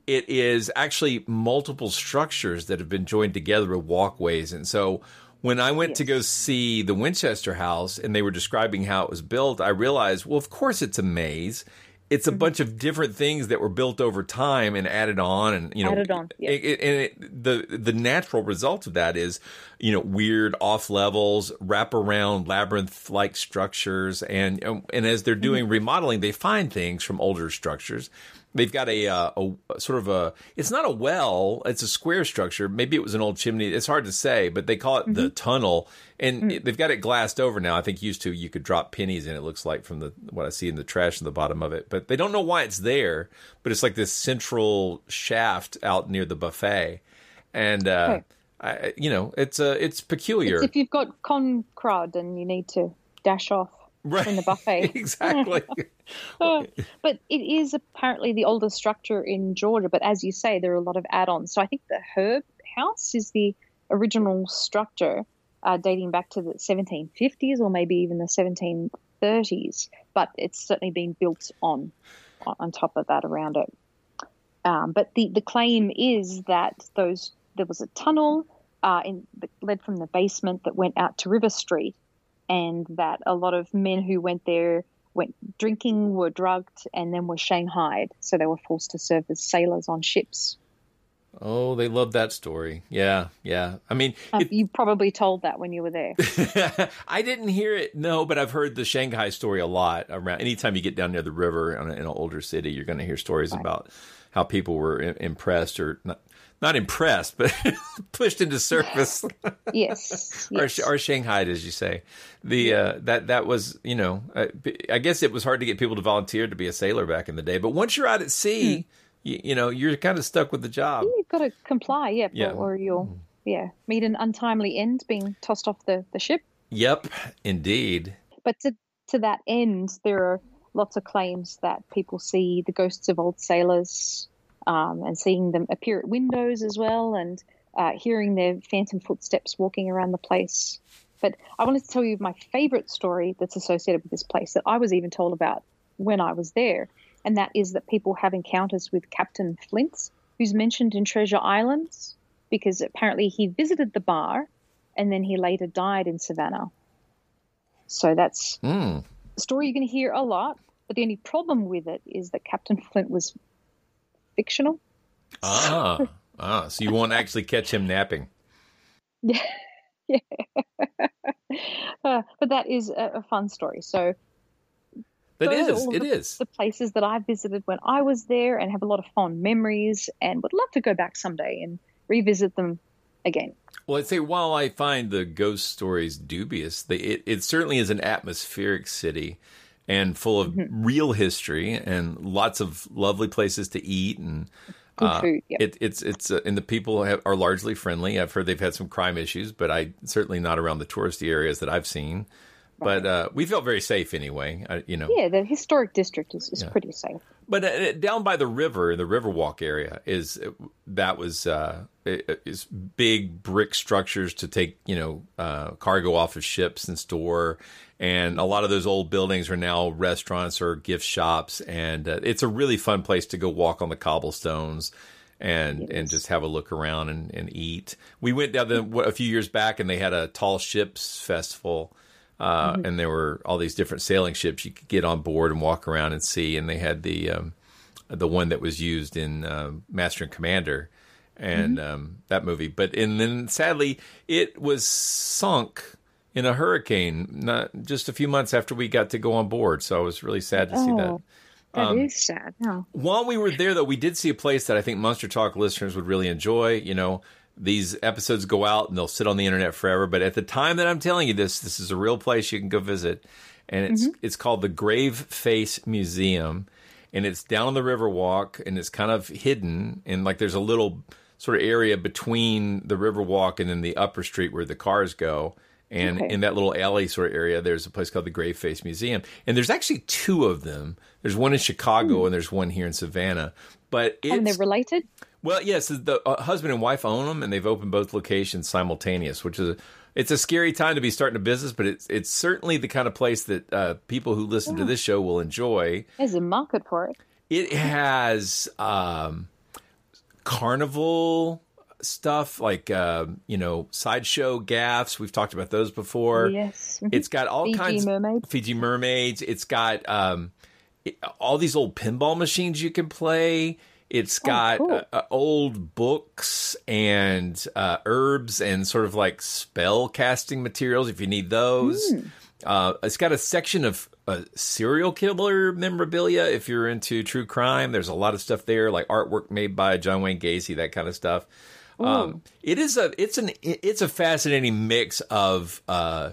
it 0.08 0.30
is 0.30 0.72
actually 0.76 1.24
multiple 1.28 1.90
structures 1.90 2.68
that 2.68 2.80
have 2.80 2.90
been 2.90 3.06
joined 3.06 3.34
together 3.34 3.76
with 3.76 3.86
walkways. 3.88 4.54
And 4.54 4.68
so 4.68 5.02
when 5.42 5.60
I 5.60 5.72
went 5.72 5.96
to 5.96 6.04
go 6.04 6.22
see 6.22 6.82
the 6.82 6.94
Winchester 6.94 7.54
House 7.56 7.98
and 7.98 8.14
they 8.16 8.22
were 8.22 8.32
describing 8.32 8.84
how 8.86 9.04
it 9.04 9.10
was 9.10 9.22
built, 9.22 9.62
I 9.62 9.70
realized, 9.70 10.26
well, 10.26 10.38
of 10.38 10.50
course 10.50 10.82
it's 10.82 11.00
a 11.00 11.04
maze. 11.04 11.64
It's 12.10 12.26
Mm-hmm. 12.26 12.36
a 12.36 12.38
bunch 12.40 12.60
of 12.60 12.80
different 12.80 13.16
things 13.16 13.50
that 13.50 13.62
were 13.62 13.70
built 13.70 14.02
over 14.02 14.24
time 14.24 14.76
and 14.76 14.88
added 14.88 15.20
on, 15.20 15.54
and 15.54 15.72
you 15.76 15.84
know, 15.84 15.92
Added 15.92 16.10
on, 16.10 16.30
yeah. 16.40 16.50
it- 16.50 16.66
it- 16.66 16.82
and 16.82 16.96
it, 17.02 17.44
the 17.44 17.78
the 17.78 17.94
natural 17.94 18.42
result 18.42 18.88
of 18.88 18.96
that 18.96 19.16
is, 19.16 19.40
you 19.78 19.92
know, 19.92 20.00
weird 20.00 20.56
off 20.60 20.90
levels, 20.90 21.52
wraparound 21.64 22.48
labyrinth 22.48 23.12
like 23.12 23.36
structures, 23.36 24.24
and 24.24 24.84
and 24.92 25.06
as 25.06 25.22
they're 25.22 25.36
doing 25.36 25.66
Mm-hmm. 25.66 25.72
remodeling, 25.72 26.20
they 26.22 26.32
find 26.32 26.74
things 26.74 27.04
from 27.04 27.22
older 27.22 27.52
structures, 27.52 28.10
They've 28.56 28.72
got 28.72 28.90
a, 28.90 29.08
uh, 29.08 29.32
a, 29.70 29.80
sort 29.80 30.00
of 30.00 30.08
a. 30.08 30.34
It's 30.56 30.72
not 30.72 30.84
a 30.84 30.90
well. 30.90 31.62
It's 31.66 31.84
a 31.84 31.88
square 31.88 32.26
structure. 32.26 32.68
Maybe 32.68 32.96
it 32.96 33.04
was 33.04 33.14
an 33.14 33.22
old 33.22 33.38
chimney. 33.38 33.68
It's 33.68 33.86
hard 33.86 34.06
to 34.06 34.12
say, 34.12 34.50
but 34.50 34.66
they 34.66 34.76
call 34.76 34.98
it 34.98 35.14
the 35.14 35.30
tunnel, 35.30 35.88
and 36.20 36.52
it- 36.52 36.66
they've 36.66 36.76
got 36.78 36.90
it 36.90 36.98
glassed 36.98 37.40
over 37.40 37.60
now. 37.60 37.78
I 37.78 37.82
think 37.84 38.02
used 38.02 38.24
to 38.24 38.32
you 38.34 38.50
could 38.50 38.64
drop 38.64 38.92
pennies 38.92 39.28
in. 39.28 39.36
It 39.36 39.44
looks 39.44 39.68
like 39.68 39.84
from 39.86 40.00
the 40.00 40.14
what 40.32 40.48
I 40.48 40.50
see 40.50 40.68
in 40.68 40.76
the 40.76 40.84
trash 40.84 41.22
in 41.22 41.26
the 41.26 41.32
bottom 41.32 41.62
of 41.62 41.74
it, 41.74 41.90
but 41.90 42.08
they 42.08 42.16
don't 42.16 42.32
know 42.32 42.42
why 42.42 42.64
it's 42.64 42.80
there. 42.80 43.30
But 43.62 43.72
it's 43.72 43.84
like 43.84 43.94
this 43.94 44.12
central 44.12 45.04
shaft 45.08 45.78
out 45.84 46.10
near 46.10 46.26
the 46.26 46.36
buffet, 46.36 47.02
and 47.54 47.88
uh, 47.88 48.08
Okay. 48.10 48.24
I, 48.62 48.94
you 48.98 49.12
know 49.12 49.32
it's 49.38 49.60
uh, 49.60 49.78
it's 49.80 50.02
peculiar. 50.02 50.56
It's 50.56 50.64
if 50.66 50.76
you've 50.76 50.90
got 50.90 51.22
con 51.22 51.66
crud 51.76 52.16
and 52.16 52.40
you 52.40 52.46
need 52.46 52.68
to 52.70 52.94
dash 53.24 53.52
off 53.52 53.70
from 54.04 54.36
the 54.36 54.42
buffet. 54.42 54.92
exactly. 54.96 55.62
Uh, 56.40 56.64
but 57.02 57.20
it 57.30 57.42
is 57.42 57.74
apparently 57.74 58.34
the 58.34 58.46
oldest 58.46 58.76
structure 58.76 59.22
in 59.22 59.56
Georgia. 59.56 59.90
But 59.90 60.02
as 60.04 60.24
you 60.24 60.32
say, 60.32 60.60
there 60.60 60.72
are 60.74 60.76
a 60.76 60.82
lot 60.82 60.98
of 60.98 61.06
add-ons. 61.12 61.54
So 61.54 61.62
I 61.62 61.68
think 61.68 61.82
the 61.90 62.00
Herb 62.16 62.44
House 62.76 63.14
is 63.16 63.32
the 63.32 63.56
original 63.92 64.48
structure, 64.48 65.26
uh, 65.64 65.78
dating 65.78 66.12
back 66.12 66.30
to 66.32 66.42
the 66.42 66.54
1750s 66.54 67.60
or 67.60 67.70
maybe 67.70 67.96
even 67.98 68.18
the 68.18 68.26
1730s. 68.26 69.90
But 70.14 70.30
it's 70.38 70.60
certainly 70.60 70.92
been 70.92 71.16
built 71.20 71.52
on 71.62 71.92
on 72.46 72.72
top 72.72 72.96
of 72.96 73.08
that 73.08 73.26
around 73.26 73.58
it. 73.58 73.74
Um, 74.66 74.92
but 74.92 75.14
the 75.16 75.30
the 75.34 75.42
claim 75.42 75.92
is 75.96 76.42
that 76.44 76.76
those 76.96 77.32
there 77.56 77.66
was 77.66 77.82
a 77.82 77.88
tunnel 77.88 78.46
uh, 78.84 79.02
in 79.06 79.28
that 79.40 79.50
led 79.62 79.82
from 79.82 79.98
the 79.98 80.08
basement 80.08 80.64
that 80.64 80.76
went 80.76 80.98
out 80.98 81.18
to 81.20 81.30
River 81.30 81.50
Street, 81.50 81.96
and 82.50 82.86
that 82.90 83.22
a 83.26 83.36
lot 83.36 83.54
of 83.54 83.74
men 83.74 84.02
who 84.02 84.20
went 84.20 84.44
there 84.46 84.84
went 85.14 85.36
drinking, 85.58 86.14
were 86.14 86.30
drugged, 86.30 86.88
and 86.94 87.14
then 87.14 87.28
were 87.28 87.38
shanghaied. 87.38 88.12
So 88.20 88.38
they 88.38 88.46
were 88.46 88.58
forced 88.58 88.92
to 88.92 89.00
serve 89.00 89.26
as 89.30 89.42
sailors 89.42 89.88
on 89.90 90.02
ships. 90.02 90.58
oh, 91.42 91.76
they 91.76 91.88
love 91.88 92.14
that 92.14 92.32
story. 92.34 92.82
Yeah, 92.90 93.28
yeah. 93.44 93.76
I 93.90 93.94
mean, 93.94 94.16
Uh, 94.34 94.44
you 94.50 94.68
probably 94.68 95.12
told 95.12 95.44
that 95.44 95.60
when 95.60 95.72
you 95.74 95.84
were 95.84 95.92
there. 95.92 96.16
I 97.08 97.22
didn't 97.22 97.50
hear 97.50 97.76
it, 97.76 97.96
no, 97.96 98.26
but 98.26 98.38
I've 98.40 98.52
heard 98.52 98.76
the 98.76 98.84
Shanghai 98.86 99.30
story 99.30 99.60
a 99.60 99.68
lot. 99.68 100.08
Around 100.10 100.42
anytime 100.42 100.76
you 100.76 100.82
get 100.82 100.96
down 100.96 101.12
near 101.12 101.22
the 101.22 101.32
river 101.32 101.76
in, 101.76 101.90
a, 101.90 101.94
in 101.94 102.00
an 102.00 102.08
older 102.08 102.42
city, 102.42 102.72
you're 102.72 102.86
going 102.86 102.98
to 102.98 103.06
hear 103.06 103.18
stories 103.18 103.54
about 103.54 103.90
how 104.32 104.44
people 104.44 104.76
were 104.76 105.00
impressed 105.20 105.80
or 105.80 106.00
not, 106.04 106.20
not 106.62 106.76
impressed, 106.76 107.38
but 107.38 107.54
pushed 108.12 108.42
into 108.42 108.60
service. 108.60 109.24
yes, 109.74 110.50
or, 110.54 110.68
sh- 110.68 110.82
or 110.86 110.98
Shanghai, 110.98 111.44
as 111.44 111.64
you 111.66 111.72
say. 111.72 112.02
The 112.44 112.74
uh, 112.74 112.94
that 113.02 113.28
that 113.28 113.46
was 113.46 113.78
you 113.84 113.96
know 113.96 114.24
uh, 114.36 114.48
I 114.90 115.00
guess 115.00 115.24
it 115.24 115.32
was 115.32 115.44
hard 115.44 115.60
to 115.60 115.66
get 115.66 115.78
people 115.78 115.96
to 115.96 116.02
volunteer 116.02 116.48
to 116.48 116.56
be 116.56 116.68
a 116.68 116.74
sailor 116.74 117.06
back 117.06 117.30
in 117.30 117.36
the 117.36 117.42
day. 117.42 117.58
But 117.58 117.70
once 117.70 117.96
you're 117.98 118.08
out 118.08 118.22
at 118.22 118.32
sea, 118.32 118.86
you, 119.24 119.40
you 119.44 119.56
know 119.56 119.70
you're 119.70 119.96
kind 119.98 120.18
of 120.18 120.26
stuck 120.26 120.52
with 120.52 120.62
the 120.62 120.70
job. 120.70 121.06
You've 121.18 121.28
got 121.30 121.40
to 121.40 121.52
comply, 121.66 122.10
yeah, 122.10 122.30
Yeah. 122.34 122.52
or 122.52 122.76
you'll 122.76 123.20
yeah 123.46 123.70
meet 123.88 124.04
an 124.04 124.16
untimely 124.18 124.78
end, 124.78 125.04
being 125.08 125.36
tossed 125.42 125.68
off 125.68 125.86
the, 125.86 126.06
the 126.14 126.20
ship. 126.20 126.42
Yep, 126.70 127.08
indeed. 127.44 128.16
But 128.44 128.60
to 128.62 128.76
to 129.08 129.20
that 129.20 129.40
end, 129.48 129.90
there 130.04 130.24
are 130.24 130.42
lots 130.74 130.96
of 130.98 131.04
claims 131.04 131.58
that 131.64 131.84
people 131.92 132.20
see 132.20 132.64
the 132.66 132.72
ghosts 132.72 133.10
of 133.10 133.18
old 133.20 133.40
sailors 133.40 134.28
um, 134.68 135.04
and 135.04 135.18
seeing 135.18 135.52
them 135.52 135.66
appear 135.70 136.00
at 136.00 136.08
windows 136.08 136.64
as 136.64 136.78
well, 136.78 137.16
and 137.16 137.42
uh, 137.78 137.92
hearing 137.96 138.36
their 138.36 138.60
phantom 138.70 139.00
footsteps 139.00 139.58
walking 139.58 139.90
around 139.90 140.12
the 140.12 140.18
place. 140.18 140.80
But 141.22 141.36
I 141.58 141.66
wanted 141.66 141.84
to 141.84 141.90
tell 141.90 142.04
you 142.04 142.18
my 142.20 142.34
favorite 142.52 142.90
story 142.90 143.36
that's 143.40 143.56
associated 143.56 144.04
with 144.04 144.12
this 144.12 144.24
place 144.24 144.54
that 144.54 144.64
I 144.66 144.78
was 144.78 144.94
even 144.94 145.10
told 145.10 145.34
about 145.34 145.64
when 145.98 146.22
I 146.22 146.34
was 146.34 146.52
there, 146.54 146.88
and 147.26 147.38
that 147.38 147.52
is 147.56 147.74
that 147.74 147.88
people 147.88 148.16
have 148.16 148.34
encounters 148.34 148.90
with 148.92 149.10
Captain 149.10 149.58
Flint, 149.70 149.98
who's 150.38 150.54
mentioned 150.54 150.96
in 150.96 151.04
Treasure 151.06 151.40
Islands, 151.42 152.16
because 152.50 152.82
apparently 152.82 153.28
he 153.28 153.48
visited 153.48 153.94
the 153.94 154.00
bar 154.00 154.48
and 154.98 155.12
then 155.12 155.24
he 155.24 155.38
later 155.38 155.68
died 155.68 156.08
in 156.08 156.20
Savannah. 156.20 156.72
So 157.88 158.16
that's 158.16 158.60
Mm. 158.64 159.04
a 159.38 159.42
story 159.42 159.68
you're 159.68 159.74
going 159.74 159.88
to 159.88 159.92
hear 159.92 160.12
a 160.12 160.22
lot, 160.22 160.58
but 160.88 160.96
the 160.96 161.04
only 161.04 161.18
problem 161.18 161.66
with 161.66 161.88
it 161.88 162.02
is 162.06 162.32
that 162.32 162.44
Captain 162.44 162.78
Flint 162.78 163.10
was 163.10 163.34
fictional. 164.40 164.80
Ah, 165.44 166.08
ah. 166.40 166.68
So 166.70 166.86
you 166.86 166.92
won't 166.92 167.12
actually 167.12 167.44
catch 167.44 167.74
him 167.74 167.88
napping. 167.88 168.28
Yeah, 169.22 169.42
yeah. 170.08 170.20
Uh, 172.06 172.22
but 172.40 172.50
that 172.50 172.68
is 172.68 172.90
a, 172.90 173.12
a 173.16 173.22
fun 173.24 173.50
story. 173.50 173.82
So 173.82 174.14
That 175.40 175.52
is. 175.52 175.86
It 175.88 176.02
the, 176.02 176.06
is. 176.08 176.38
the 176.38 176.46
places 176.46 176.94
that 176.94 177.04
I 177.04 177.20
visited 177.20 177.64
when 177.66 177.80
I 177.84 178.02
was 178.02 178.24
there, 178.26 178.58
and 178.58 178.72
have 178.72 178.82
a 178.82 178.86
lot 178.86 179.00
of 179.00 179.06
fond 179.14 179.42
memories, 179.42 180.10
and 180.22 180.42
would 180.42 180.54
love 180.54 180.72
to 180.72 180.82
go 180.82 180.94
back 180.94 181.18
someday 181.18 181.62
and 181.64 181.80
revisit 182.08 182.56
them 182.56 182.80
again. 183.26 183.56
Well, 183.86 183.98
I'd 183.98 184.08
say 184.08 184.22
while 184.22 184.54
I 184.54 184.70
find 184.70 185.12
the 185.12 185.26
ghost 185.26 185.68
stories 185.68 186.18
dubious, 186.18 186.82
they, 186.82 186.96
it, 186.96 187.24
it 187.26 187.44
certainly 187.44 187.78
is 187.78 187.90
an 187.90 188.00
atmospheric 188.00 188.88
city 188.88 189.38
and 189.90 190.18
full 190.18 190.40
of 190.40 190.54
Mm-hmm. 190.54 190.86
real 190.86 191.12
history 191.12 191.74
and 191.74 192.18
lots 192.20 192.62
of 192.62 192.88
lovely 192.96 193.28
places 193.28 193.68
to 193.70 193.84
eat 193.86 194.18
and 194.20 194.50
Good 194.96 195.22
food, 195.22 195.42
yep. 195.48 195.62
it, 195.62 195.78
it's 195.80 196.02
it's 196.02 196.30
uh, 196.30 196.42
and 196.46 196.58
the 196.58 196.62
people 196.62 197.04
have, 197.04 197.22
are 197.26 197.36
largely 197.36 197.74
friendly. 197.74 198.20
I've 198.20 198.34
heard 198.34 198.46
they've 198.46 198.60
had 198.60 198.74
some 198.74 198.90
crime 198.90 199.18
issues, 199.18 199.54
but 199.54 199.72
I 199.72 199.92
certainly 200.04 200.42
not 200.42 200.60
around 200.60 200.80
the 200.80 200.86
touristy 200.86 201.30
areas 201.30 201.60
that 201.60 201.70
I've 201.70 201.88
seen. 201.88 202.26
But 202.82 203.06
uh, 203.06 203.30
we 203.34 203.46
felt 203.46 203.66
very 203.66 203.82
safe 203.82 204.14
anyway. 204.14 204.66
I, 204.70 204.84
you 204.88 204.96
know, 204.96 205.10
Yeah, 205.14 205.28
the 205.28 205.44
historic 205.44 205.94
district 205.94 206.34
is, 206.34 206.50
is 206.50 206.64
Yeah. 206.64 206.70
pretty 206.70 206.94
safe. 206.94 207.22
But 207.48 207.66
uh, 207.66 207.92
down 207.94 208.24
by 208.24 208.38
the 208.38 208.48
river, 208.48 208.92
in 208.94 208.98
the 208.98 209.04
Riverwalk 209.06 209.62
area 209.62 210.00
is 210.06 210.40
that 210.88 211.18
was 211.18 211.46
uh, 211.48 211.84
is 212.06 212.66
big 212.66 213.42
brick 213.44 213.76
structures 213.76 214.34
to 214.36 214.48
take 214.50 214.80
you 214.86 214.96
know 214.98 215.24
uh, 215.38 215.72
cargo 215.72 216.14
off 216.14 216.36
of 216.36 216.44
ships 216.46 216.88
and 216.90 216.98
store, 217.00 217.58
and 218.00 218.40
a 218.40 218.44
lot 218.46 218.64
of 218.64 218.70
those 218.70 218.88
old 218.88 219.10
buildings 219.10 219.50
are 219.50 219.58
now 219.58 219.90
restaurants 219.90 220.62
or 220.62 220.76
gift 220.76 221.04
shops, 221.06 221.62
and 221.62 222.08
uh, 222.08 222.20
it's 222.24 222.44
a 222.44 222.48
really 222.48 222.78
fun 222.78 223.02
place 223.04 223.26
to 223.28 223.38
go 223.38 223.50
walk 223.50 223.82
on 223.82 223.90
the 223.90 223.96
cobblestones. 223.96 224.92
And 225.42 225.90
and 225.90 226.10
just 226.10 226.28
have 226.28 226.44
a 226.44 226.48
look 226.48 226.74
around 226.74 227.08
and, 227.08 227.34
and 227.34 227.56
eat. 227.56 227.96
We 228.20 228.34
went 228.34 228.52
down 228.52 228.68
the, 228.68 229.00
a 229.06 229.12
few 229.14 229.26
years 229.26 229.48
back, 229.48 229.80
and 229.80 229.90
they 229.90 229.96
had 229.96 230.12
a 230.12 230.28
tall 230.28 230.60
ships 230.60 231.22
festival, 231.22 231.96
uh, 232.42 232.74
Mm-hmm. 232.74 232.86
and 232.86 233.00
there 233.00 233.08
were 233.08 233.40
all 233.46 233.58
these 233.58 233.74
different 233.74 234.02
sailing 234.02 234.34
ships 234.34 234.66
you 234.66 234.72
could 234.72 234.90
get 234.90 235.06
on 235.06 235.22
board 235.22 235.54
and 235.54 235.62
walk 235.62 235.88
around 235.88 236.12
and 236.12 236.22
see. 236.22 236.58
And 236.58 236.68
they 236.68 236.78
had 236.78 237.04
the 237.04 237.30
um, 237.32 237.54
the 238.10 238.28
one 238.28 238.50
that 238.50 238.60
was 238.60 238.82
used 238.82 239.16
in 239.16 239.46
um 239.46 239.84
Master 239.90 240.26
and 240.26 240.34
Commander 240.34 240.90
and 241.38 241.78
Mm-hmm. 241.78 241.94
um, 241.94 242.18
that 242.28 242.44
movie. 242.44 242.68
But 242.68 242.94
and 242.96 243.18
then 243.18 243.48
sadly, 243.48 243.98
it 244.28 244.60
was 244.62 244.86
sunk 244.86 245.82
in 246.40 246.46
a 246.48 246.54
hurricane 246.54 247.28
not 247.32 247.70
just 247.84 248.10
a 248.10 248.14
few 248.14 248.28
months 248.28 248.54
after 248.54 248.74
we 248.74 248.88
got 248.88 249.12
to 249.12 249.20
go 249.20 249.34
on 249.34 249.50
board. 249.50 249.84
So 249.84 249.98
I 249.98 250.02
was 250.02 250.24
really 250.24 250.42
sad 250.42 250.70
to 250.70 250.78
see 250.78 250.92
that. 250.96 251.10
Oh, 251.10 251.22
that 251.74 251.98
is 251.98 252.04
Um, 252.04 252.10
sad. 252.10 252.54
No. 252.60 252.86
While 252.94 253.26
we 253.26 253.38
were 253.38 253.52
there, 253.52 253.76
though, 253.76 253.84
we 253.84 253.96
did 253.96 254.18
see 254.18 254.30
a 254.30 254.34
place 254.34 254.66
that 254.68 254.78
I 254.78 254.82
think 254.82 254.98
Monster 254.98 255.28
Talk 255.28 255.56
listeners 255.56 255.96
would 255.96 256.08
really 256.08 256.28
enjoy. 256.28 256.76
You 256.76 256.96
know, 256.96 257.22
these 257.56 257.96
episodes 258.02 258.46
go 258.46 258.66
out 258.66 258.90
and 258.90 258.98
they'll 258.98 259.08
sit 259.08 259.28
on 259.28 259.38
the 259.38 259.46
internet 259.46 259.76
forever. 259.76 260.08
But 260.08 260.22
at 260.24 260.34
the 260.34 260.42
time 260.42 260.78
that 260.78 260.88
I'm 260.88 261.00
telling 261.00 261.28
you 261.28 261.34
this, 261.36 261.60
this 261.60 261.80
is 261.80 261.92
a 261.92 261.96
real 261.96 262.18
place 262.18 262.52
you 262.52 262.60
can 262.60 262.70
go 262.70 262.80
visit, 262.80 263.24
and 263.68 263.86
it's 263.86 264.08
it's 264.22 264.36
called 264.36 264.62
the 264.62 264.70
Graveface 264.70 265.86
Museum, 265.86 266.68
and 267.14 267.26
it's 267.26 267.44
down 267.44 267.74
the 267.76 267.82
Riverwalk, 267.82 268.66
and 268.66 268.78
it's 268.80 268.90
kind 268.90 269.12
of 269.12 269.28
hidden, 269.28 270.02
and 270.06 270.24
like 270.24 270.38
there's 270.38 270.56
a 270.56 270.60
little 270.60 271.04
sort 271.38 271.58
of 271.58 271.64
area 271.64 271.98
between 271.98 272.82
the 272.88 272.96
Riverwalk 272.96 273.60
and 273.60 273.70
then 273.70 273.82
the 273.82 273.96
upper 273.96 274.24
street 274.24 274.52
where 274.52 274.66
the 274.66 274.76
cars 274.76 275.14
go. 275.14 275.56
And 275.92 276.22
Okay. 276.22 276.32
in 276.34 276.42
that 276.42 276.54
little 276.54 276.76
alley 276.78 277.08
sort 277.08 277.32
of 277.32 277.36
area, 277.36 277.62
there's 277.62 277.86
a 277.88 277.90
place 277.90 278.10
called 278.12 278.26
the 278.26 278.32
Graveface 278.32 278.84
Museum. 278.84 279.24
And 279.48 279.58
there's 279.58 279.72
actually 279.72 280.00
two 280.00 280.46
of 280.46 280.62
them. 280.64 280.98
There's 281.24 281.36
one 281.36 281.52
in 281.54 281.60
Chicago 281.60 282.26
and 282.26 282.34
there's 282.34 282.52
one 282.52 282.70
here 282.70 282.86
in 282.86 282.94
Savannah. 282.94 283.54
But 283.90 284.20
and 284.24 284.46
they're 284.46 284.54
related. 284.54 285.08
well, 285.42 285.64
yes, 285.64 285.88
the 285.88 286.22
uh, 286.28 286.44
husband 286.44 286.74
and 286.74 286.82
wife 286.82 287.06
own 287.06 287.26
them 287.26 287.42
and 287.42 287.52
they've 287.52 287.66
opened 287.66 287.90
both 287.92 288.14
locations 288.14 288.70
simultaneous, 288.70 289.44
which 289.44 289.58
is 289.58 289.70
a, 289.70 289.78
it's 290.14 290.30
a 290.30 290.38
scary 290.38 290.74
time 290.74 290.94
to 290.94 291.02
be 291.02 291.10
starting 291.10 291.36
a 291.38 291.40
business, 291.40 291.72
but 291.72 291.88
it's 291.88 292.06
it's 292.08 292.30
certainly 292.30 292.78
the 292.78 292.88
kind 292.88 293.08
of 293.08 293.16
place 293.16 293.44
that 293.46 293.74
uh, 293.74 293.96
people 294.08 294.36
who 294.36 294.46
listen 294.46 294.76
to 294.78 294.86
this 294.86 295.00
show 295.00 295.20
will 295.22 295.40
enjoy. 295.40 296.06
There's 296.18 296.36
a 296.36 296.42
market 296.42 296.88
for 296.88 297.08
it. 297.08 297.18
It 297.50 297.74
has 297.74 298.70
um, 298.78 299.48
carnival 300.44 301.62
stuff 302.02 302.60
like 302.60 302.90
uh, 302.90 303.26
you 303.48 303.58
know 303.58 303.88
sideshow 303.92 304.60
gaffs. 304.60 305.20
We've 305.20 305.32
talked 305.32 305.54
about 305.54 305.70
those 305.70 305.92
before. 305.92 306.48
Yes. 306.50 307.00
Mhm. 307.02 307.10
It's 307.14 307.28
got 307.28 307.48
all 307.48 307.66
Fiji 307.66 307.78
kinds 307.78 308.06
mermaids. 308.06 308.50
Fiji 308.50 308.74
mermaids. 308.74 309.42
It's 309.42 309.66
got 309.66 310.08
um, 310.10 310.52
it- 311.06 311.18
all 311.40 311.58
these 311.58 311.76
old 311.76 311.96
pinball 311.96 312.38
machines 312.38 312.82
you 312.82 312.92
can 312.92 313.08
play. 313.10 313.78
It's 314.10 314.40
got 314.40 314.80
cool. 314.80 314.92
uh, 314.92 315.04
uh, 315.14 315.22
old 315.30 315.94
books 315.94 316.76
and 316.88 317.64
uh, 317.76 317.98
herbs 318.08 318.60
and 318.60 318.88
sort 318.88 319.06
of 319.06 319.14
like 319.14 319.40
spell 319.42 320.10
casting 320.10 320.64
materials 320.64 321.10
if 321.10 321.22
you 321.22 321.28
need 321.28 321.52
those. 321.52 322.14
Uh, 322.66 322.94
it's 323.04 323.18
got 323.18 323.32
a 323.32 323.38
section 323.38 323.86
of 323.86 324.10
uh, 324.28 324.42
serial 324.56 325.12
killer 325.12 325.72
memorabilia. 325.74 326.44
If 326.46 326.68
you're 326.68 326.88
into 326.90 327.22
true 327.24 327.46
crime, 327.46 327.92
there's 327.92 328.08
a 328.08 328.14
lot 328.16 328.34
of 328.34 328.42
stuff 328.42 328.66
there, 328.66 328.90
like 328.90 329.08
artwork 329.10 329.52
made 329.52 329.76
by 329.76 329.98
John 329.98 330.22
Wayne 330.24 330.40
Gacy, 330.40 330.76
that 330.78 330.92
kind 330.92 331.08
of 331.08 331.16
stuff. 331.16 331.46
Um, 332.00 332.42
it 332.64 332.78
is 332.80 332.98
a 332.98 333.12
it's 333.22 333.38
an 333.38 333.52
it's 333.62 334.02
a 334.02 334.08
fascinating 334.08 334.88
mix 334.88 335.20
of 335.22 335.82
uh, 335.88 336.32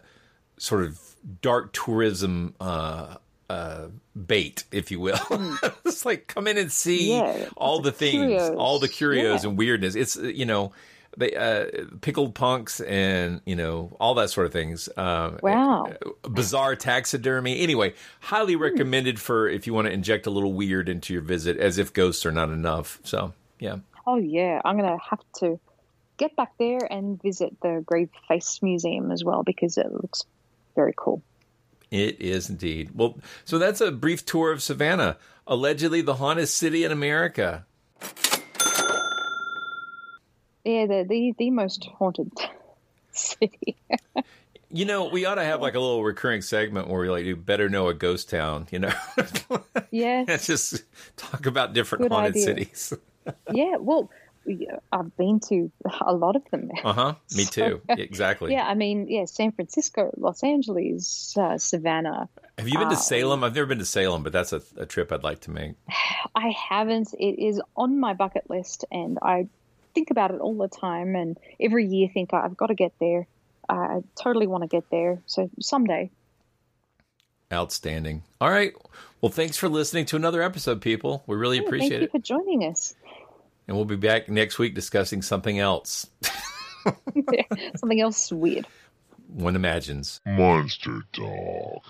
sort 0.58 0.84
of 0.84 1.00
dark 1.42 1.72
tourism 1.72 2.54
uh, 2.60 3.16
uh, 3.50 3.88
bait, 4.14 4.64
if 4.70 4.90
you 4.90 5.00
will. 5.00 5.18
it's 5.84 6.04
like 6.04 6.26
come 6.28 6.46
in 6.46 6.56
and 6.58 6.70
see 6.70 7.16
Yeah, 7.18 7.46
all 7.56 7.80
the 7.80 7.92
things, 7.92 8.12
curios. 8.28 8.56
all 8.56 8.78
the 8.78 8.88
curios 8.88 9.42
Yeah. 9.42 9.48
and 9.50 9.58
weirdness. 9.58 9.94
It's 9.94 10.16
uh, 10.18 10.22
you 10.22 10.44
know. 10.46 10.72
They, 11.18 11.32
uh, 11.34 11.86
pickled 12.02 12.34
punks 12.34 12.78
and 12.82 13.40
you 13.46 13.56
know 13.56 13.96
all 13.98 14.12
that 14.16 14.28
sort 14.28 14.44
of 14.48 14.52
things. 14.52 14.86
Um, 14.98 15.38
Wow. 15.42 15.94
bizarre 16.28 16.76
taxidermy. 16.76 17.58
Anyway, 17.60 17.94
highly 18.20 18.54
recommended 18.54 19.18
for 19.18 19.48
if 19.48 19.66
you 19.66 19.72
want 19.72 19.86
to 19.86 19.94
inject 19.94 20.26
a 20.26 20.30
little 20.30 20.52
weird 20.52 20.90
into 20.90 21.14
your 21.14 21.22
visit, 21.22 21.56
as 21.56 21.78
if 21.78 21.94
ghosts 21.94 22.26
are 22.26 22.32
not 22.32 22.50
enough. 22.50 23.00
So 23.04 23.32
yeah, 23.58 23.76
Oh 24.06 24.16
yeah, 24.16 24.60
I'm 24.64 24.76
gonna 24.76 24.98
have 25.10 25.20
to 25.38 25.58
get 26.16 26.36
back 26.36 26.52
there 26.58 26.80
and 26.90 27.20
visit 27.20 27.60
the 27.60 27.82
Grave 27.84 28.10
Face 28.28 28.60
Museum 28.62 29.10
as 29.10 29.24
well 29.24 29.42
because 29.42 29.76
it 29.78 29.92
looks 29.92 30.24
very 30.74 30.94
cool. 30.96 31.22
it 31.90 32.20
is 32.20 32.48
indeed. 32.50 32.90
Well, 32.94 33.18
so 33.44 33.58
that's 33.58 33.80
a 33.80 33.90
brief 33.90 34.24
tour 34.24 34.52
of 34.52 34.62
Savannah, 34.62 35.16
allegedly 35.46 36.00
the 36.02 36.14
haunted 36.14 36.48
city 36.48 36.84
in 36.84 36.92
America. 36.92 37.66
Yeah, 40.64 40.86
the 40.86 41.04
the, 41.08 41.34
the 41.38 41.50
most 41.50 41.88
haunted 41.98 42.32
city. 43.12 43.76
You 44.68 44.84
know, 44.84 45.04
we 45.08 45.24
ought 45.24 45.36
to 45.36 45.44
have 45.44 45.60
like 45.62 45.74
a 45.74 45.80
little 45.80 46.02
recurring 46.02 46.42
segment 46.42 46.88
where 46.88 47.00
we 47.00 47.08
like 47.08 47.24
do 47.24 47.36
better 47.36 47.68
know 47.68 47.86
a 47.88 47.94
ghost 47.94 48.28
town. 48.30 48.66
You 48.72 48.80
know, 48.80 48.92
yeah, 49.90 50.24
Let's 50.26 50.46
just 50.46 50.82
talk 51.16 51.46
about 51.46 51.72
different 51.72 52.02
Good 52.02 52.12
haunted 52.12 52.32
idea. 52.32 52.42
cities. 52.44 52.92
yeah. 53.52 53.76
Well, 53.78 54.10
I've 54.92 55.16
been 55.16 55.40
to 55.48 55.70
a 56.00 56.14
lot 56.14 56.36
of 56.36 56.42
them. 56.50 56.70
Uh 56.84 56.92
huh. 56.92 57.14
Me 57.36 57.44
too. 57.44 57.80
exactly. 57.88 58.52
Yeah, 58.52 58.66
I 58.66 58.74
mean, 58.74 59.08
yeah, 59.08 59.24
San 59.24 59.52
Francisco, 59.52 60.12
Los 60.16 60.42
Angeles, 60.44 61.36
uh, 61.36 61.58
Savannah. 61.58 62.28
Have 62.58 62.68
you 62.68 62.78
been 62.78 62.88
to 62.88 62.94
uh, 62.94 62.98
Salem? 62.98 63.44
I've 63.44 63.54
never 63.54 63.66
been 63.66 63.78
to 63.78 63.84
Salem, 63.84 64.22
but 64.22 64.32
that's 64.32 64.52
a, 64.52 64.62
a 64.76 64.86
trip 64.86 65.12
I'd 65.12 65.24
like 65.24 65.40
to 65.42 65.50
make. 65.50 65.74
I 66.34 66.54
haven't. 66.68 67.12
It 67.18 67.38
is 67.44 67.60
on 67.76 67.98
my 67.98 68.14
bucket 68.14 68.48
list, 68.48 68.84
and 68.90 69.18
I 69.20 69.48
think 69.94 70.10
about 70.10 70.30
it 70.30 70.40
all 70.40 70.56
the 70.56 70.68
time. 70.68 71.16
And 71.16 71.36
every 71.60 71.86
year, 71.86 72.08
think 72.12 72.32
I've 72.32 72.56
got 72.56 72.66
to 72.68 72.74
get 72.74 72.92
there. 73.00 73.26
I 73.68 74.02
totally 74.14 74.46
want 74.46 74.62
to 74.62 74.68
get 74.68 74.88
there. 74.90 75.20
So 75.26 75.50
someday. 75.60 76.10
Outstanding. 77.52 78.22
All 78.40 78.50
right. 78.50 78.74
Well, 79.20 79.30
thanks 79.30 79.56
for 79.56 79.68
listening 79.68 80.04
to 80.06 80.16
another 80.16 80.42
episode, 80.42 80.80
people. 80.80 81.22
We 81.26 81.36
really 81.36 81.58
Yeah, 81.58 81.64
appreciate 81.64 81.88
Thank 81.90 82.00
you 82.00 82.06
it. 82.06 82.10
for 82.12 82.18
joining 82.18 82.64
us. 82.64 82.94
And 83.66 83.76
we'll 83.76 83.84
be 83.84 83.96
back 83.96 84.28
next 84.28 84.58
week 84.58 84.74
discussing 84.74 85.22
something 85.22 85.58
else. 85.58 86.08
Something 87.76 88.00
else 88.00 88.30
weird. 88.30 88.66
One 89.28 89.56
imagines. 89.56 90.20
Monster 90.24 91.00
Talk. 91.12 91.82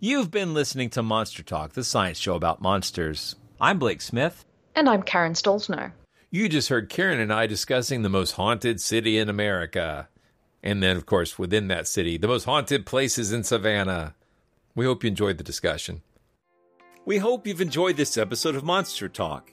You've 0.00 0.30
been 0.30 0.54
listening 0.54 0.88
to 0.90 1.02
Monster 1.02 1.42
Talk, 1.42 1.74
the 1.74 1.84
science 1.84 2.18
show 2.18 2.34
about 2.34 2.62
monsters. 2.62 3.36
I'm 3.60 3.78
Blake 3.78 4.00
Smith. 4.00 4.46
And 4.74 4.88
I'm 4.88 5.02
Karen 5.02 5.34
Stollznow. 5.34 5.92
You 6.30 6.48
just 6.48 6.70
heard 6.70 6.88
Karen 6.88 7.20
and 7.20 7.30
I 7.30 7.46
discussing 7.46 8.00
the 8.00 8.08
most 8.08 8.32
haunted 8.32 8.80
city 8.80 9.18
in 9.18 9.28
America. 9.28 10.08
And 10.62 10.82
then, 10.82 10.96
of 10.96 11.04
course, 11.04 11.38
within 11.38 11.68
that 11.68 11.86
city, 11.86 12.16
the 12.16 12.28
most 12.28 12.44
haunted 12.44 12.86
places 12.86 13.32
in 13.32 13.44
Savannah. 13.44 14.14
We 14.74 14.86
hope 14.86 15.04
you 15.04 15.08
enjoyed 15.08 15.36
the 15.36 15.44
discussion. 15.44 16.00
We 17.04 17.18
hope 17.18 17.46
you've 17.46 17.60
enjoyed 17.60 17.98
this 17.98 18.16
episode 18.16 18.54
of 18.54 18.64
Monster 18.64 19.10
Talk. 19.10 19.52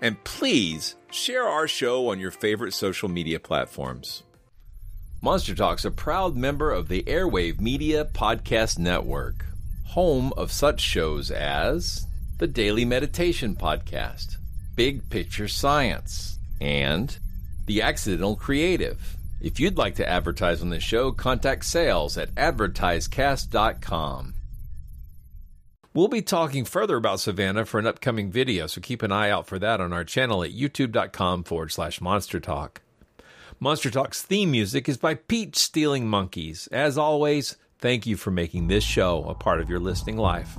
And 0.00 0.22
please 0.24 0.96
share 1.10 1.44
our 1.44 1.66
show 1.66 2.10
on 2.10 2.20
your 2.20 2.30
favorite 2.30 2.72
social 2.72 3.08
media 3.08 3.40
platforms. 3.40 4.22
Monster 5.22 5.54
Talk's 5.54 5.86
a 5.86 5.90
proud 5.90 6.36
member 6.36 6.70
of 6.70 6.88
the 6.88 7.02
Airwave 7.04 7.60
Media 7.60 8.04
Podcast 8.04 8.78
Network, 8.78 9.46
home 9.86 10.32
of 10.36 10.52
such 10.52 10.80
shows 10.80 11.30
as 11.30 12.06
the 12.38 12.46
Daily 12.46 12.84
Meditation 12.84 13.56
Podcast, 13.56 14.36
Big 14.74 15.08
Picture 15.08 15.48
Science, 15.48 16.38
and 16.60 17.16
The 17.66 17.80
Accidental 17.80 18.36
Creative. 18.36 19.16
If 19.40 19.58
you'd 19.60 19.78
like 19.78 19.94
to 19.94 20.08
advertise 20.08 20.60
on 20.60 20.70
this 20.70 20.82
show, 20.82 21.12
contact 21.12 21.64
sales 21.64 22.18
at 22.18 22.34
advertisecast.com. 22.34 24.34
We'll 25.94 26.08
be 26.08 26.22
talking 26.22 26.64
further 26.64 26.96
about 26.96 27.20
Savannah 27.20 27.64
for 27.64 27.78
an 27.78 27.86
upcoming 27.86 28.28
video, 28.28 28.66
so 28.66 28.80
keep 28.80 29.00
an 29.04 29.12
eye 29.12 29.30
out 29.30 29.46
for 29.46 29.60
that 29.60 29.80
on 29.80 29.92
our 29.92 30.02
channel 30.02 30.42
at 30.42 30.50
youtube.com 30.50 31.44
forward 31.44 31.70
slash 31.70 32.00
monster 32.00 32.40
talk. 32.40 32.80
Monster 33.60 33.90
Talk's 33.90 34.20
theme 34.20 34.50
music 34.50 34.88
is 34.88 34.96
by 34.96 35.14
Peach 35.14 35.54
Stealing 35.54 36.08
Monkeys. 36.08 36.66
As 36.72 36.98
always, 36.98 37.56
thank 37.78 38.06
you 38.06 38.16
for 38.16 38.32
making 38.32 38.66
this 38.66 38.82
show 38.82 39.22
a 39.28 39.34
part 39.34 39.60
of 39.60 39.70
your 39.70 39.78
listening 39.78 40.16
life. 40.16 40.58